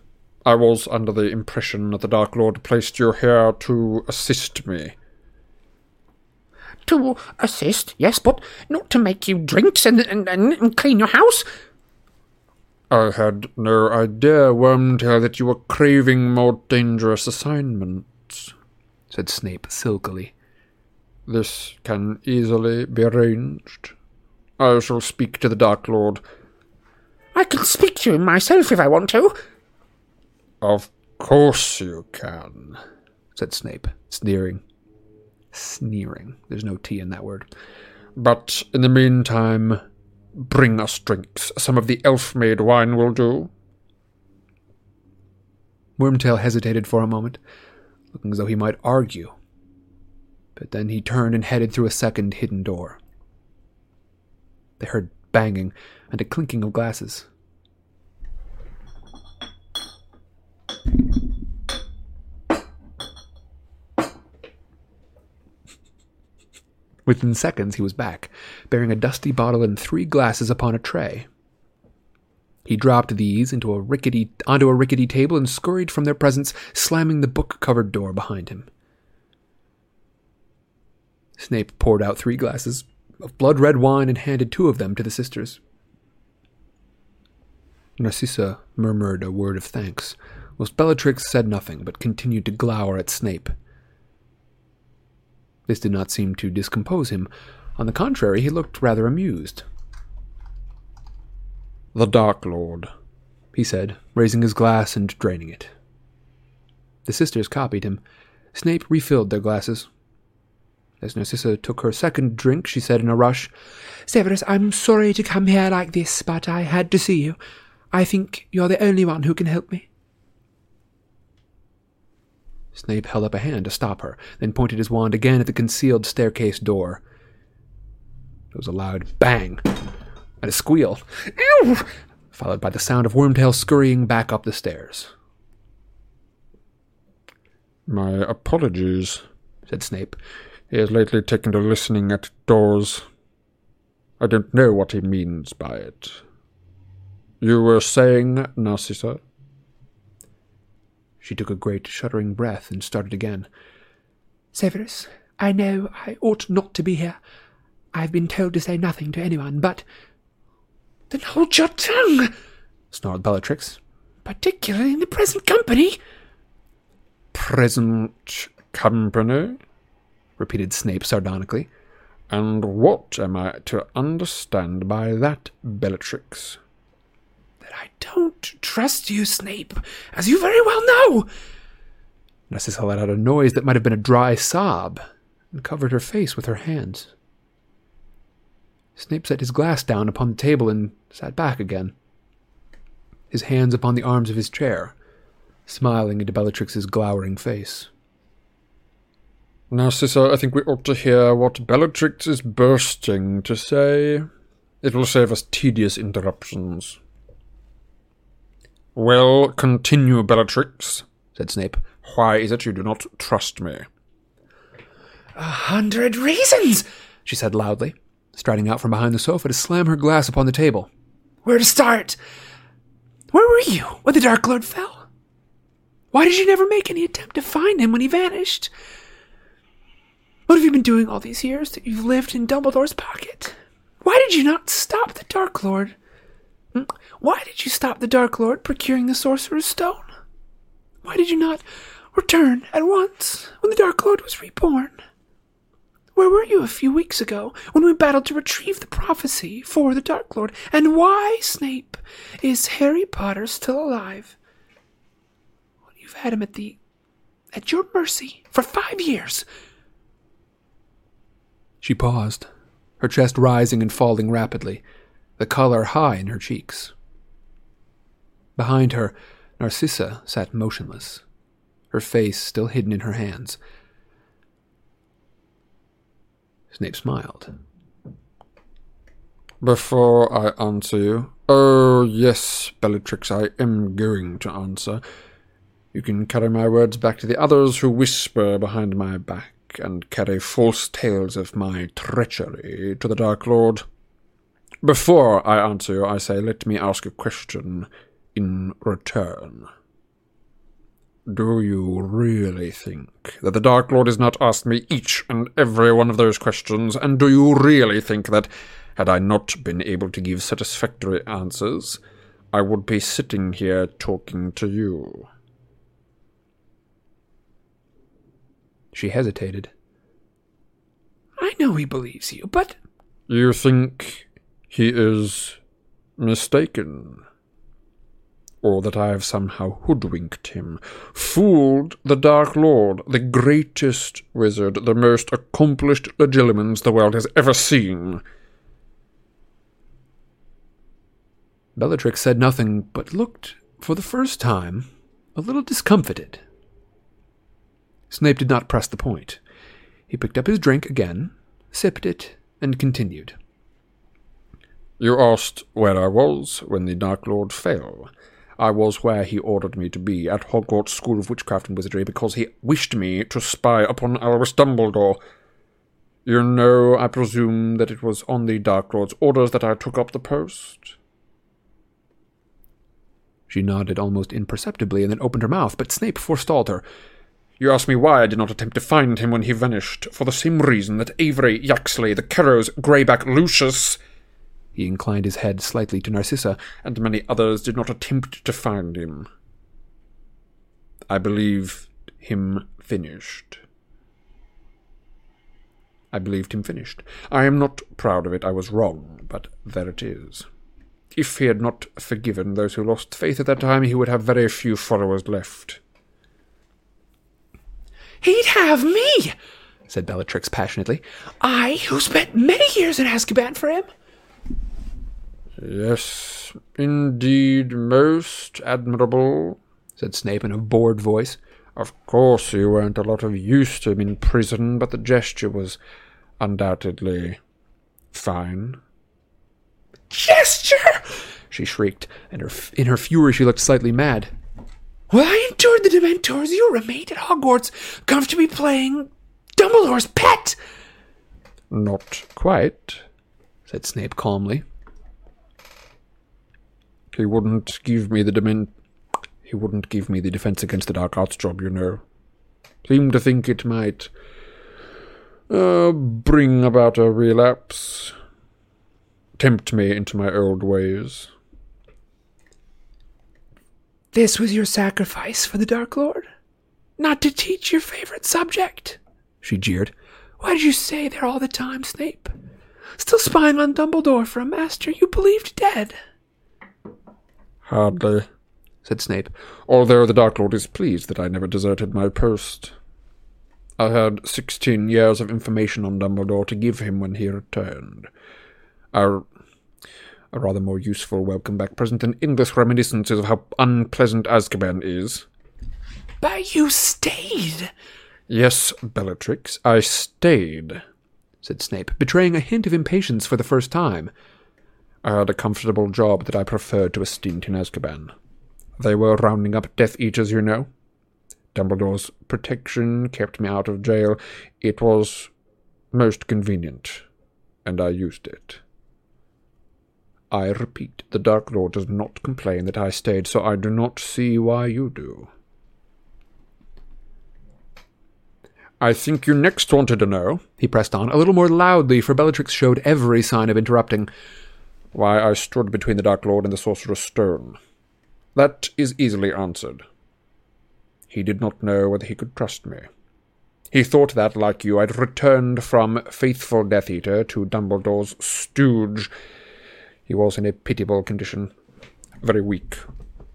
[0.45, 4.93] I was under the impression that the Dark Lord placed you here to assist me.
[6.87, 11.45] To assist, yes, but not to make you drinks and, and, and, clean your house.
[12.91, 18.53] I had no idea, Wormtail, that you were craving more dangerous assignments
[19.13, 20.33] said Snape silkily.
[21.27, 23.93] This can easily be arranged.
[24.59, 26.19] I shall speak to the Dark Lord.
[27.35, 29.33] I can speak to him myself if I want to.
[30.61, 32.77] Of course you can,
[33.35, 34.61] said Snape, sneering.
[35.51, 36.37] Sneering.
[36.49, 37.55] There's no T in that word.
[38.15, 39.79] But in the meantime,
[40.33, 41.51] bring us drinks.
[41.57, 43.49] Some of the elf-made wine will do.
[45.99, 47.37] Wormtail hesitated for a moment,
[48.13, 49.33] looking as though he might argue.
[50.55, 52.99] But then he turned and headed through a second hidden door.
[54.83, 55.71] They heard banging
[56.11, 57.27] and a clinking of glasses.
[67.05, 68.29] Within seconds, he was back,
[68.69, 71.27] bearing a dusty bottle and three glasses upon a tray.
[72.65, 76.53] He dropped these into a rickety onto a rickety table and scurried from their presence,
[76.73, 78.67] slamming the book-covered door behind him.
[81.37, 82.83] Snape poured out three glasses
[83.23, 85.59] of blood-red wine and handed two of them to the sisters.
[87.97, 90.15] Narcissa murmured a word of thanks,
[90.57, 93.49] whilst Bellatrix said nothing but continued to glower at Snape.
[95.67, 97.27] This did not seem to discompose him.
[97.77, 99.63] On the contrary, he looked rather amused.
[101.95, 102.89] The Dark Lord,
[103.55, 105.69] he said, raising his glass and draining it.
[107.05, 107.99] The sisters copied him.
[108.53, 109.87] Snape refilled their glasses.
[111.03, 113.49] As Narcissa took her second drink, she said in a rush,
[114.05, 117.35] Severus, I'm sorry to come here like this, but I had to see you.
[117.91, 119.89] I think you're the only one who can help me.
[122.71, 125.51] Snape held up a hand to stop her, then pointed his wand again at the
[125.51, 127.01] concealed staircase door.
[128.51, 130.99] There was a loud bang and a squeal,
[131.63, 131.75] Ew!
[132.31, 135.09] followed by the sound of Wormtail scurrying back up the stairs.
[137.85, 139.21] My apologies,
[139.67, 140.15] said Snape.
[140.73, 143.03] He has lately taken to listening at doors.
[144.19, 146.11] I don't know what he means by it.
[147.39, 149.19] You were saying, Narcissa?
[151.19, 153.47] She took a great shuddering breath and started again.
[154.51, 157.17] Severus, I know I ought not to be here.
[157.93, 159.83] I've been told to say nothing to anyone, but.
[161.09, 162.33] Then hold your tongue,
[162.89, 163.77] snarled Bellatrix.
[164.23, 165.99] Particularly in the present company.
[167.31, 169.59] Present company?
[170.37, 171.69] Repeated Snape sardonically.
[172.29, 176.57] And what am I to understand by that, Bellatrix?
[177.59, 179.73] That I don't trust you, Snape,
[180.13, 181.27] as you very well know.
[182.49, 184.99] Narcissa let out a noise that might have been a dry sob
[185.51, 187.07] and covered her face with her hands.
[188.95, 191.93] Snape set his glass down upon the table and sat back again,
[193.29, 194.95] his hands upon the arms of his chair,
[195.65, 197.89] smiling into Bellatrix's glowering face.
[199.73, 204.21] Narcissa, I think we ought to hear what Bellatrix is bursting to say.
[204.83, 206.99] It will save us tedious interruptions.
[208.93, 211.03] Well, continue, Bellatrix,
[211.35, 211.77] said Snape.
[212.13, 213.79] Why is it you do not trust me?
[215.35, 216.83] A hundred reasons,
[217.23, 217.95] she said loudly,
[218.35, 220.91] striding out from behind the sofa to slam her glass upon the table.
[221.41, 222.15] Where to start?
[223.31, 225.07] Where were you when the Dark Lord fell?
[226.11, 228.69] Why did you never make any attempt to find him when he vanished?
[230.45, 233.55] What have you been doing all these years that you've lived in Dumbledore's pocket?
[234.01, 235.95] Why did you not stop the Dark Lord?
[236.73, 236.83] Hmm?
[237.19, 240.03] Why did you stop the Dark Lord procuring the Sorcerer's Stone?
[241.01, 241.61] Why did you not
[242.15, 244.91] return at once when the Dark Lord was reborn?
[246.13, 249.93] Where were you a few weeks ago when we battled to retrieve the prophecy for
[249.93, 250.51] the Dark Lord?
[250.71, 251.97] And why, Snape,
[252.41, 254.37] is Harry Potter still alive?
[255.97, 256.77] You've had him at the
[257.53, 259.45] at your mercy for five years.
[261.83, 262.47] She paused,
[262.99, 264.81] her chest rising and falling rapidly,
[265.35, 266.93] the color high in her cheeks.
[268.55, 269.13] Behind her,
[269.59, 271.23] Narcissa sat motionless,
[271.89, 273.57] her face still hidden in her hands.
[276.71, 277.53] Snape smiled.
[279.61, 285.01] Before I answer you, oh yes, Bellatrix, I am going to answer.
[285.91, 290.09] You can carry my words back to the others who whisper behind my back and
[290.09, 293.83] carry false tales of my treachery to the Dark Lord.
[294.83, 297.87] Before I answer you, I say, let me ask a question
[298.35, 299.67] in return.
[301.31, 305.93] Do you really think that the Dark Lord has not asked me each and every
[305.93, 306.97] one of those questions?
[306.97, 308.49] And do you really think that,
[308.95, 311.99] had I not been able to give satisfactory answers,
[312.51, 315.29] I would be sitting here talking to you?
[318.93, 319.69] She hesitated.
[321.39, 322.75] I know he believes you, but.
[323.27, 324.27] You think
[324.69, 325.57] he is
[326.17, 327.23] mistaken?
[328.61, 330.79] Or that I have somehow hoodwinked him,
[331.13, 337.53] fooled the Dark Lord, the greatest wizard, the most accomplished legilimens the world has ever
[337.53, 338.21] seen?
[341.75, 344.85] Bellatrix said nothing, but looked, for the first time,
[345.35, 346.39] a little discomfited.
[348.13, 349.39] Snape did not press the point.
[350.07, 351.31] He picked up his drink again,
[351.71, 353.33] sipped it, and continued.
[354.99, 358.11] You asked where I was when the Dark Lord fell.
[358.59, 362.03] I was where he ordered me to be, at Hogwarts School of Witchcraft and Wizardry,
[362.03, 365.15] because he wished me to spy upon Albus Dumbledore.
[366.23, 369.97] You know, I presume, that it was on the Dark Lord's orders that I took
[369.97, 370.97] up the post?
[373.47, 376.83] She nodded almost imperceptibly and then opened her mouth, but Snape forestalled her.
[377.63, 380.25] You ask me why I did not attempt to find him when he vanished, for
[380.25, 383.97] the same reason that Avery, Yaxley, the Carrows, Greyback, Lucius.
[384.73, 388.97] He inclined his head slightly to Narcissa, and many others did not attempt to find
[388.97, 389.29] him.
[391.09, 391.87] I believe
[392.17, 393.59] him finished.
[396.11, 397.01] I believed him finished.
[397.31, 398.43] I am not proud of it.
[398.43, 400.43] I was wrong, but there it is.
[401.15, 404.21] If he had not forgiven those who lost faith at that time, he would have
[404.21, 405.79] very few followers left.
[408.23, 409.33] He'd have me,
[409.87, 411.01] said Bellatrix passionately.
[411.41, 413.83] I, who spent many years in Azkaban for him.
[415.61, 419.59] Yes, indeed, most admirable,
[419.95, 421.37] said Snape in a bored voice.
[421.75, 425.49] Of course you weren't a lot of use to him in prison, but the gesture
[425.49, 425.77] was
[426.39, 427.39] undoubtedly
[428.13, 428.79] Fine.
[430.09, 431.01] Gesture!
[431.49, 434.29] She shrieked, and her, in her fury she looked slightly mad.
[435.13, 436.49] Well, I endured the Dementors.
[436.49, 437.69] You remained at Hogwarts,
[438.07, 439.11] comfortably playing
[439.55, 440.55] Dumbledore's pet.
[441.69, 443.01] Not quite,
[443.63, 444.63] said Snape calmly.
[447.15, 448.71] He wouldn't give me the dement.
[449.43, 451.99] He wouldn't give me the defense against the dark arts job, you know.
[452.87, 454.09] Seemed to think it might
[455.47, 458.13] uh, bring about a relapse,
[459.37, 461.27] tempt me into my old ways.
[464.13, 466.27] This was your sacrifice for the Dark Lord?
[466.99, 468.99] Not to teach your favorite subject?
[469.41, 469.93] She jeered.
[470.39, 472.29] Why did you stay there all the time, Snape?
[472.97, 475.95] Still spying on Dumbledore for a master you believed dead.
[477.61, 478.25] Hardly,
[478.83, 479.29] said Snape,
[479.67, 482.73] although the Dark Lord is pleased that I never deserted my post.
[483.79, 488.07] I had sixteen years of information on Dumbledore to give him when he returned.
[488.93, 489.21] A,
[490.33, 495.27] a rather more useful welcome back present than endless reminiscences of how unpleasant Azkaban is.
[496.19, 497.71] But you stayed.
[498.27, 500.81] Yes, Bellatrix, I stayed,
[501.41, 504.09] said Snape, betraying a hint of impatience for the first time.
[505.03, 508.09] I had a comfortable job that I preferred to a stint in Azkaban.
[508.81, 510.67] They were rounding up Death Eaters, you know.
[511.53, 514.17] Dumbledore's protection kept me out of jail.
[514.61, 515.29] It was
[515.91, 517.03] most convenient,
[517.65, 518.59] and I used it.
[520.33, 523.99] I repeat, the Dark Lord does not complain that I stayed, so I do not
[523.99, 525.27] see why you do.
[528.81, 532.15] I think you next wanted to know, he pressed on, a little more loudly, for
[532.15, 534.09] Bellatrix showed every sign of interrupting,
[534.91, 537.59] why I stood between the Dark Lord and the Sorcerer's Stone.
[538.33, 539.83] That is easily answered.
[541.07, 542.79] He did not know whether he could trust me.
[543.71, 549.11] He thought that, like you, I'd returned from faithful Death Eater to Dumbledore's stooge.
[550.03, 551.53] He was in a pitiable condition,
[552.21, 552.77] very weak,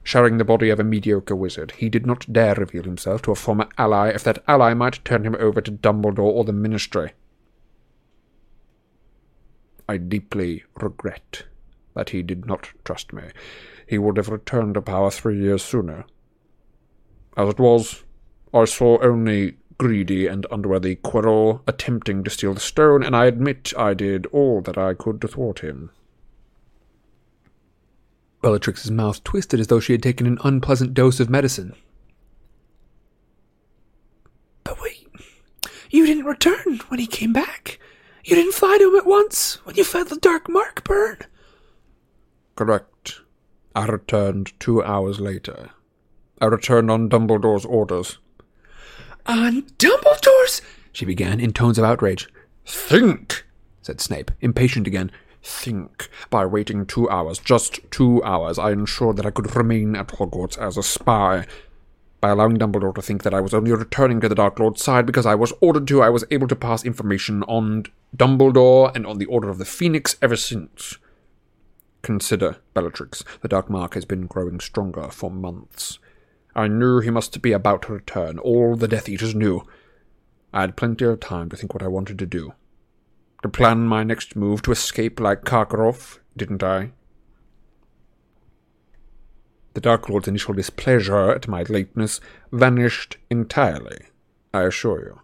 [0.02, 1.72] sharing the body of a mediocre wizard.
[1.72, 5.24] He did not dare reveal himself to a former ally if that ally might turn
[5.24, 7.12] him over to Dumbledore or the Ministry.
[9.88, 11.44] I deeply regret
[11.94, 13.24] that he did not trust me.
[13.86, 16.04] He would have returned to power three years sooner.
[17.36, 18.04] As it was,
[18.52, 23.72] I saw only greedy and unworthy Quirrell attempting to steal the stone, and I admit
[23.78, 25.90] I did all that I could to thwart him.
[28.40, 31.74] Bellatrix's mouth twisted as though she had taken an unpleasant dose of medicine.
[34.64, 35.08] But wait,
[35.90, 37.78] you didn't return when he came back.
[38.24, 41.18] You didn't fly to him at once when you felt the dark mark burn.
[42.54, 43.20] Correct.
[43.74, 45.70] I returned two hours later.
[46.40, 48.18] I returned on Dumbledore's orders.
[49.26, 50.62] On Dumbledore's?
[50.92, 52.28] She began in tones of outrage.
[52.66, 53.46] Think,
[53.82, 55.10] said Snape, impatient again.
[55.42, 56.08] Think.
[56.30, 60.58] By waiting two hours, just two hours, I ensured that I could remain at Hogwarts
[60.58, 61.46] as a spy.
[62.20, 65.06] By allowing Dumbledore to think that I was only returning to the Dark Lord's side
[65.06, 67.84] because I was ordered to, I was able to pass information on
[68.16, 70.98] Dumbledore and on the Order of the Phoenix ever since.
[72.02, 75.98] Consider, Bellatrix, the Dark Mark has been growing stronger for months.
[76.56, 78.38] I knew he must be about to return.
[78.40, 79.62] All the Death Eaters knew.
[80.52, 82.54] I had plenty of time to think what I wanted to do.
[83.42, 86.90] To plan my next move to escape like Karkaroff, didn't I?
[89.74, 92.20] The Dark Lord's initial displeasure at my lateness
[92.50, 93.98] vanished entirely,
[94.52, 95.20] I assure you.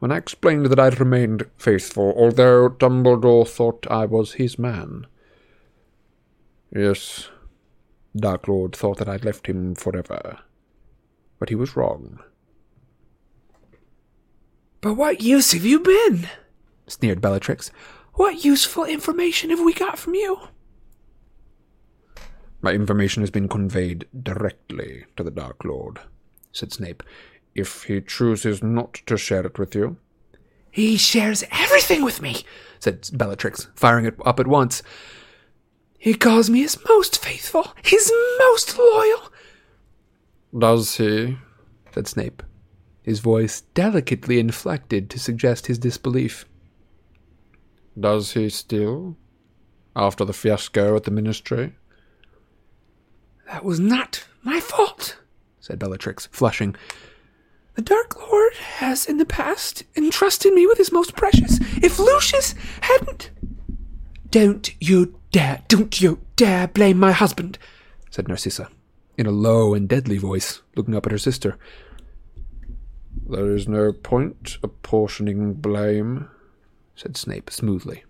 [0.00, 5.06] When I explained that I'd remained faithful, although Dumbledore thought I was his man.
[6.70, 7.30] Yes,
[8.14, 10.40] Dark Lord thought that I'd left him forever.
[11.38, 12.18] But he was wrong.
[14.82, 16.28] But what use have you been?
[16.86, 17.70] Sneered Bellatrix.
[18.14, 20.48] What useful information have we got from you?
[22.62, 26.00] My information has been conveyed directly to the Dark Lord,
[26.52, 27.02] said Snape.
[27.54, 29.98] If he chooses not to share it with you.
[30.70, 32.44] He shares everything with me,
[32.80, 34.82] said Bellatrix, firing it up at once.
[35.98, 39.30] He calls me his most faithful, his most loyal.
[40.56, 41.38] Does he?
[41.92, 42.42] said Snape,
[43.02, 46.44] his voice delicately inflected to suggest his disbelief.
[47.98, 49.16] Does he still?
[49.96, 51.74] After the fiasco at the ministry?
[53.46, 55.18] That was not my fault,
[55.60, 56.74] said Bellatrix, flushing.
[57.74, 61.58] The Dark Lord has in the past entrusted me with his most precious.
[61.82, 63.30] If Lucius hadn't.
[64.30, 67.58] Don't you dare, don't you dare blame my husband,
[68.10, 68.68] said Narcissa,
[69.16, 71.56] in a low and deadly voice, looking up at her sister.
[73.28, 76.28] There is no point apportioning blame,
[76.96, 78.04] said Snape smoothly.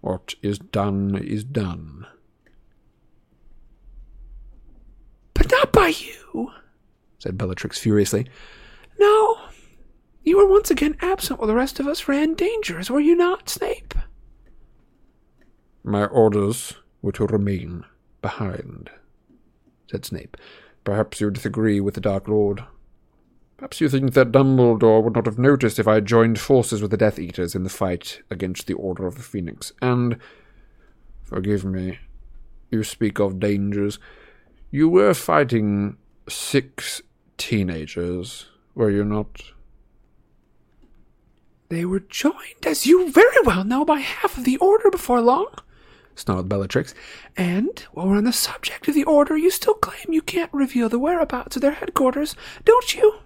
[0.00, 2.06] What is done is done.
[5.34, 6.52] But not by you,
[7.18, 8.28] said Bellatrix furiously.
[8.98, 9.38] No,
[10.22, 13.48] you were once again absent while the rest of us ran dangers, were you not,
[13.48, 13.94] Snape?
[15.84, 17.84] My orders were to remain
[18.22, 18.90] behind,
[19.90, 20.36] said Snape.
[20.82, 22.64] Perhaps you disagree with the Dark Lord.
[23.56, 26.90] Perhaps you think that Dumbledore would not have noticed if I had joined forces with
[26.90, 29.72] the Death Eaters in the fight against the Order of the Phoenix.
[29.80, 30.18] And,
[31.24, 31.98] forgive me,
[32.70, 33.98] you speak of dangers.
[34.70, 35.96] You were fighting
[36.28, 37.00] six
[37.38, 39.40] teenagers, were you not?
[41.70, 45.48] They were joined, as you very well know, by half of the Order before long,
[46.14, 46.94] snarled Bellatrix.
[47.38, 50.90] And, while we're on the subject of the Order, you still claim you can't reveal
[50.90, 53.20] the whereabouts of their headquarters, don't you?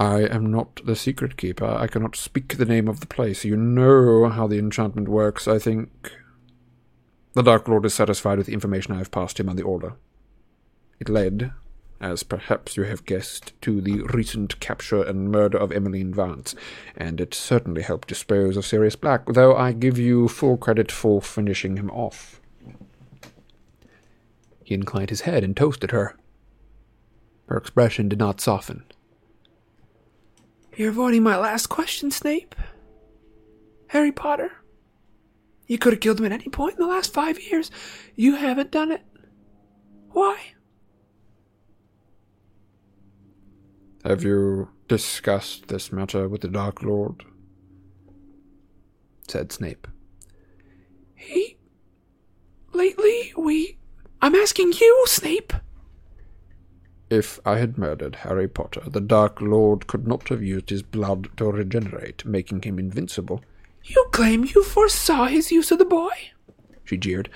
[0.00, 1.66] I am not the secret keeper.
[1.66, 3.44] I cannot speak the name of the place.
[3.44, 6.12] You know how the enchantment works, I think.
[7.34, 9.92] The Dark Lord is satisfied with the information I have passed him on the Order.
[11.00, 11.52] It led,
[12.00, 16.54] as perhaps you have guessed, to the recent capture and murder of Emmeline Vance,
[16.96, 21.20] and it certainly helped dispose of Sirius Black, though I give you full credit for
[21.20, 22.40] finishing him off.
[24.64, 26.16] He inclined his head and toasted her.
[27.48, 28.84] Her expression did not soften.
[30.80, 32.54] You're avoiding my last question, Snape.
[33.88, 34.50] Harry Potter.
[35.66, 37.70] You could have killed him at any point in the last five years.
[38.16, 39.02] You haven't done it.
[40.12, 40.40] Why?
[44.06, 47.24] Have you discussed this matter with the Dark Lord?
[49.28, 49.86] said Snape.
[51.14, 51.58] He.
[52.72, 53.76] Lately, we.
[54.22, 55.52] I'm asking you, Snape.
[57.10, 61.28] If I had murdered Harry Potter, the Dark Lord could not have used his blood
[61.38, 63.42] to regenerate, making him invincible.
[63.82, 66.12] You claim you foresaw his use of the boy?
[66.84, 67.28] She jeered.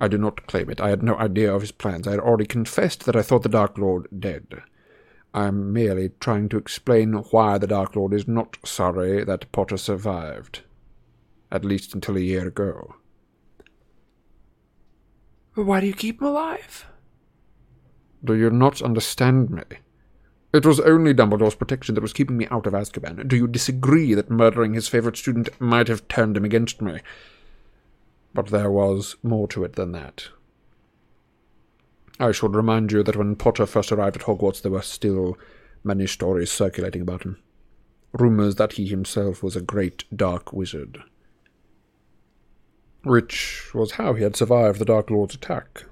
[0.00, 0.80] I do not claim it.
[0.80, 2.08] I had no idea of his plans.
[2.08, 4.62] I had already confessed that I thought the Dark Lord dead.
[5.34, 9.76] I am merely trying to explain why the Dark Lord is not sorry that Potter
[9.76, 10.62] survived.
[11.52, 12.94] At least until a year ago.
[15.54, 16.86] But why do you keep him alive?
[18.24, 19.62] Do you not understand me?
[20.52, 23.28] It was only Dumbledore's protection that was keeping me out of Azkaban.
[23.28, 27.00] Do you disagree that murdering his favourite student might have turned him against me?
[28.32, 30.28] But there was more to it than that.
[32.18, 35.36] I should remind you that when Potter first arrived at Hogwarts, there were still
[35.84, 37.38] many stories circulating about him.
[38.12, 41.02] Rumours that he himself was a great dark wizard.
[43.04, 45.84] Which was how he had survived the Dark Lord's attack.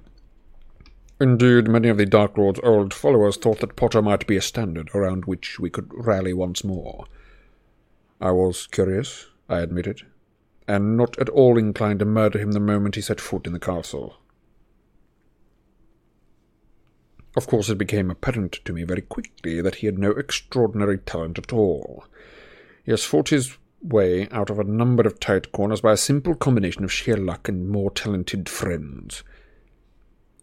[1.19, 4.91] Indeed, many of the Dark Lord's old followers thought that Potter might be a standard
[4.93, 7.05] around which we could rally once more.
[8.21, 10.03] I was curious, I admit it,
[10.67, 13.59] and not at all inclined to murder him the moment he set foot in the
[13.59, 14.17] castle.
[17.35, 21.37] Of course, it became apparent to me very quickly that he had no extraordinary talent
[21.37, 22.05] at all.
[22.83, 26.35] He has fought his way out of a number of tight corners by a simple
[26.35, 29.23] combination of sheer luck and more talented friends.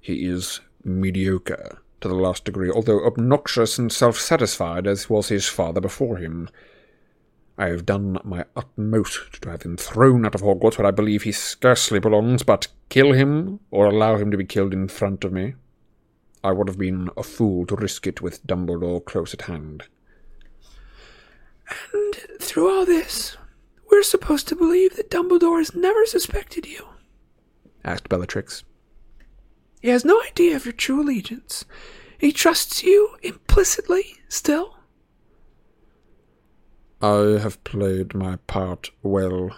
[0.04, 5.48] He is mediocre to the last degree, although obnoxious and self satisfied as was his
[5.48, 6.50] father before him.
[7.56, 11.22] I have done my utmost to have him thrown out of Hogwarts where I believe
[11.22, 15.32] he scarcely belongs, but kill him or allow him to be killed in front of
[15.32, 15.54] me.
[16.42, 19.84] I would have been a fool to risk it with Dumbledore close at hand.
[21.94, 23.38] And through all this,
[23.90, 26.88] we're supposed to believe that Dumbledore has never suspected you?
[27.82, 28.64] asked Bellatrix.
[29.84, 31.66] He has no idea of your true allegiance.
[32.16, 34.78] He trusts you implicitly still?
[37.02, 39.50] I have played my part well,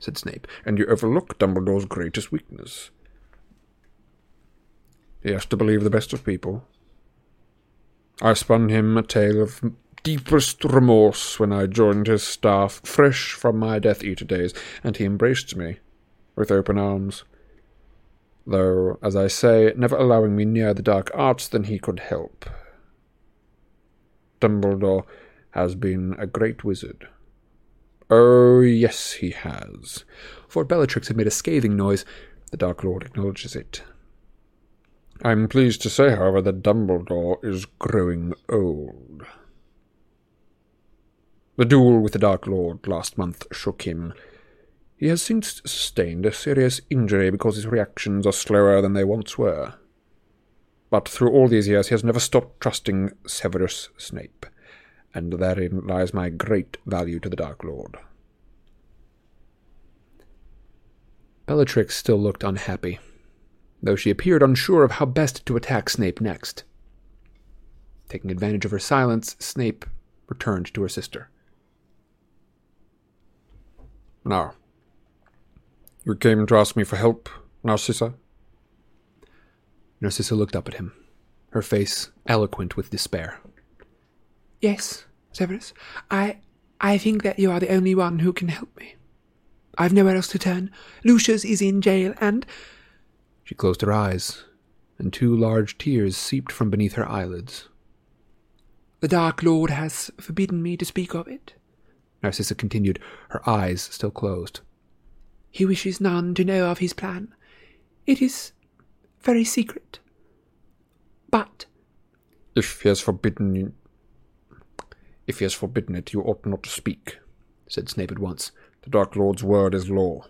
[0.00, 2.88] said Snape, and you overlook Dumbledore's greatest weakness.
[5.22, 6.64] He has to believe the best of people.
[8.22, 9.62] I spun him a tale of
[10.02, 15.04] deepest remorse when I joined his staff, fresh from my Death Eater days, and he
[15.04, 15.80] embraced me
[16.36, 17.24] with open arms.
[18.50, 22.48] Though, as I say, never allowing me near the dark arts than he could help.
[24.40, 25.04] Dumbledore
[25.50, 27.08] has been a great wizard.
[28.08, 30.06] Oh, yes, he has.
[30.48, 32.06] For Bellatrix had made a scathing noise.
[32.50, 33.82] The Dark Lord acknowledges it.
[35.22, 39.26] I am pleased to say, however, that Dumbledore is growing old.
[41.56, 44.14] The duel with the Dark Lord last month shook him.
[44.98, 49.38] He has since sustained a serious injury because his reactions are slower than they once
[49.38, 49.74] were.
[50.90, 54.44] But through all these years he has never stopped trusting Severus Snape,
[55.14, 57.96] and therein lies my great value to the Dark Lord.
[61.46, 62.98] Bellatrix still looked unhappy,
[63.80, 66.64] though she appeared unsure of how best to attack Snape next.
[68.08, 69.84] Taking advantage of her silence, Snape
[70.26, 71.30] returned to her sister.
[74.24, 74.54] Now,
[76.08, 77.28] you came to ask me for help,
[77.62, 78.14] Narcissa?
[80.00, 80.92] Narcissa looked up at him,
[81.50, 83.40] her face eloquent with despair.
[84.60, 85.72] Yes, Severus.
[86.10, 86.38] I
[86.80, 88.94] I think that you are the only one who can help me.
[89.76, 90.70] I've nowhere else to turn.
[91.04, 92.46] Lucius is in jail, and
[93.44, 94.44] She closed her eyes,
[94.98, 97.68] and two large tears seeped from beneath her eyelids.
[99.00, 101.54] the Dark Lord has forbidden me to speak of it.
[102.22, 102.98] Narcissa continued,
[103.28, 104.60] her eyes still closed.
[105.58, 107.34] He wishes none to know of his plan.
[108.06, 108.52] It is
[109.22, 109.98] very secret.
[111.32, 111.66] But
[112.54, 113.72] If he has forbidden you.
[115.26, 117.18] If he has forbidden it, you ought not to speak,
[117.66, 118.52] said Snape at once.
[118.82, 120.26] The Dark Lord's word is law.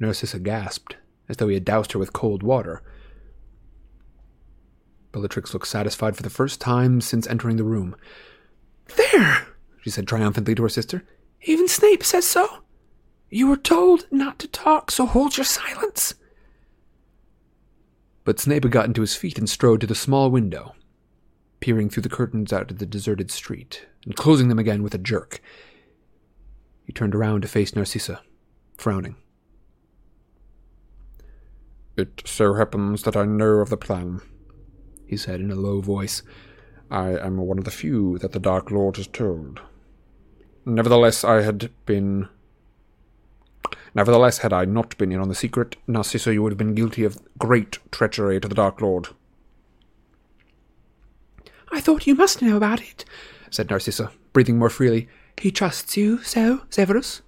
[0.00, 0.96] Narcissa gasped,
[1.28, 2.82] as though he had doused her with cold water.
[5.12, 7.94] Bellatrix looked satisfied for the first time since entering the room.
[8.96, 9.46] there!
[9.80, 11.04] She said triumphantly to her sister.
[11.42, 12.62] Even Snape says so.
[13.30, 16.14] You were told not to talk, so hold your silence.
[18.24, 20.74] But Snape had gotten to his feet and strode to the small window,
[21.60, 24.98] peering through the curtains out at the deserted street, and closing them again with a
[24.98, 25.40] jerk.
[26.84, 28.22] He turned around to face Narcissa,
[28.76, 29.16] frowning.
[31.96, 34.20] It so happens that I know of the plan.
[35.06, 36.22] He said in a low voice.
[36.90, 39.60] I am one of the few that the Dark Lord has told.
[40.66, 42.28] Nevertheless, I had been.
[43.94, 47.04] Nevertheless, had I not been in on the secret, Narcissa, you would have been guilty
[47.04, 49.08] of great treachery to the Dark Lord.
[51.70, 53.04] I thought you must know about it.
[53.48, 55.08] said Narcissa, breathing more freely.
[55.38, 57.22] He trusts you so, Severus.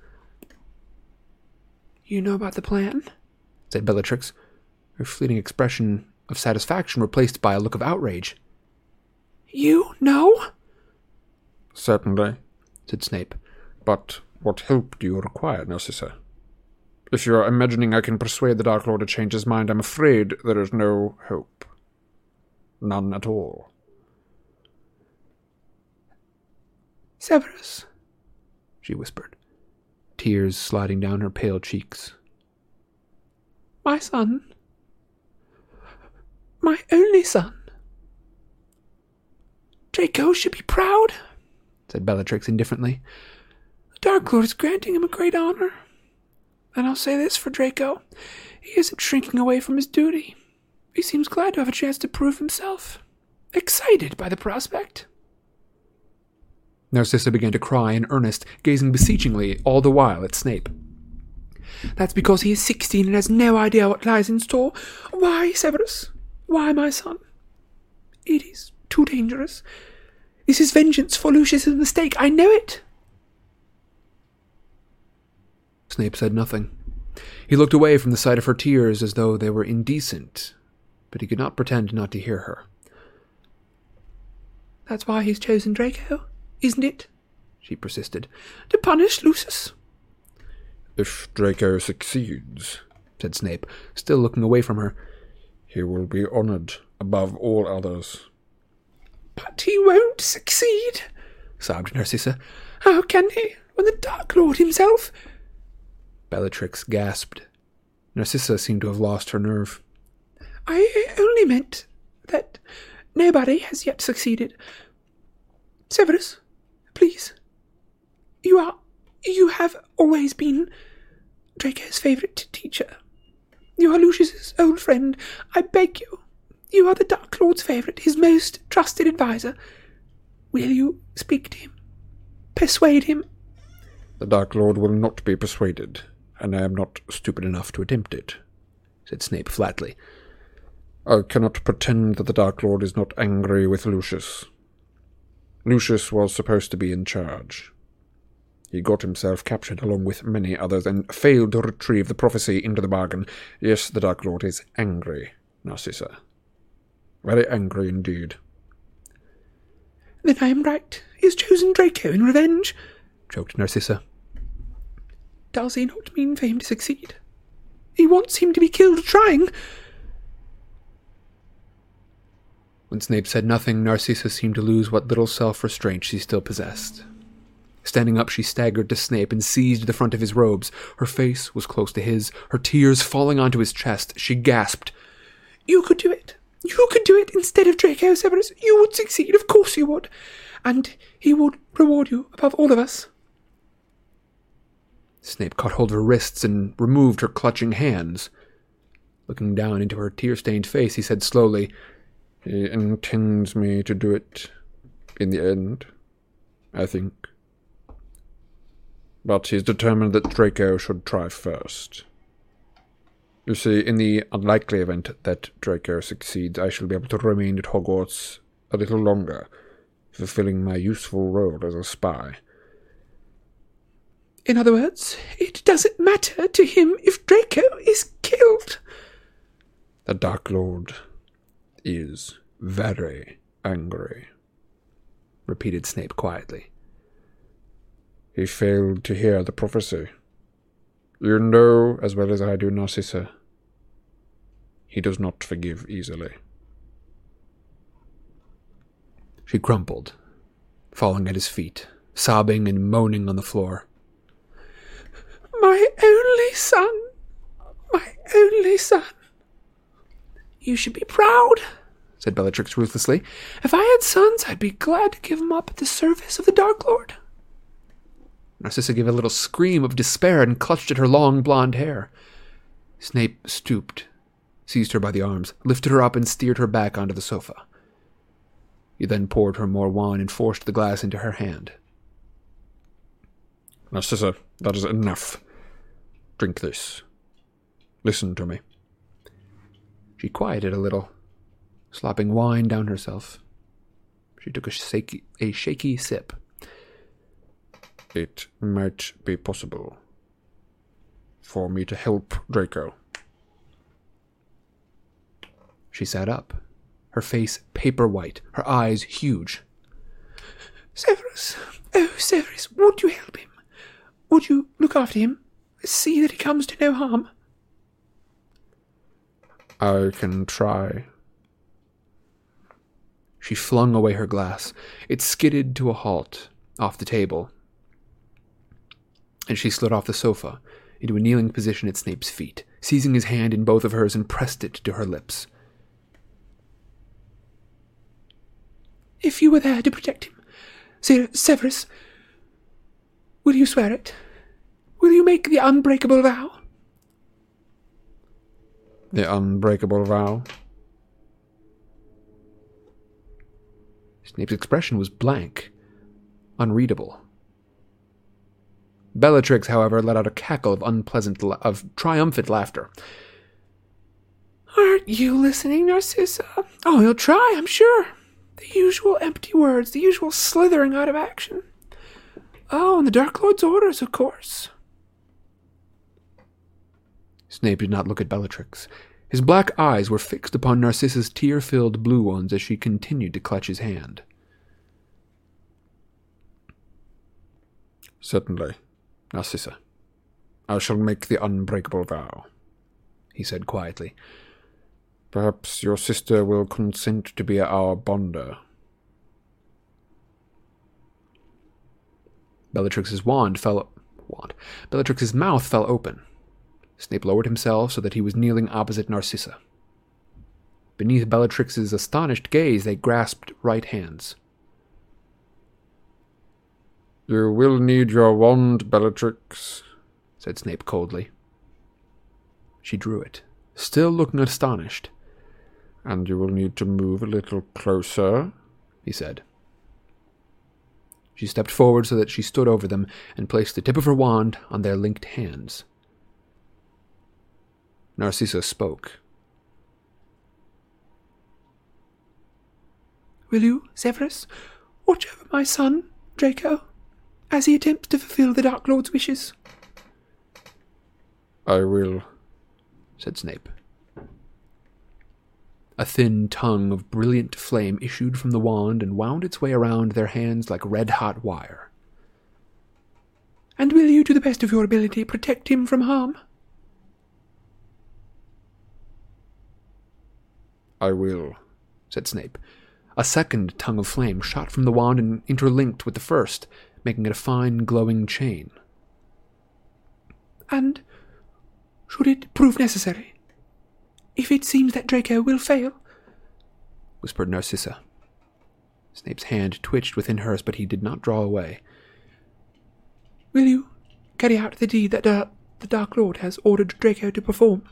[2.05, 3.05] You know about the plan?
[3.71, 4.33] said Bellatrix,
[4.95, 8.37] her fleeting expression of satisfaction replaced by a look of outrage.
[9.49, 10.35] You know?
[11.73, 12.37] Certainly.
[12.89, 13.35] Said Snape.
[13.85, 16.15] But what help do you require, Narcissa?
[17.11, 19.81] If you are imagining I can persuade the Dark Lord to change his mind, I'm
[19.81, 21.65] afraid there is no hope.
[22.81, 23.71] None at all.
[27.19, 27.85] Severus,
[28.81, 29.37] she whispered,
[30.17, 32.15] tears sliding down her pale cheeks.
[33.85, 34.45] my son.
[36.61, 37.55] My only son.
[39.93, 41.13] Draco should be proud.
[41.89, 43.01] Said Bellatrix indifferently.
[43.95, 45.73] The Dark Lord is granting him a great honor.
[46.77, 48.03] And I'll say this for Draco
[48.61, 50.37] he isn't shrinking away from his duty.
[50.95, 53.03] He seems glad to have a chance to prove himself.
[53.55, 55.07] Excited by the prospect.
[56.93, 60.69] Narcissa began to cry in earnest, gazing beseechingly all the while at Snape.
[61.97, 64.73] That's because he is sixteen and has no idea what lies in store.
[65.13, 66.11] Why, Severus?
[66.47, 67.19] Why, my son?
[68.27, 69.63] It is too dangerous.
[70.49, 72.15] This is vengeance for Lucius's mistake.
[72.19, 72.81] I know it.
[75.91, 76.71] Snape said nothing.
[77.47, 80.55] He looked away from the sight of her tears as though they were indecent,
[81.11, 82.65] but he could not pretend not to hear her.
[84.89, 86.25] That's why he's chosen Draco,
[86.63, 87.09] isn't it?
[87.61, 88.27] She persisted.
[88.71, 89.73] To punish Lucius.
[90.97, 92.81] If Draco succeeds,
[93.21, 94.97] said Snape, still looking away from her.
[95.67, 98.29] he will be honoured above all others.
[99.45, 101.03] But he won't succeed.
[101.59, 102.39] sobbed Narcissa.
[102.81, 105.13] How can he, when the Dark Lord himself?
[106.31, 107.47] Bellatrix gasped.
[108.15, 109.81] Narcissa seemed to have lost her nerve.
[110.67, 111.87] I only meant
[112.29, 112.59] that
[113.15, 114.55] nobody has yet succeeded.
[115.91, 116.39] Severus,
[116.95, 117.33] please.
[118.43, 118.77] You are.
[119.25, 120.71] You have always been
[121.59, 122.97] Draco's favourite teacher.
[123.77, 125.17] You are Lucius's old friend.
[125.55, 126.18] I beg you.
[126.71, 129.57] You are the Dark Lord's favourite, his most trusted adviser.
[130.53, 131.75] Will you speak to him?
[132.55, 133.25] Persuade him?
[134.19, 136.03] The Dark Lord will not be persuaded,
[136.41, 138.37] and I am not Stupid enough to attempt it,
[139.05, 139.97] said Snape flatly.
[141.07, 144.45] I cannot pretend that the Dark Lord is not angry with Lucius.
[145.65, 147.73] Lucius was supposed to be in charge.
[148.71, 152.83] He got himself captured along with many others and failed to retrieve the prophecy into
[152.83, 153.25] the bargain.
[153.61, 155.33] Yes, the Dark Lord is angry,
[155.65, 156.19] Narcissa.
[157.25, 158.37] Very angry indeed.
[160.23, 161.03] Then I am right.
[161.19, 162.75] He has chosen Draco in revenge.
[163.31, 164.03] choked Narcissa.
[165.53, 167.15] Does he not mean for him to succeed?
[167.95, 169.49] He wants him to be killed trying.
[172.89, 177.05] When Snape said nothing, Narcissa seemed to lose what little self restraint she still possessed.
[177.85, 180.71] Standing up, she staggered to Snape and seized the front of his robes.
[180.99, 184.15] Her face was close to his, her tears falling onto his chest.
[184.19, 184.93] She gasped.
[185.67, 186.37] You could do it.
[186.65, 188.53] You could do it instead of Draco Severus.
[188.63, 190.09] You would succeed, of course you would.
[190.65, 193.09] And he would reward you above all of us.
[195.21, 198.31] Snape caught hold of her wrists and removed her clutching hands.
[199.27, 201.71] Looking down into her tear stained face, he said slowly,
[202.43, 204.51] He intends me to do it
[205.21, 205.87] in the end,
[206.73, 207.13] I think.
[209.25, 212.05] But he's determined that Draco should try first.
[213.49, 217.59] You see, in the unlikely event that Draco succeeds, I shall be able to remain
[217.59, 219.49] at Hogwarts a little longer,
[220.11, 222.35] fulfilling my useful role as a spy.
[224.45, 228.81] In other words, it doesn't matter to him if Draco is killed.
[230.05, 230.97] The Dark Lord
[231.83, 234.29] is very angry,
[235.47, 236.71] repeated Snape quietly.
[238.35, 240.09] He failed to hear the prophecy.
[241.19, 243.31] You know as well as I do, Narcissa.
[244.89, 246.33] He does not forgive easily.
[249.45, 250.15] She crumpled,
[250.91, 253.87] falling at his feet, sobbing and moaning on the floor.
[255.61, 256.91] My only son!
[257.93, 259.05] My only son!
[260.59, 261.61] You should be proud,
[262.19, 263.23] said Bellatrix ruthlessly.
[263.63, 266.47] If I had sons, I'd be glad to give them up at the service of
[266.47, 267.15] the Dark Lord.
[268.61, 272.11] Narcissa gave a little scream of despair and clutched at her long blonde hair.
[272.99, 274.08] Snape stooped,
[274.69, 277.55] seized her by the arms, lifted her up, and steered her back onto the sofa.
[278.99, 281.73] He then poured her more wine and forced the glass into her hand.
[283.91, 285.43] Narcissa, that is enough.
[286.37, 287.01] Drink this.
[288.05, 288.61] Listen to me.
[290.19, 291.09] She quieted a little,
[291.91, 293.39] slopping wine down herself.
[294.39, 296.35] She took a shaky, a shaky sip.
[298.15, 299.97] It might be possible
[301.41, 302.93] for me to help Draco.
[305.91, 306.55] She sat up,
[307.11, 309.63] her face paper white, her eyes huge.
[310.95, 311.57] Severus,
[311.95, 313.51] oh, Severus, would you help him?
[314.31, 315.41] Would you look after him?
[315.85, 317.29] See that he comes to no harm?
[319.81, 321.05] I can try.
[323.39, 324.73] She flung away her glass.
[325.09, 326.49] It skidded to a halt
[326.79, 327.51] off the table,
[329.49, 330.61] and she slid off the sofa
[331.01, 334.29] into a kneeling position at Snape's feet, seizing his hand in both of hers and
[334.29, 335.47] pressed it to her lips.
[339.21, 340.35] If you were there to protect him,
[341.01, 341.87] Sir Severus,
[343.45, 344.15] will you swear it?
[345.01, 346.51] Will you make the unbreakable vow?
[349.13, 350.43] The unbreakable vow?
[354.25, 355.73] Snape's expression was blank,
[356.59, 357.21] unreadable.
[359.15, 362.91] Bellatrix, however, let out a cackle of unpleasant, la- of triumphant laughter.
[364.77, 366.45] Aren't you listening, Narcissa?
[366.85, 368.07] Oh, he'll try, I'm sure.
[368.59, 371.63] The usual empty words, the usual slithering out of action.
[372.71, 374.69] Oh, and the Dark Lord's orders, of course.
[377.49, 378.89] Snape did not look at Bellatrix.
[379.29, 383.41] His black eyes were fixed upon Narcissa's tear filled blue ones as she continued to
[383.41, 384.23] clutch his hand.
[388.21, 388.75] Certainly,
[389.33, 389.79] Narcissa.
[390.69, 392.45] I shall make the unbreakable vow,
[393.33, 394.15] he said quietly.
[395.31, 398.57] Perhaps your sister will consent to be our bonder.
[402.73, 403.89] Bellatrix's wand fell.
[404.29, 404.55] Wand.
[404.91, 406.21] Bellatrix's mouth fell open.
[406.99, 409.57] Snape lowered himself so that he was kneeling opposite Narcissa.
[410.97, 414.35] Beneath Bellatrix's astonished gaze, they grasped right hands.
[417.27, 419.83] You will need your wand, Bellatrix,
[420.39, 421.29] said Snape coldly.
[422.83, 423.43] She drew it,
[423.75, 425.11] still looking astonished.
[426.05, 428.53] And you will need to move a little closer,
[429.05, 429.43] he said.
[431.35, 433.07] She stepped forward so that she stood over them
[433.37, 435.85] and placed the tip of her wand on their linked hands.
[438.17, 439.21] Narcissa spoke.
[443.51, 444.47] Will you, Severus,
[445.07, 446.05] watch over my son,
[446.37, 446.83] Draco,
[447.51, 449.53] as he attempts to fulfill the Dark Lord's wishes?
[451.67, 452.23] I will,
[453.17, 453.69] said Snape.
[455.99, 460.13] A thin tongue of brilliant flame issued from the wand and wound its way around
[460.13, 461.91] their hands like red hot wire.
[463.77, 466.39] And will you, to the best of your ability, protect him from harm?
[471.01, 471.57] I will,
[472.09, 472.59] said Snape.
[473.17, 476.69] A second tongue of flame shot from the wand and interlinked with the first,
[477.05, 478.71] making it a fine, glowing chain.
[480.71, 481.01] And
[482.07, 483.35] should it prove necessary,
[484.39, 485.93] if it seems that Draco will fail,
[487.21, 487.99] whispered Narcissa.
[489.13, 491.81] Snape's hand twitched within hers, but he did not draw away.
[493.53, 493.89] will you
[494.39, 495.47] carry out the deed that uh,
[495.81, 497.83] the Dark Lord has ordered Draco to perform?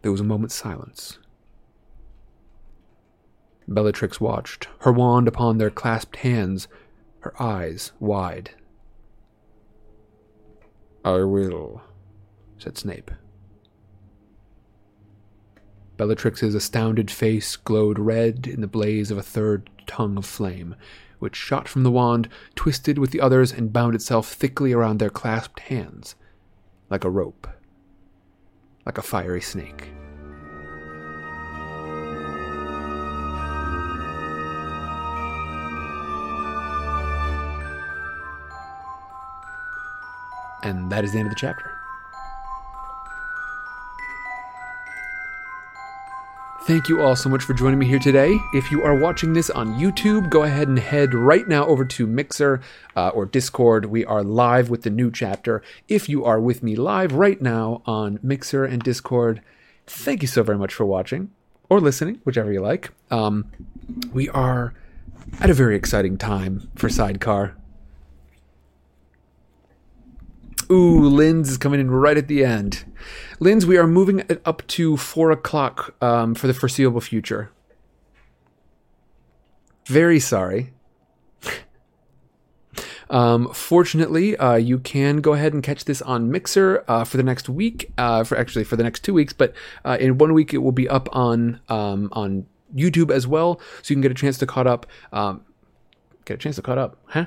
[0.00, 1.18] There was a moment's silence.
[3.68, 6.68] Bellatrix watched, her wand upon their clasped hands,
[7.20, 8.52] her eyes wide.
[11.04, 11.82] I will,
[12.60, 13.10] said Snape.
[15.96, 20.74] Bellatrix's astounded face glowed red in the blaze of a third tongue of flame,
[21.18, 25.10] which shot from the wand, twisted with the others, and bound itself thickly around their
[25.10, 26.14] clasped hands,
[26.88, 27.46] like a rope,
[28.84, 29.90] like a fiery snake.
[40.62, 41.79] And that is the end of the chapter.
[46.70, 48.38] Thank you all so much for joining me here today.
[48.54, 52.06] If you are watching this on YouTube, go ahead and head right now over to
[52.06, 52.60] Mixer
[52.94, 53.86] uh, or Discord.
[53.86, 55.64] We are live with the new chapter.
[55.88, 59.42] If you are with me live right now on Mixer and Discord,
[59.88, 61.32] thank you so very much for watching
[61.68, 62.90] or listening, whichever you like.
[63.10, 63.50] Um,
[64.12, 64.72] we are
[65.40, 67.56] at a very exciting time for Sidecar.
[70.70, 72.84] Ooh, Linz is coming in right at the end.
[73.40, 77.50] Linz, we are moving it up to four o'clock um, for the foreseeable future.
[79.86, 80.72] Very sorry.
[83.08, 87.24] Um, fortunately, uh, you can go ahead and catch this on Mixer uh, for the
[87.24, 87.90] next week.
[87.98, 89.52] Uh, for actually for the next two weeks, but
[89.84, 93.90] uh, in one week it will be up on um, on YouTube as well, so
[93.90, 94.86] you can get a chance to caught up.
[95.12, 95.44] Um,
[96.24, 97.26] get a chance to caught up, huh?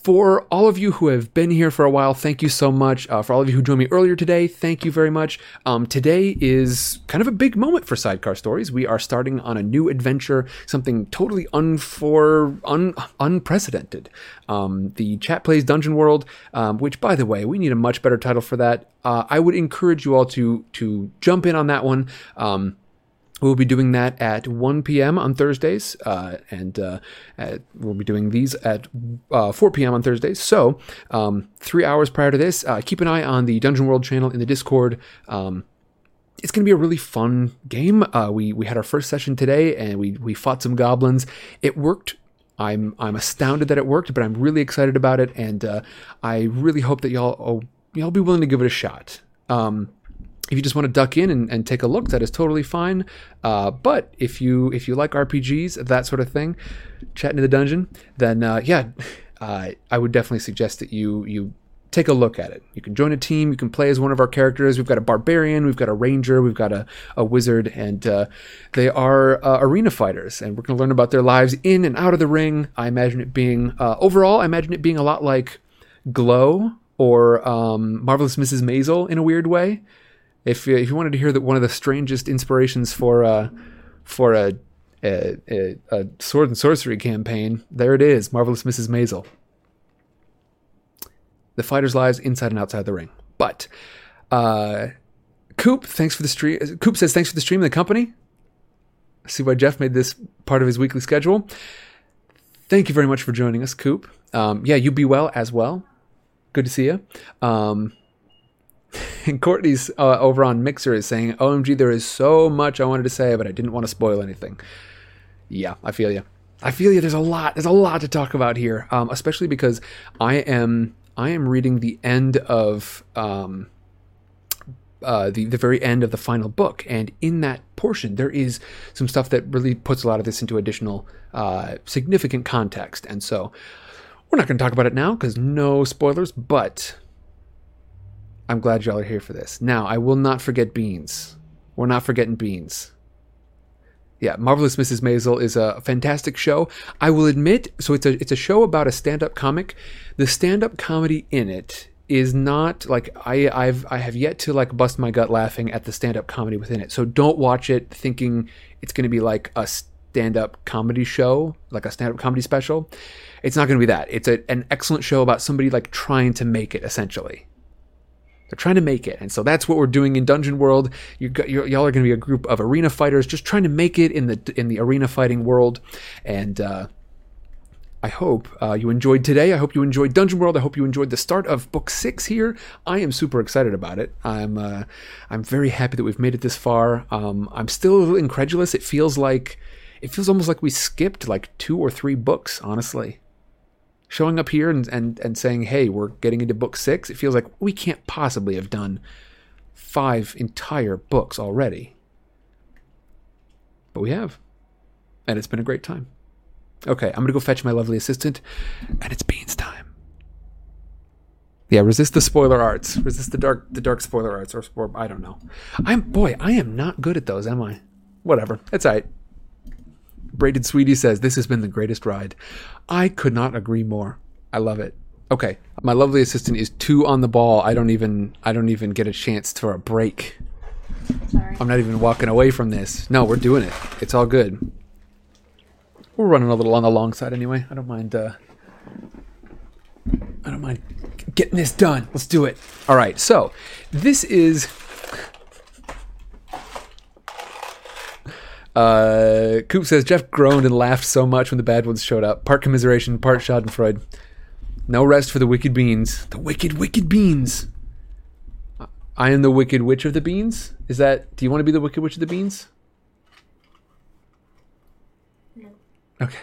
[0.00, 2.72] Um, for all of you who have been here for a while, thank you so
[2.72, 3.08] much.
[3.08, 5.38] Uh, for all of you who joined me earlier today, thank you very much.
[5.66, 8.72] Um, today is kind of a big moment for Sidecar Stories.
[8.72, 14.10] We are starting on a new adventure, something totally unfor un, unprecedented.
[14.48, 16.24] Um, the chat plays Dungeon World,
[16.54, 18.86] um, which, by the way, we need a much better title for that.
[19.04, 22.08] Uh, I would encourage you all to to jump in on that one.
[23.40, 25.18] We'll be doing that at 1 p.m.
[25.18, 27.00] on Thursdays, uh, and uh,
[27.38, 28.86] at, we'll be doing these at
[29.30, 29.94] uh, 4 p.m.
[29.94, 30.40] on Thursdays.
[30.40, 30.78] So,
[31.10, 34.30] um, three hours prior to this, uh, keep an eye on the Dungeon World channel
[34.30, 34.98] in the Discord.
[35.28, 35.64] Um,
[36.42, 38.04] it's going to be a really fun game.
[38.14, 41.26] Uh, we we had our first session today, and we we fought some goblins.
[41.62, 42.16] It worked.
[42.58, 45.80] I'm I'm astounded that it worked, but I'm really excited about it, and uh,
[46.22, 47.62] I really hope that y'all oh,
[47.94, 49.20] y'all be willing to give it a shot.
[49.48, 49.90] Um,
[50.50, 52.62] if you just want to duck in and, and take a look, that is totally
[52.62, 53.04] fine.
[53.44, 56.56] Uh, but if you if you like RPGs, that sort of thing,
[57.14, 58.88] chatting in the dungeon, then uh, yeah,
[59.40, 61.54] uh, I would definitely suggest that you you
[61.90, 62.62] take a look at it.
[62.74, 63.50] You can join a team.
[63.50, 64.78] You can play as one of our characters.
[64.78, 66.86] We've got a barbarian, we've got a ranger, we've got a,
[67.16, 68.26] a wizard, and uh,
[68.74, 70.40] they are uh, arena fighters.
[70.40, 72.68] And we're going to learn about their lives in and out of the ring.
[72.76, 75.58] I imagine it being uh, overall, I imagine it being a lot like
[76.12, 78.62] Glow or um, Marvelous Mrs.
[78.62, 79.82] Maisel in a weird way
[80.44, 83.50] if if you wanted to hear that one of the strangest inspirations for uh,
[84.04, 84.54] for a,
[85.02, 88.88] a, a, a sword and sorcery campaign, there it is, marvelous Mrs.
[88.88, 89.26] Maisel.
[91.56, 93.10] The fighters' lives inside and outside the ring.
[93.36, 93.68] But
[94.30, 94.88] uh,
[95.56, 96.58] Coop, thanks for the stream.
[96.78, 98.12] Coop says thanks for the stream and the company.
[99.24, 100.14] I see why Jeff made this
[100.46, 101.46] part of his weekly schedule.
[102.68, 104.08] Thank you very much for joining us, Coop.
[104.32, 105.84] Um, yeah, you be well as well.
[106.52, 107.04] Good to see you.
[107.42, 107.92] Um,
[109.26, 113.04] and Courtney's uh, over on Mixer is saying, "OMG, there is so much I wanted
[113.04, 114.58] to say, but I didn't want to spoil anything."
[115.48, 116.22] Yeah, I feel you.
[116.62, 117.00] I feel you.
[117.00, 117.54] There's a lot.
[117.54, 119.80] There's a lot to talk about here, um, especially because
[120.20, 123.68] I am I am reading the end of um,
[125.02, 128.60] uh, the the very end of the final book, and in that portion, there is
[128.94, 133.22] some stuff that really puts a lot of this into additional uh, significant context, and
[133.22, 133.52] so
[134.30, 136.96] we're not going to talk about it now because no spoilers, but
[138.50, 139.60] I'm glad y'all are here for this.
[139.60, 141.36] Now, I will not forget Beans.
[141.76, 142.90] We're not forgetting Beans.
[144.18, 145.00] Yeah, Marvelous Mrs.
[145.02, 146.68] Maisel is a fantastic show.
[147.00, 149.76] I will admit, so it's a it's a show about a stand-up comic.
[150.16, 154.76] The stand-up comedy in it is not like I I've I have yet to like
[154.76, 156.90] bust my gut laughing at the stand-up comedy within it.
[156.90, 158.50] So don't watch it thinking
[158.82, 162.90] it's going to be like a stand-up comedy show, like a stand-up comedy special.
[163.44, 164.08] It's not going to be that.
[164.10, 167.46] It's a, an excellent show about somebody like trying to make it essentially.
[168.50, 170.90] They're trying to make it, and so that's what we're doing in Dungeon World.
[171.20, 173.98] You y'all are going to be a group of arena fighters just trying to make
[173.98, 175.80] it in the in the arena fighting world,
[176.24, 176.88] and uh,
[178.02, 179.52] I hope uh, you enjoyed today.
[179.52, 180.56] I hope you enjoyed Dungeon World.
[180.56, 182.56] I hope you enjoyed the start of book six here.
[182.86, 184.14] I am super excited about it.
[184.24, 184.84] I'm uh,
[185.28, 187.06] I'm very happy that we've made it this far.
[187.10, 188.74] Um, I'm still a little incredulous.
[188.74, 189.58] It feels like
[190.00, 192.60] it feels almost like we skipped like two or three books.
[192.62, 193.20] Honestly,
[194.10, 197.34] showing up here and and and saying, "Hey, we're getting into book six, It feels
[197.34, 199.00] like we can't possibly have done
[199.72, 201.94] five entire books already,
[203.94, 204.38] but we have,
[205.26, 206.08] and it's been a great time.
[206.86, 208.40] Okay, I'm gonna go fetch my lovely assistant,
[209.00, 209.86] and it's beans time.
[211.70, 212.96] Yeah, resist the spoiler arts.
[212.96, 215.38] Resist the dark, the dark spoiler arts, or, or I don't know.
[215.86, 217.80] I'm boy, I am not good at those, am I?
[218.24, 219.06] Whatever, it's alright.
[220.40, 222.34] Braided Sweetie says this has been the greatest ride.
[222.88, 224.18] I could not agree more.
[224.52, 224.96] I love it.
[225.30, 227.60] Okay, my lovely assistant is too on the ball.
[227.60, 230.38] I don't even, I don't even get a chance for a break.
[231.28, 231.56] Sorry.
[231.60, 233.08] I'm not even walking away from this.
[233.08, 233.72] No, we're doing it.
[234.00, 234.72] It's all good.
[236.16, 237.64] We're running a little on the long side anyway.
[237.70, 238.14] I don't mind.
[238.14, 238.32] Uh,
[240.44, 240.82] I don't mind
[241.34, 242.08] getting this done.
[242.12, 242.58] Let's do it.
[242.88, 243.20] All right.
[243.20, 243.52] So
[243.92, 244.68] this is.
[248.74, 252.44] Uh, Coop says Jeff groaned and laughed so much when the bad ones showed up.
[252.44, 254.02] Part commiseration, part Schadenfreude.
[254.86, 256.26] No rest for the wicked beans.
[256.26, 257.68] The wicked, wicked beans.
[259.16, 260.74] I am the wicked witch of the beans.
[260.88, 261.36] Is that?
[261.36, 262.68] Do you want to be the wicked witch of the beans?
[265.54, 265.68] No.
[266.22, 266.38] Okay.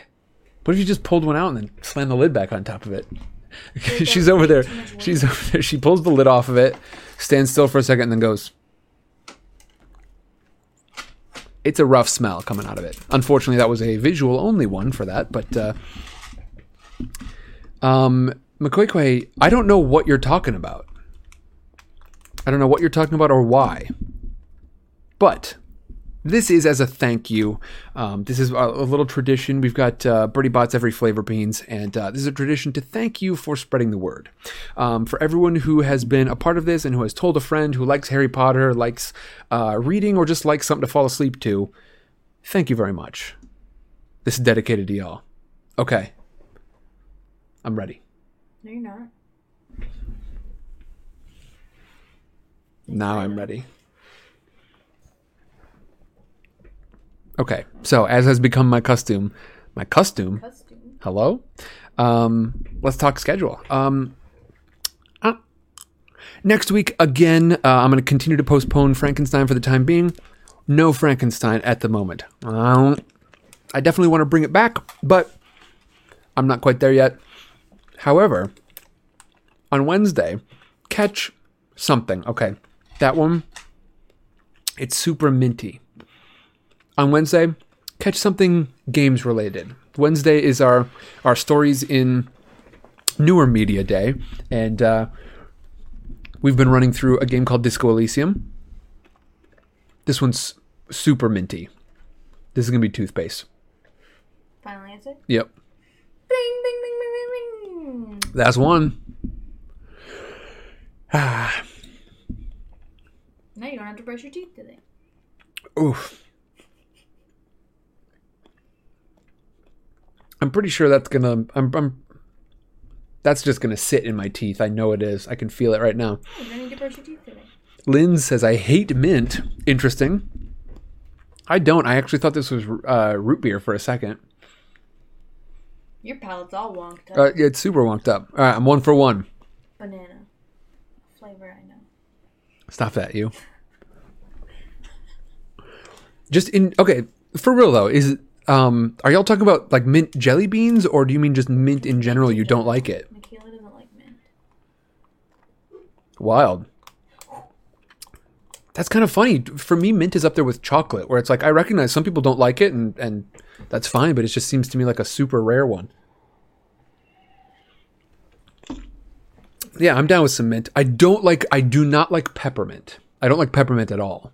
[0.64, 2.86] What if you just pulled one out and then slammed the lid back on top
[2.86, 3.08] of it?
[4.06, 4.64] She's over there.
[5.00, 5.62] She's over there.
[5.62, 6.76] She pulls the lid off of it,
[7.18, 8.52] stands still for a second, and then goes.
[11.68, 12.98] It's a rough smell coming out of it.
[13.10, 15.74] Unfortunately, that was a visual only one for that, but uh,
[17.82, 20.86] um, McQuaquay, I don't know what you're talking about.
[22.46, 23.90] I don't know what you're talking about or why.
[25.20, 25.56] But
[26.30, 27.60] this is as a thank you.
[27.96, 29.62] Um, this is a, a little tradition.
[29.62, 32.82] We've got uh, Bertie Botts every flavor beans, and uh, this is a tradition to
[32.82, 34.30] thank you for spreading the word.
[34.76, 37.42] Um, for everyone who has been a part of this and who has told a
[37.42, 39.14] friend who likes Harry Potter, likes
[39.52, 41.72] uh, reading, or just likes something to fall asleep to,
[42.44, 43.36] thank you very much.
[44.24, 45.22] This is dedicated to y'all.
[45.80, 46.12] Okay.
[47.64, 48.02] I'm ready.
[48.64, 49.08] No, you're not.
[52.88, 53.66] Now I'm ready.
[57.40, 59.32] Okay, so as has become my custom,
[59.76, 60.40] my costume.
[60.40, 60.98] Costume.
[61.02, 61.44] Hello.
[62.00, 63.62] Um, let's talk schedule.
[63.70, 64.16] Um,
[65.22, 65.34] uh,
[66.44, 70.14] next week again, uh, I'm going to continue to postpone Frankenstein for the time being.
[70.68, 72.24] No Frankenstein at the moment.
[72.44, 72.96] Uh,
[73.72, 75.32] I definitely want to bring it back, but
[76.36, 77.18] I'm not quite there yet.
[78.00, 78.52] However,
[79.72, 80.40] on Wednesday,
[80.90, 81.32] catch
[81.76, 82.26] something.
[82.26, 82.56] Okay,
[82.98, 83.44] that one.
[84.76, 85.82] It's super minty
[86.98, 87.54] on Wednesday,
[88.00, 89.76] catch something games related.
[89.98, 90.88] Wednesday is our
[91.24, 92.30] our stories in
[93.20, 94.16] newer media day,
[94.52, 95.08] and uh,
[96.42, 98.52] we've been running through a game called Disco Elysium.
[100.06, 100.54] This one's
[100.92, 101.70] super minty.
[102.54, 103.46] This is gonna be toothpaste.
[104.62, 105.14] Final answer.
[105.28, 105.50] Yep,
[106.30, 108.20] Bing, bing, bing, bing, bing, bing.
[108.34, 109.00] that's one.
[111.14, 111.64] Ah.
[113.60, 114.78] Now you don't have to brush your teeth today.
[115.80, 116.27] Oof.
[120.42, 121.46] I'm pretty sure that's gonna.
[121.56, 121.72] I'm.
[121.76, 122.04] I'm
[123.24, 124.62] that's just gonna sit in my teeth.
[124.62, 125.28] I know it is.
[125.28, 126.20] I can feel it right now.
[126.40, 127.42] Need to brush your teeth today.
[127.86, 129.42] Lynn says, I hate mint.
[129.66, 130.30] Interesting.
[131.48, 131.88] I don't.
[131.88, 134.18] I actually thought this was uh, root beer for a second.
[136.04, 137.18] Your palate's all wonked up.
[137.18, 138.30] Uh, yeah, it's super wonked up.
[138.38, 139.26] All right, I'm one for one.
[139.78, 140.20] Banana.
[141.18, 141.76] Flavor, I know.
[142.70, 143.32] Stop that, you.
[146.30, 147.04] Just in okay,
[147.36, 151.06] for real though, is it, um are y'all talking about like mint jelly beans or
[151.06, 153.12] do you mean just mint in general you don't like it?
[153.12, 154.18] Michaela doesn't like mint.
[156.20, 156.66] Wild.
[158.78, 159.40] That's kind of funny.
[159.42, 162.22] For me, mint is up there with chocolate, where it's like I recognize some people
[162.22, 163.28] don't like it, and and
[163.70, 165.90] that's fine, but it just seems to me like a super rare one.
[169.80, 170.70] Yeah, I'm down with some mint.
[170.76, 171.44] I don't like.
[171.52, 173.00] I do not like peppermint.
[173.20, 174.32] I don't like peppermint at all.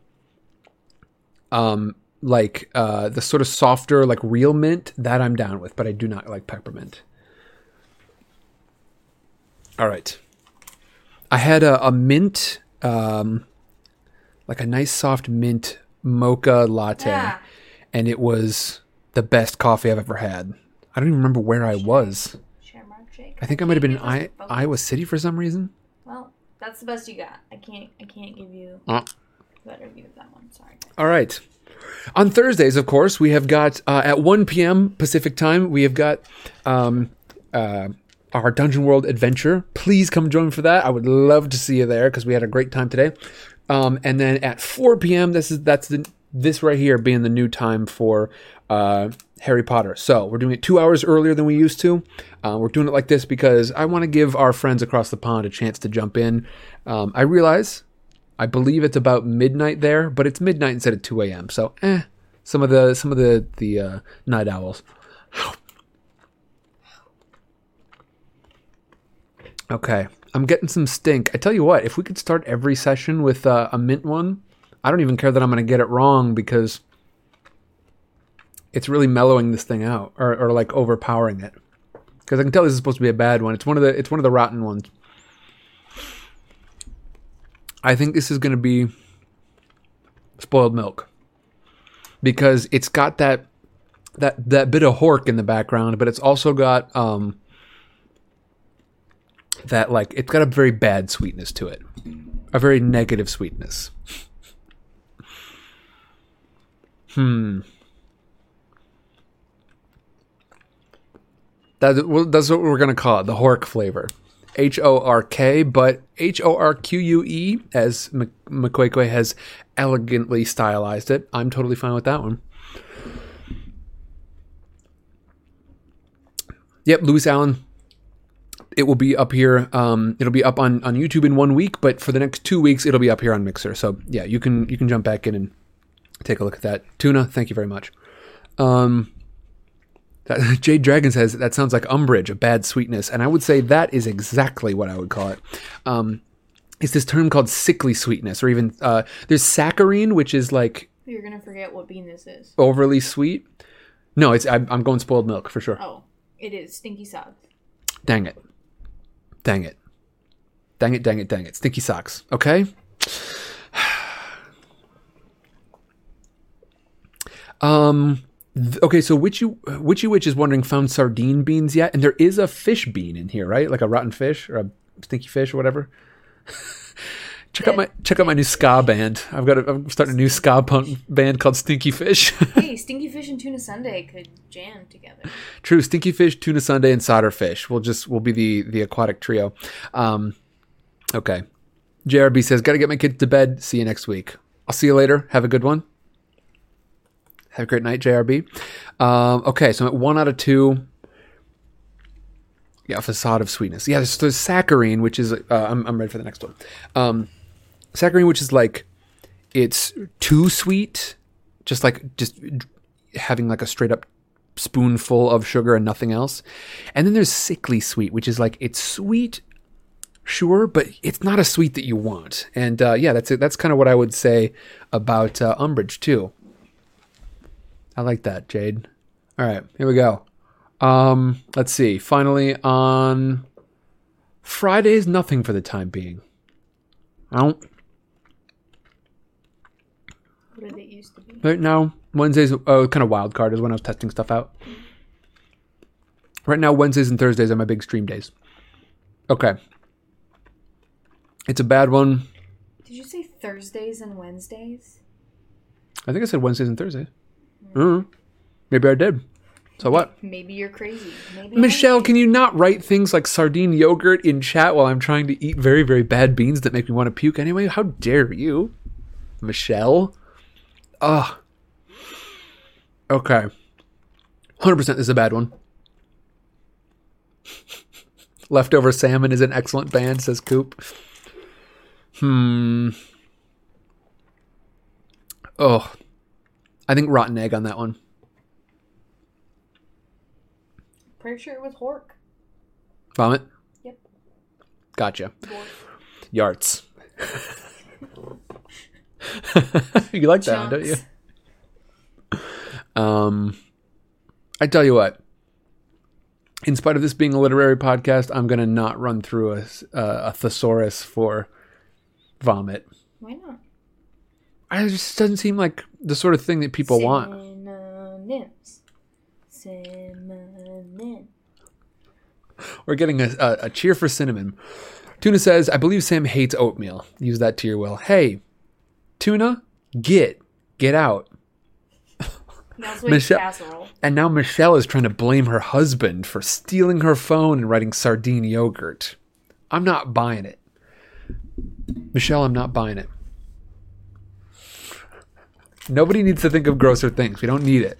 [1.54, 5.86] Um, like uh, the sort of softer, like real mint that I'm down with, but
[5.86, 7.02] I do not like peppermint.
[9.78, 10.18] All right.
[11.32, 13.46] I had a, a mint, um,
[14.48, 17.42] like a nice soft mint mocha latte, Ah.
[17.92, 18.82] and it was
[19.14, 20.54] the best coffee I've ever had.
[20.96, 22.38] I don't even remember where I was.
[23.42, 25.70] I think I might have been in I- Iowa City for some reason.
[26.06, 27.40] Well, that's the best you got.
[27.52, 27.90] I can't.
[28.00, 29.04] I can't give you Uh.
[29.66, 30.50] better view of that one.
[30.52, 30.78] Sorry.
[30.98, 31.38] All right.
[32.16, 34.92] On Thursdays, of course, we have got uh, at 1 p.m.
[34.98, 36.20] Pacific time, we have got
[36.66, 37.10] um,
[37.54, 37.90] uh,
[38.34, 39.64] our Dungeon World adventure.
[39.74, 40.86] Please come join for that.
[40.86, 43.16] I would love to see you there because we had a great time today.
[43.70, 47.30] Um, and then at 4 p.m., this is that's the this right here being the
[47.30, 48.30] new time for
[48.70, 49.10] uh,
[49.42, 49.96] Harry Potter.
[49.96, 52.04] So we're doing it two hours earlier than we used to.
[52.44, 55.18] Uh, we're doing it like this because I want to give our friends across the
[55.18, 56.48] pond a chance to jump in.
[56.88, 57.84] Um, I realize,
[58.40, 61.50] I believe it's about midnight there, but it's midnight instead of 2 a.m.
[61.50, 62.02] So, eh,
[62.44, 64.84] some of the some of the the uh, night owls.
[69.72, 71.32] Okay, I'm getting some stink.
[71.34, 74.44] I tell you what, if we could start every session with uh, a mint one,
[74.84, 76.82] I don't even care that I'm going to get it wrong because
[78.74, 81.54] it's really mellowing this thing out or, or like overpowering it.
[82.20, 83.54] Because I can tell this is supposed to be a bad one.
[83.54, 84.84] It's one of the it's one of the rotten ones.
[87.84, 88.88] I think this is going to be
[90.40, 91.10] spoiled milk
[92.22, 93.46] because it's got that
[94.18, 97.40] that that bit of hork in the background, but it's also got um
[99.66, 101.82] that like it's got a very bad sweetness to it,
[102.54, 103.92] a very negative sweetness.
[107.10, 107.62] Hmm.
[111.80, 114.08] That, that's what we're gonna call it, the Hork flavor.
[114.56, 119.36] H O R K, but H O R Q U E, as M- has
[119.78, 121.28] elegantly stylized it.
[121.34, 122.42] I'm totally fine with that one.
[126.86, 127.64] Yep, Lewis Allen.
[128.76, 129.70] It will be up here.
[129.72, 132.60] Um, it'll be up on, on YouTube in one week, but for the next two
[132.60, 133.76] weeks, it'll be up here on Mixer.
[133.76, 135.52] So yeah, you can you can jump back in and
[136.24, 136.84] take a look at that.
[136.98, 137.92] Tuna, thank you very much.
[138.58, 139.13] Um,
[140.26, 143.62] that, Jade Dragon says that sounds like umbrage, a bad sweetness, and I would say
[143.62, 145.40] that is exactly what I would call it.
[145.86, 146.22] Um,
[146.80, 151.22] it's this term called sickly sweetness, or even uh, there's saccharine, which is like You're
[151.22, 152.54] gonna forget what bean this is.
[152.58, 153.46] overly sweet.
[154.16, 155.78] No, it's I'm, I'm going spoiled milk for sure.
[155.82, 156.04] Oh,
[156.40, 157.48] it is stinky socks.
[158.06, 158.38] Dang it,
[159.44, 159.78] dang it,
[160.80, 161.56] dang it, dang it, dang it.
[161.56, 162.24] Stinky socks.
[162.32, 162.66] Okay.
[167.62, 168.24] Um.
[168.84, 171.94] Okay, so Witchy Witchy Witch is wondering found sardine beans yet?
[171.94, 173.70] And there is a fish bean in here, right?
[173.70, 174.70] Like a rotten fish or a
[175.02, 175.90] stinky fish or whatever.
[177.54, 179.24] check out my check out my new ska band.
[179.32, 182.30] I've got a, I'm starting a new ska punk band called Stinky Fish.
[182.54, 185.24] hey, stinky fish and tuna Sunday could jam together.
[185.64, 187.70] True, Stinky Fish, Tuna Sunday, and Solder Fish.
[187.70, 189.54] We'll just we'll be the the aquatic trio.
[189.94, 190.36] Um,
[191.16, 191.44] okay.
[192.08, 193.64] JRB says, "Got to get my kids to bed.
[193.64, 194.36] See you next week.
[194.68, 195.28] I'll see you later.
[195.32, 195.84] Have a good one.
[197.54, 198.48] Have a great night, JRB.
[199.00, 200.88] Um, okay, so I'm at one out of two.
[202.88, 203.88] Yeah, facade of sweetness.
[203.88, 206.56] Yeah, there's, there's saccharine, which is uh, I'm I'm ready for the next one.
[206.96, 207.30] Um,
[207.94, 208.86] saccharine, which is like
[209.54, 211.16] it's too sweet,
[211.66, 212.40] just like just
[213.16, 214.08] having like a straight up
[214.56, 216.42] spoonful of sugar and nothing else.
[216.96, 219.42] And then there's sickly sweet, which is like it's sweet,
[220.24, 222.50] sure, but it's not a sweet that you want.
[222.56, 223.40] And uh, yeah, that's it.
[223.40, 224.54] That's kind of what I would say
[224.92, 226.32] about uh, umbrage too.
[227.96, 228.88] I like that, Jade.
[229.38, 230.24] All right, here we go.
[230.82, 231.98] Um, let's see.
[231.98, 233.46] Finally, on
[234.42, 236.22] Fridays, nothing for the time being.
[237.32, 237.58] I don't.
[240.56, 241.40] What did it used to be?
[241.42, 244.56] Right now, Wednesdays, oh, kind of wild card is when I was testing stuff out.
[246.46, 248.32] Right now, Wednesdays and Thursdays are my big stream days.
[249.30, 249.54] Okay.
[251.48, 252.28] It's a bad one.
[252.84, 255.00] Did you say Thursdays and Wednesdays?
[256.06, 257.08] I think I said Wednesdays and Thursdays.
[257.74, 258.06] Mm.
[258.70, 259.22] Maybe I did.
[259.80, 260.22] So what?
[260.24, 261.12] Maybe you're crazy.
[261.36, 265.28] Maybe Michelle, can you not write things like sardine yogurt in chat while I'm trying
[265.28, 267.68] to eat very, very bad beans that make me want to puke anyway?
[267.68, 268.74] How dare you?
[269.42, 270.16] Michelle?
[271.02, 271.36] Ugh.
[273.10, 273.48] Okay.
[274.62, 275.52] 100% this is a bad one.
[278.50, 280.82] Leftover Salmon is an excellent band, says Coop.
[282.20, 282.90] Hmm.
[285.60, 285.92] Oh.
[286.88, 287.98] I think Rotten Egg on that one.
[291.20, 292.12] Pretty sure it was Hork.
[293.16, 293.44] Vomit?
[293.84, 293.98] Yep.
[294.98, 295.32] Gotcha.
[296.32, 296.84] Yarts.
[300.12, 300.96] you like that one, don't you?
[302.96, 303.58] Um,
[304.60, 305.20] I tell you what.
[306.66, 309.62] In spite of this being a literary podcast, I'm gonna not run through a,
[309.94, 311.50] uh, a thesaurus for
[312.42, 312.88] vomit.
[313.20, 313.60] Why not?
[314.74, 317.32] It just doesn't seem like the sort of thing that people want.
[317.32, 318.82] Synonyms.
[319.50, 321.28] Synonym.
[322.86, 324.58] We're getting a, a, a cheer for cinnamon.
[325.22, 327.06] Tuna says, I believe Sam hates oatmeal.
[327.20, 327.96] Use that to your will.
[327.98, 328.42] Hey,
[329.20, 329.62] Tuna,
[330.02, 330.42] get,
[330.78, 331.30] get out.
[333.04, 333.88] Michelle- casserole.
[334.02, 337.94] And now Michelle is trying to blame her husband for stealing her phone and writing
[337.94, 339.16] sardine yogurt.
[339.72, 340.60] I'm not buying it.
[342.14, 343.10] Michelle, I'm not buying it.
[345.90, 347.42] Nobody needs to think of grosser things.
[347.42, 348.00] We don't need it.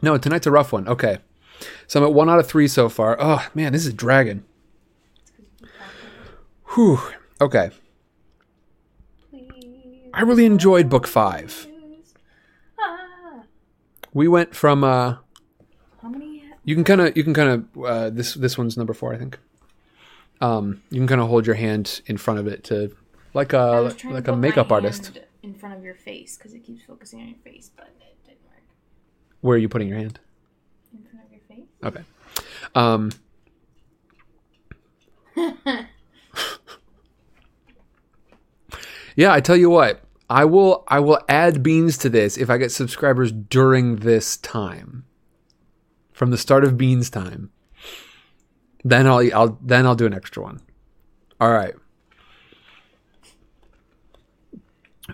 [0.00, 0.88] No, tonight's a rough one.
[0.88, 1.18] Okay.
[1.86, 3.16] So I'm at one out of three so far.
[3.20, 4.44] Oh, man, this is dragon.
[6.74, 6.98] Whew.
[7.40, 7.70] Okay.
[10.14, 11.66] I really enjoyed book five.
[14.14, 15.16] We went from uh
[16.02, 16.44] How many?
[16.64, 19.18] you can kind of you can kind of uh, this this one's number four I
[19.18, 19.38] think.
[20.42, 22.94] Um, you can kind of hold your hand in front of it to
[23.34, 25.18] like a like a makeup artist.
[25.42, 28.42] in front of your face because it keeps focusing on your face, but it didn't
[28.44, 28.62] work.
[29.40, 30.20] Where are you putting your hand?
[30.92, 31.66] In front of your face.
[31.82, 32.02] Okay.
[32.74, 33.10] Um,
[39.16, 42.58] yeah, I tell you what, I will I will add beans to this if I
[42.58, 45.04] get subscribers during this time.
[46.12, 47.50] From the start of beans time.
[48.84, 50.60] Then I'll I'll then I'll do an extra one.
[51.40, 51.74] All right.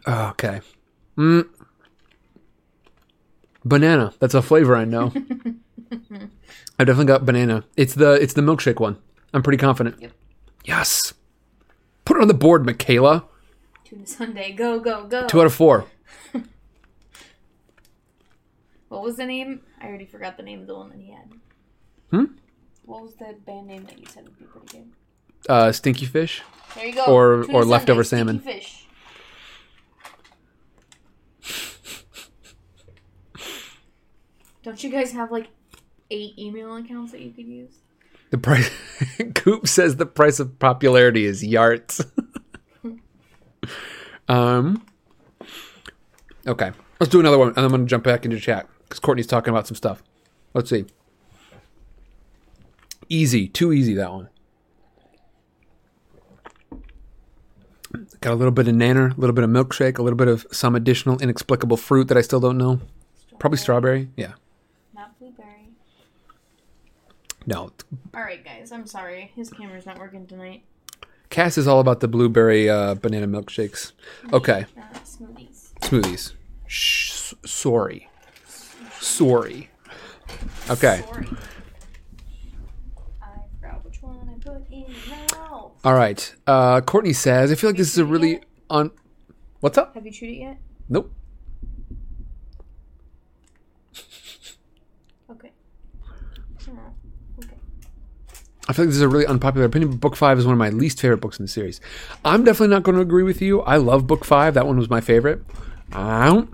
[0.07, 0.61] Okay.
[1.17, 1.49] Mm.
[3.65, 4.13] Banana.
[4.21, 5.13] That's a flavor I know.
[6.79, 7.65] I definitely got banana.
[7.77, 8.99] It's the it's the milkshake one.
[9.35, 10.01] I'm pretty confident.
[10.01, 10.13] Yep.
[10.65, 11.15] Yes.
[12.05, 13.25] Put it on the board, Michaela.
[13.85, 14.53] Tuna Sunday.
[14.53, 15.27] Go, go, go.
[15.27, 15.87] Two out of four.
[18.89, 19.61] What was the name?
[19.81, 21.31] I already forgot the name of the one that he had.
[22.11, 22.25] Hmm?
[22.85, 24.93] What was the band name that you said would be pretty good?
[25.49, 26.43] Uh, stinky fish.
[26.75, 27.05] There you go.
[27.05, 28.41] Or- Tuna or leftover Sunday, salmon.
[28.41, 28.87] stinky Fish.
[34.63, 35.49] Don't you guys have like
[36.11, 37.79] eight email accounts that you could use?
[38.31, 38.71] The price.
[39.35, 42.05] Coop says the price of popularity is yards.
[44.29, 44.85] um.
[46.47, 49.27] Okay, let's do another one, and I'm going to jump back into chat because Courtney's
[49.27, 50.03] talking about some stuff.
[50.55, 50.87] Let's see.
[53.11, 54.29] Easy, too easy that one.
[58.21, 60.47] Got a little bit of nanner, a little bit of milkshake, a little bit of
[60.51, 62.81] some additional inexplicable fruit that I still don't know.
[63.39, 64.09] Probably strawberry.
[64.17, 64.33] Yeah.
[64.95, 65.69] Not blueberry.
[67.49, 67.71] No,
[68.15, 68.73] All right, guys.
[68.73, 69.33] I'm sorry.
[69.35, 70.65] His camera's not working tonight.
[71.31, 73.93] Cass is all about the blueberry uh, banana milkshakes.
[74.35, 75.73] Okay, Uh, smoothies.
[75.81, 76.33] smoothies.
[76.67, 78.11] Shh, sorry,
[79.01, 79.71] sorry.
[80.69, 81.27] Okay, Sorry.
[83.23, 83.27] I
[83.59, 85.73] forgot which one I put in now.
[85.85, 86.35] all right.
[86.47, 88.91] Uh, Courtney says, "I feel like this is a really un."
[89.61, 89.95] What's up?
[89.95, 90.59] Have you chewed it yet?
[90.91, 91.11] Nope.
[95.31, 95.53] Okay.
[98.69, 99.93] I feel like this is a really unpopular opinion.
[99.93, 101.81] But book five is one of my least favorite books in the series.
[102.25, 103.63] I'm definitely not going to agree with you.
[103.63, 104.55] I love book five.
[104.55, 105.43] That one was my favorite.
[105.93, 106.51] I don't.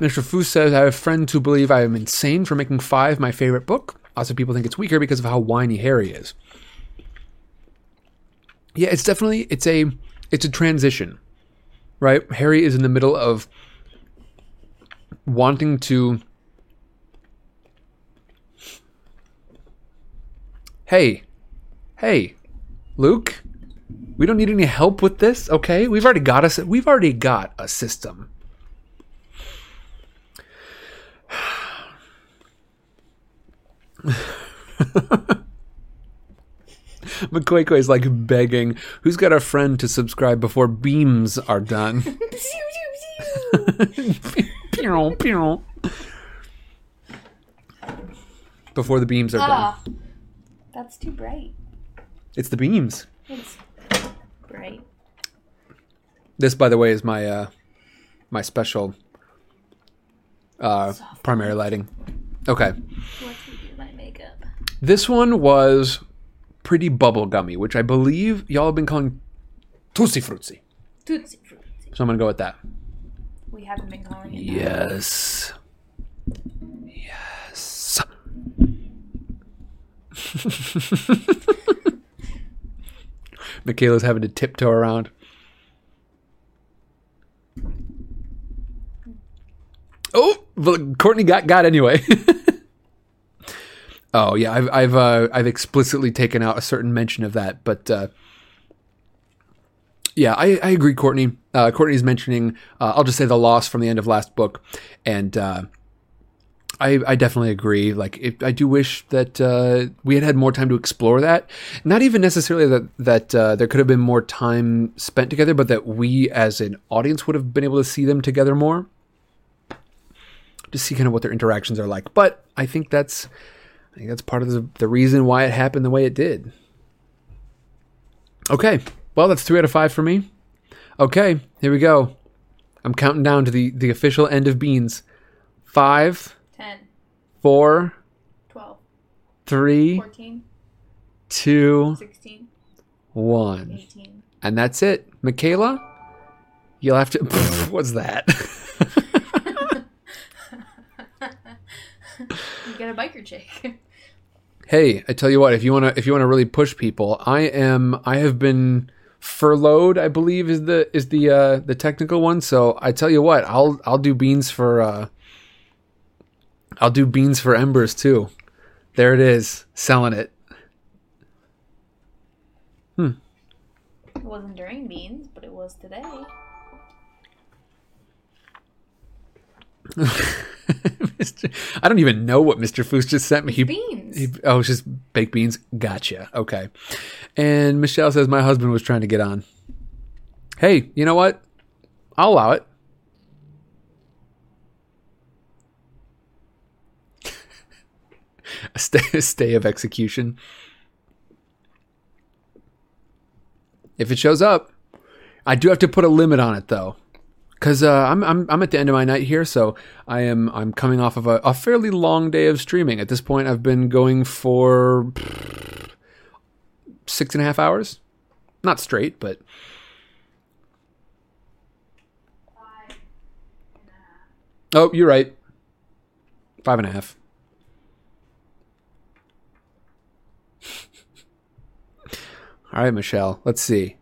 [0.00, 0.22] Mr.
[0.22, 3.64] Fu says I have friends who believe I am insane for making five my favorite
[3.64, 4.00] book.
[4.16, 6.34] Lots of people think it's weaker because of how whiny Harry is.
[8.74, 9.86] Yeah, it's definitely it's a
[10.30, 11.18] it's a transition,
[12.00, 12.30] right?
[12.32, 13.48] Harry is in the middle of
[15.26, 16.20] wanting to.
[20.84, 21.22] Hey,
[21.98, 22.34] hey,
[22.96, 23.42] Luke,
[24.16, 25.88] we don't need any help with this, okay?
[25.88, 26.58] We've already got us.
[26.58, 28.30] We've already got a system.
[37.30, 38.76] McQuaco is like begging.
[39.02, 42.02] Who's got a friend to subscribe before beams are done?
[48.74, 49.50] Before the beams are done.
[49.50, 49.82] Ah,
[50.74, 51.54] that's too bright.
[52.36, 53.06] It's the beams.
[53.28, 53.56] It's
[54.46, 54.82] bright.
[56.38, 57.46] This, by the way, is my uh,
[58.30, 58.94] my special
[60.60, 60.92] uh,
[61.22, 61.88] primary lighting.
[62.48, 64.36] Okay, What to do my makeup?
[64.80, 66.00] this one was
[66.62, 69.20] pretty bubblegummy, which I believe y'all have been calling
[69.94, 70.62] Tutti Frutti.
[71.04, 71.64] Tootsie Frutti.
[71.94, 72.56] So I'm gonna go with that.
[73.50, 74.46] We haven't been calling it.
[74.46, 74.90] that.
[74.92, 75.52] Yes.
[76.84, 78.00] Yes.
[83.66, 85.10] Michaela's having to tiptoe around.
[90.14, 92.02] Oh, but Courtney got got anyway.
[94.14, 97.90] oh yeah, I've I've uh, I've explicitly taken out a certain mention of that, but
[97.90, 98.08] uh,
[100.14, 101.32] yeah, I, I agree, Courtney.
[101.52, 104.62] Uh, Courtney's mentioning, uh, I'll just say the loss from the end of last book,
[105.04, 105.62] and uh,
[106.78, 107.94] I, I definitely agree.
[107.94, 111.48] Like, it, I do wish that uh, we had had more time to explore that.
[111.84, 115.68] Not even necessarily that that uh, there could have been more time spent together, but
[115.68, 118.86] that we, as an audience, would have been able to see them together more.
[120.70, 122.12] to see kind of what their interactions are like.
[122.12, 123.26] But I think that's
[123.94, 126.52] I think that's part of the, the reason why it happened the way it did.
[128.50, 128.80] Okay,
[129.14, 130.30] well that's three out of five for me.
[131.00, 132.16] Okay, here we go.
[132.84, 135.02] I'm counting down to the the official end of beans.
[135.64, 136.35] Five, 10,
[137.46, 137.92] four,
[138.48, 138.76] 12,
[139.46, 140.42] three, 14,
[141.28, 142.48] two, 16,
[143.12, 143.70] one.
[143.70, 144.22] 18.
[144.42, 145.08] And that's it.
[145.22, 145.80] Michaela,
[146.80, 147.18] you'll have to.
[147.70, 148.26] what's that?
[152.18, 153.78] You get a biker chick.
[154.66, 157.42] hey, I tell you what, if you wanna if you wanna really push people, I
[157.42, 158.90] am I have been
[159.20, 162.40] furloughed, I believe is the is the uh the technical one.
[162.40, 165.08] So I tell you what, I'll I'll do beans for uh
[166.78, 168.28] I'll do beans for embers too.
[168.96, 170.32] There it is, selling it.
[172.96, 173.10] Hmm.
[174.14, 176.02] It wasn't during beans, but it was today.
[179.96, 181.50] Mr.
[181.82, 182.84] I don't even know what Mr.
[182.84, 183.52] Foos just sent me.
[183.52, 184.16] He, Beans.
[184.18, 185.58] he- oh, it's just baked beans.
[185.78, 186.28] Gotcha.
[186.34, 186.68] Okay.
[187.36, 189.44] And Michelle says my husband was trying to get on.
[190.58, 191.42] Hey, you know what?
[192.16, 192.66] I'll allow it.
[198.74, 200.38] A stay, a stay of execution.
[203.98, 204.72] If it shows up,
[205.46, 206.96] I do have to put a limit on it though
[207.54, 209.74] because uh, I'm, I'm I'm at the end of my night here, so
[210.06, 213.00] I am I'm coming off of a, a fairly long day of streaming.
[213.00, 215.12] At this point, I've been going for
[217.06, 218.00] six and a half hours,
[218.62, 219.40] not straight, but
[224.74, 225.34] oh, you're right,
[226.62, 227.16] five and a half.
[232.76, 233.40] All right, Michelle.
[233.46, 233.96] Let's see.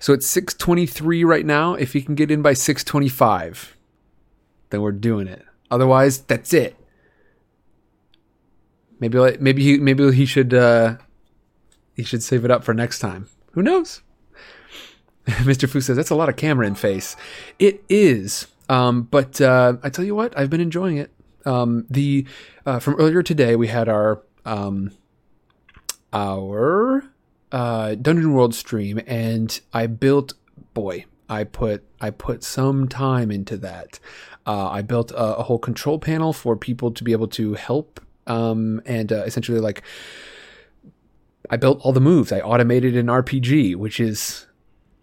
[0.00, 1.74] So it's 623 right now.
[1.74, 3.76] If you can get in by 625,
[4.70, 5.44] then we're doing it.
[5.70, 6.74] Otherwise, that's it.
[8.98, 10.96] Maybe maybe he maybe he should uh
[11.92, 13.28] he should save it up for next time.
[13.52, 14.00] Who knows?
[15.26, 15.68] Mr.
[15.68, 17.16] Fu says that's a lot of camera in face.
[17.58, 18.46] It is.
[18.70, 21.12] Um, but uh, I tell you what, I've been enjoying it.
[21.44, 22.26] Um, the
[22.64, 24.92] uh, from earlier today, we had our um,
[26.14, 27.04] our
[27.54, 30.34] uh, Dungeon World stream, and I built.
[30.74, 34.00] Boy, I put I put some time into that.
[34.44, 38.00] Uh, I built a, a whole control panel for people to be able to help,
[38.26, 39.82] um, and uh, essentially like
[41.48, 42.32] I built all the moves.
[42.32, 44.46] I automated an RPG, which is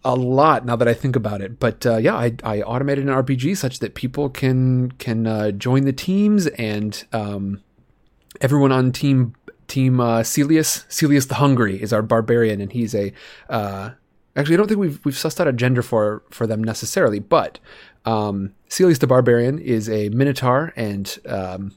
[0.04, 1.58] a lot now that I think about it.
[1.58, 5.84] But uh, yeah, I, I automated an RPG such that people can can uh, join
[5.84, 7.62] the teams and um,
[8.42, 9.34] everyone on team
[9.72, 13.12] team uh, Celius Celius the Hungry is our barbarian, and he's a
[13.48, 13.90] uh,
[14.36, 17.58] actually I don't think we've we've sussed out a gender for for them necessarily, but
[18.04, 21.18] um, Celius the Barbarian is a Minotaur and.
[21.26, 21.72] Um,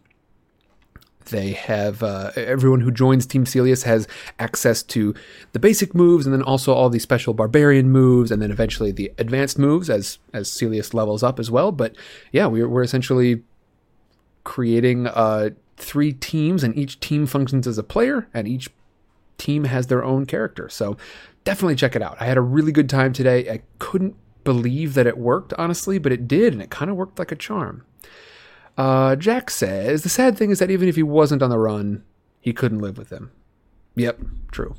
[1.29, 4.07] they have uh, everyone who joins Team Celius has
[4.37, 5.15] access to
[5.53, 9.11] the basic moves, and then also all the special barbarian moves, and then eventually the
[9.17, 11.71] advanced moves as as Celius levels up as well.
[11.71, 11.95] But
[12.31, 13.41] yeah, we're we're essentially
[14.43, 18.69] creating uh, three teams, and each team functions as a player, and each
[19.37, 20.69] team has their own character.
[20.69, 20.97] So
[21.43, 22.17] definitely check it out.
[22.19, 23.49] I had a really good time today.
[23.49, 27.19] I couldn't believe that it worked, honestly, but it did, and it kind of worked
[27.19, 27.85] like a charm.
[28.77, 32.03] Uh, Jack says the sad thing is that even if he wasn't on the run,
[32.41, 33.31] he couldn't live with them.
[33.95, 34.19] Yep,
[34.51, 34.75] true.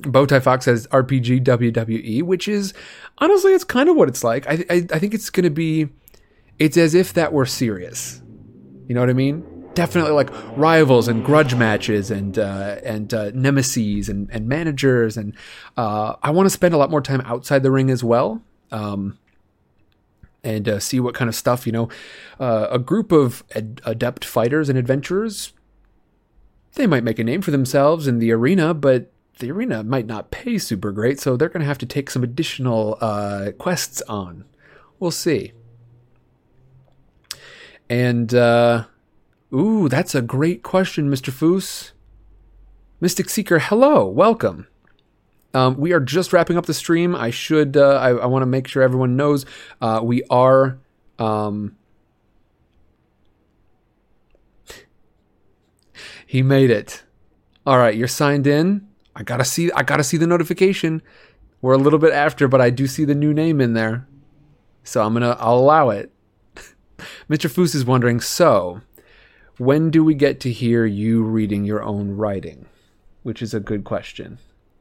[0.00, 2.74] Bowtie Fox says RPG WWE, which is
[3.18, 4.46] honestly, it's kind of what it's like.
[4.46, 5.88] I I, I think it's going to be,
[6.58, 8.20] it's as if that were serious.
[8.86, 9.44] You know what I mean?
[9.74, 15.34] Definitely like rivals and grudge matches and uh, and uh, nemesis and, and managers and
[15.76, 18.42] uh, I want to spend a lot more time outside the ring as well.
[18.70, 19.18] Um,
[20.46, 21.88] and uh, see what kind of stuff you know
[22.38, 25.52] uh, a group of ad- adept fighters and adventurers
[26.74, 30.30] they might make a name for themselves in the arena but the arena might not
[30.30, 34.44] pay super great so they're going to have to take some additional uh, quests on
[35.00, 35.52] we'll see
[37.88, 38.84] and uh,
[39.52, 41.92] ooh that's a great question mr foos
[43.00, 44.66] mystic seeker hello welcome
[45.56, 47.16] um, we are just wrapping up the stream.
[47.16, 47.78] I should.
[47.78, 49.46] Uh, I, I want to make sure everyone knows
[49.80, 50.78] uh, we are.
[51.18, 51.76] Um,
[56.26, 57.04] he made it.
[57.64, 58.86] All right, you're signed in.
[59.14, 59.72] I gotta see.
[59.72, 61.00] I gotta see the notification.
[61.62, 64.06] We're a little bit after, but I do see the new name in there,
[64.84, 65.38] so I'm gonna.
[65.40, 66.12] I'll allow it.
[67.28, 67.50] Mr.
[67.50, 68.20] Foose is wondering.
[68.20, 68.82] So,
[69.58, 72.66] when do we get to hear you reading your own writing?
[73.22, 74.38] Which is a good question.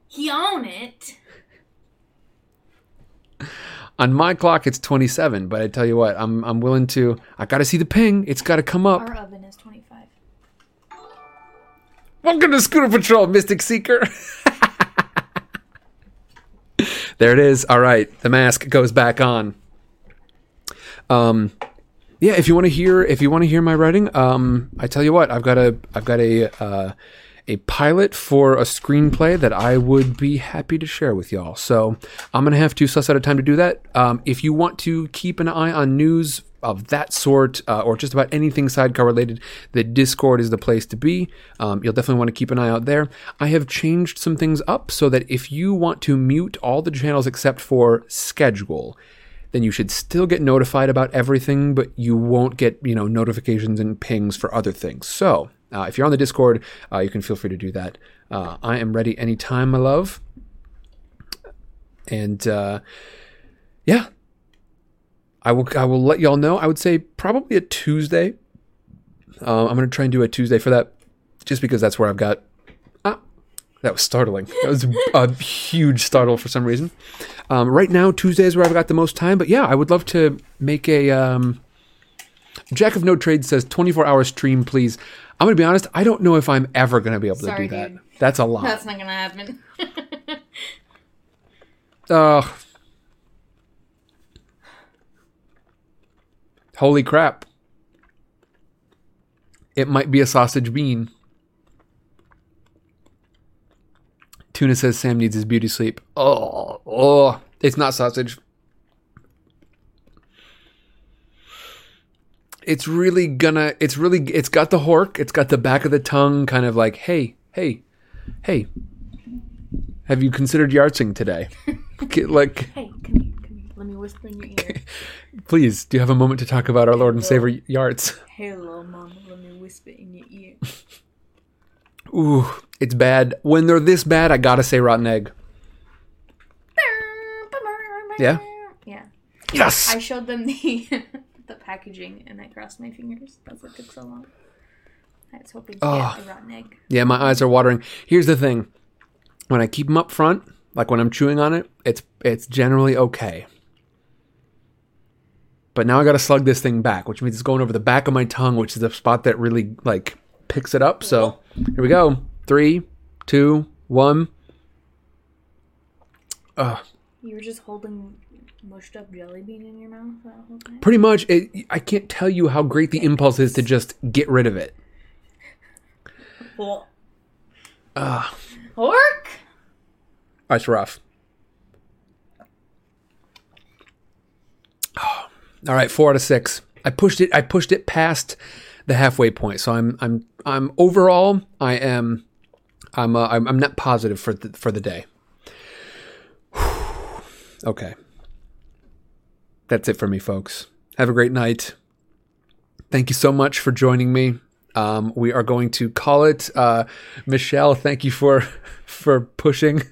[0.07, 1.17] He own it.
[3.97, 5.47] On my clock, it's 27.
[5.47, 7.17] But I tell you what, I'm I'm willing to.
[7.37, 8.25] I got to see the ping.
[8.27, 9.01] It's got to come up.
[9.01, 10.03] Our oven is 25.
[12.21, 14.07] Welcome to Scooter Patrol, Mystic Seeker.
[17.17, 17.65] there it is.
[17.69, 19.55] All right, the mask goes back on.
[21.09, 21.51] Um,
[22.19, 22.33] yeah.
[22.33, 25.03] If you want to hear, if you want to hear my writing, um, I tell
[25.03, 26.91] you what, I've got a, I've got a, uh,
[27.47, 31.55] a pilot for a screenplay that I would be happy to share with y'all.
[31.55, 31.97] So
[32.33, 33.81] I'm gonna have to suss out a time to do that.
[33.93, 37.95] Um, if you want to keep an eye on news of that sort, uh, or
[37.95, 39.39] just about anything sidecar related,
[39.73, 41.29] the Discord is the place to be.
[41.59, 43.07] Um, you'll definitely want to keep an eye out there.
[43.39, 46.89] I have changed some things up so that if you want to mute all the
[46.89, 48.97] channels except for schedule,
[49.55, 53.79] then you should still get notified about everything, but you won't get you know notifications
[53.79, 55.07] and pings for other things.
[55.07, 56.61] So uh, if you're on the Discord,
[56.91, 57.97] uh, you can feel free to do that.
[58.29, 60.19] Uh, I am ready anytime, my love.
[62.09, 62.81] And uh,
[63.85, 64.07] yeah,
[65.41, 65.69] I will.
[65.77, 66.57] I will let y'all know.
[66.57, 68.33] I would say probably a Tuesday.
[69.41, 70.91] Uh, I'm gonna try and do a Tuesday for that,
[71.45, 72.43] just because that's where I've got.
[73.85, 74.45] That was startling.
[74.63, 74.83] That was
[75.13, 76.89] a huge startle for some reason.
[77.51, 79.37] Um, right now, Tuesday is where I've got the most time.
[79.37, 81.11] But yeah, I would love to make a.
[81.11, 81.61] Um,
[82.73, 84.97] Jack of No Trade says 24 hour stream, please.
[85.39, 85.85] I'm gonna be honest.
[85.93, 87.91] I don't know if I'm ever gonna be able Sorry, to do that.
[88.17, 88.63] That's a lot.
[88.63, 89.59] That's not gonna happen.
[92.09, 92.51] Ugh.
[96.77, 97.45] Holy crap.
[99.75, 101.11] It might be a sausage bean.
[104.55, 105.99] Tuna says Sam needs his beauty sleep.
[106.15, 108.37] Oh, oh, it's not sausage.
[112.63, 115.99] It's really gonna, it's really, it's got the hork, it's got the back of the
[115.99, 117.83] tongue, kind of like, hey, hey,
[118.43, 118.67] hey,
[120.05, 121.49] have you considered yartsing today?
[122.17, 123.69] Like, hey, come here, come here.
[123.77, 124.81] Let me whisper in your ear.
[125.47, 128.19] please, do you have a moment to talk about our Lord and Savior yarts?
[128.35, 129.15] Hello, mama.
[129.29, 130.55] Let me whisper in your ear.
[132.13, 132.45] Ooh,
[132.79, 133.35] it's bad.
[133.41, 135.31] When they're this bad, I gotta say rotten egg.
[138.17, 138.39] Yeah?
[138.85, 139.03] Yeah.
[139.53, 139.93] Yes!
[139.93, 140.87] I showed them the
[141.47, 143.39] the packaging and I crossed my fingers.
[143.45, 144.25] That's what took so long.
[145.33, 145.97] I was hoping to Oh.
[145.97, 146.19] get ah.
[146.23, 146.77] a rotten egg.
[146.89, 147.83] Yeah, my eyes are watering.
[148.05, 148.67] Here's the thing:
[149.49, 150.43] when I keep them up front,
[150.75, 153.47] like when I'm chewing on it, it's it's generally okay.
[155.73, 157.81] But now I got to slug this thing back, which means it's going over the
[157.81, 161.03] back of my tongue, which is the spot that really like picks it up.
[161.03, 162.83] So here we go: three,
[163.25, 164.27] two, one.
[166.57, 166.79] Ugh.
[167.21, 168.15] You were just holding
[168.63, 170.79] mushed up jelly bean in your mouth that whole time?
[170.79, 174.29] Pretty much, it, I can't tell you how great the impulse is to just get
[174.29, 174.75] rid of it.
[176.57, 176.87] Well,
[177.95, 178.35] Ugh.
[178.75, 179.27] Hork!
[180.47, 180.99] That's rough.
[185.67, 186.61] All right, four out of six.
[186.83, 187.33] I pushed it.
[187.33, 188.37] I pushed it past
[188.85, 189.59] the halfway point.
[189.59, 189.97] So I'm.
[189.99, 190.25] I'm.
[190.45, 191.41] I'm overall.
[191.59, 192.23] I am.
[192.95, 193.15] I'm.
[193.15, 195.05] Uh, I'm, I'm net positive for the for the day.
[197.65, 197.95] okay.
[199.67, 200.67] That's it for me, folks.
[200.97, 201.73] Have a great night.
[202.91, 204.39] Thank you so much for joining me.
[204.75, 206.49] Um, we are going to call it.
[206.55, 206.83] Uh,
[207.25, 208.41] Michelle, thank you for
[208.85, 209.83] for pushing.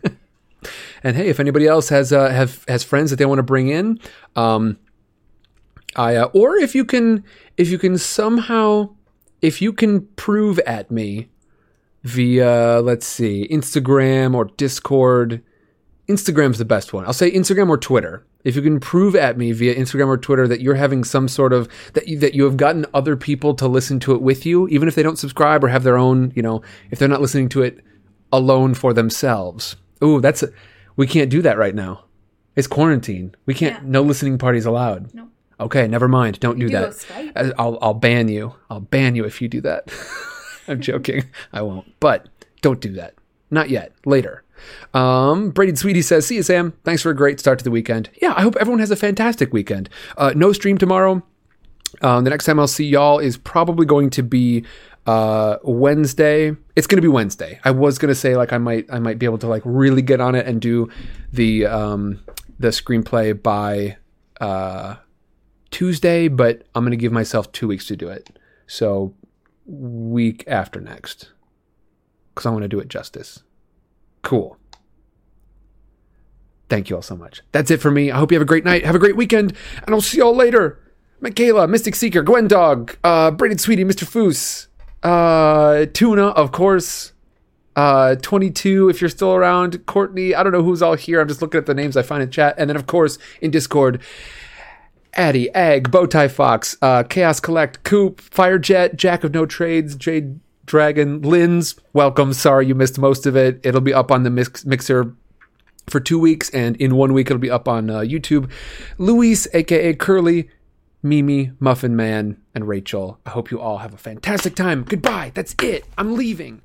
[1.04, 3.70] and hey, if anybody else has uh, have has friends that they want to bring
[3.70, 4.00] in,
[4.36, 4.78] um,
[5.96, 7.24] I uh, or if you can
[7.58, 8.90] if you can somehow
[9.42, 11.30] if you can prove at me
[12.04, 15.42] via let's see Instagram or Discord.
[16.08, 17.06] Instagram's the best one.
[17.06, 18.26] I'll say Instagram or Twitter.
[18.44, 21.54] If you can prove at me via Instagram or Twitter that you're having some sort
[21.54, 24.68] of that you, that you have gotten other people to listen to it with you,
[24.68, 26.62] even if they don't subscribe or have their own, you know,
[26.92, 27.80] if they're not listening to it
[28.34, 29.78] alone for themselves.
[30.04, 30.50] Ooh, that's a,
[30.98, 32.04] we can't do that right now.
[32.56, 33.34] It's quarantine.
[33.46, 33.82] We can't.
[33.82, 33.90] Yeah.
[33.90, 35.14] No listening parties allowed.
[35.14, 35.30] No.
[35.60, 36.40] Okay, never mind.
[36.40, 36.92] Don't do do that.
[36.92, 37.32] Skype.
[37.36, 38.56] Uh, I'll I'll ban you.
[38.70, 39.92] I'll ban you if you do that.
[40.68, 41.26] I'm joking.
[41.52, 42.00] I won't.
[42.00, 42.30] But
[42.62, 43.16] don't do that.
[43.52, 43.94] Not yet.
[44.06, 44.44] Later.
[44.94, 46.74] Um, Brady Sweetie says, "See you, Sam.
[46.84, 48.10] Thanks for a great start to the weekend.
[48.22, 49.90] Yeah, I hope everyone has a fantastic weekend.
[50.18, 51.22] Uh, no stream tomorrow.
[52.02, 54.66] Um, the next time I'll see y'all is probably going to be
[55.06, 56.56] uh, Wednesday.
[56.76, 57.60] It's going to be Wednesday.
[57.64, 60.02] I was going to say like I might I might be able to like really
[60.02, 60.90] get on it and do
[61.32, 62.20] the um,
[62.60, 63.98] the screenplay by
[64.40, 64.96] uh,
[65.72, 68.38] Tuesday, but I'm going to give myself two weeks to do it.
[68.68, 69.14] So
[69.66, 71.32] week after next,
[72.34, 73.44] because I want to do it justice.
[74.22, 74.58] Cool.
[76.70, 77.42] Thank you all so much.
[77.52, 78.10] That's it for me.
[78.10, 78.86] I hope you have a great night.
[78.86, 79.54] Have a great weekend,
[79.86, 80.80] and I'll see y'all later.
[81.22, 84.06] Michaela, Mystic Seeker, Gwen Dog, uh, Braided Sweetie, Mr.
[84.06, 84.68] Foos,
[85.04, 87.12] uh, Tuna, of course.
[87.76, 90.36] uh, 22 if you're still around, Courtney.
[90.36, 91.20] I don't know who's all here.
[91.22, 93.50] I'm just looking at the names I find in chat, and then of course in
[93.52, 94.00] Discord.
[95.16, 101.22] Addy, Egg, Bowtie Fox, uh, Chaos Collect, Coop, Firejet, Jack of No Trades, Jade Dragon,
[101.22, 101.76] Linz.
[101.94, 102.34] Welcome.
[102.34, 103.60] Sorry you missed most of it.
[103.64, 105.14] It'll be up on the mix- mixer
[105.88, 108.50] for two weeks, and in one week it'll be up on uh, YouTube.
[108.98, 110.50] Luis, aka Curly,
[111.04, 113.20] Mimi, Muffin Man, and Rachel.
[113.26, 114.84] I hope you all have a fantastic time.
[114.84, 115.32] Goodbye.
[115.36, 115.86] That's it.
[115.98, 116.62] I'm leaving.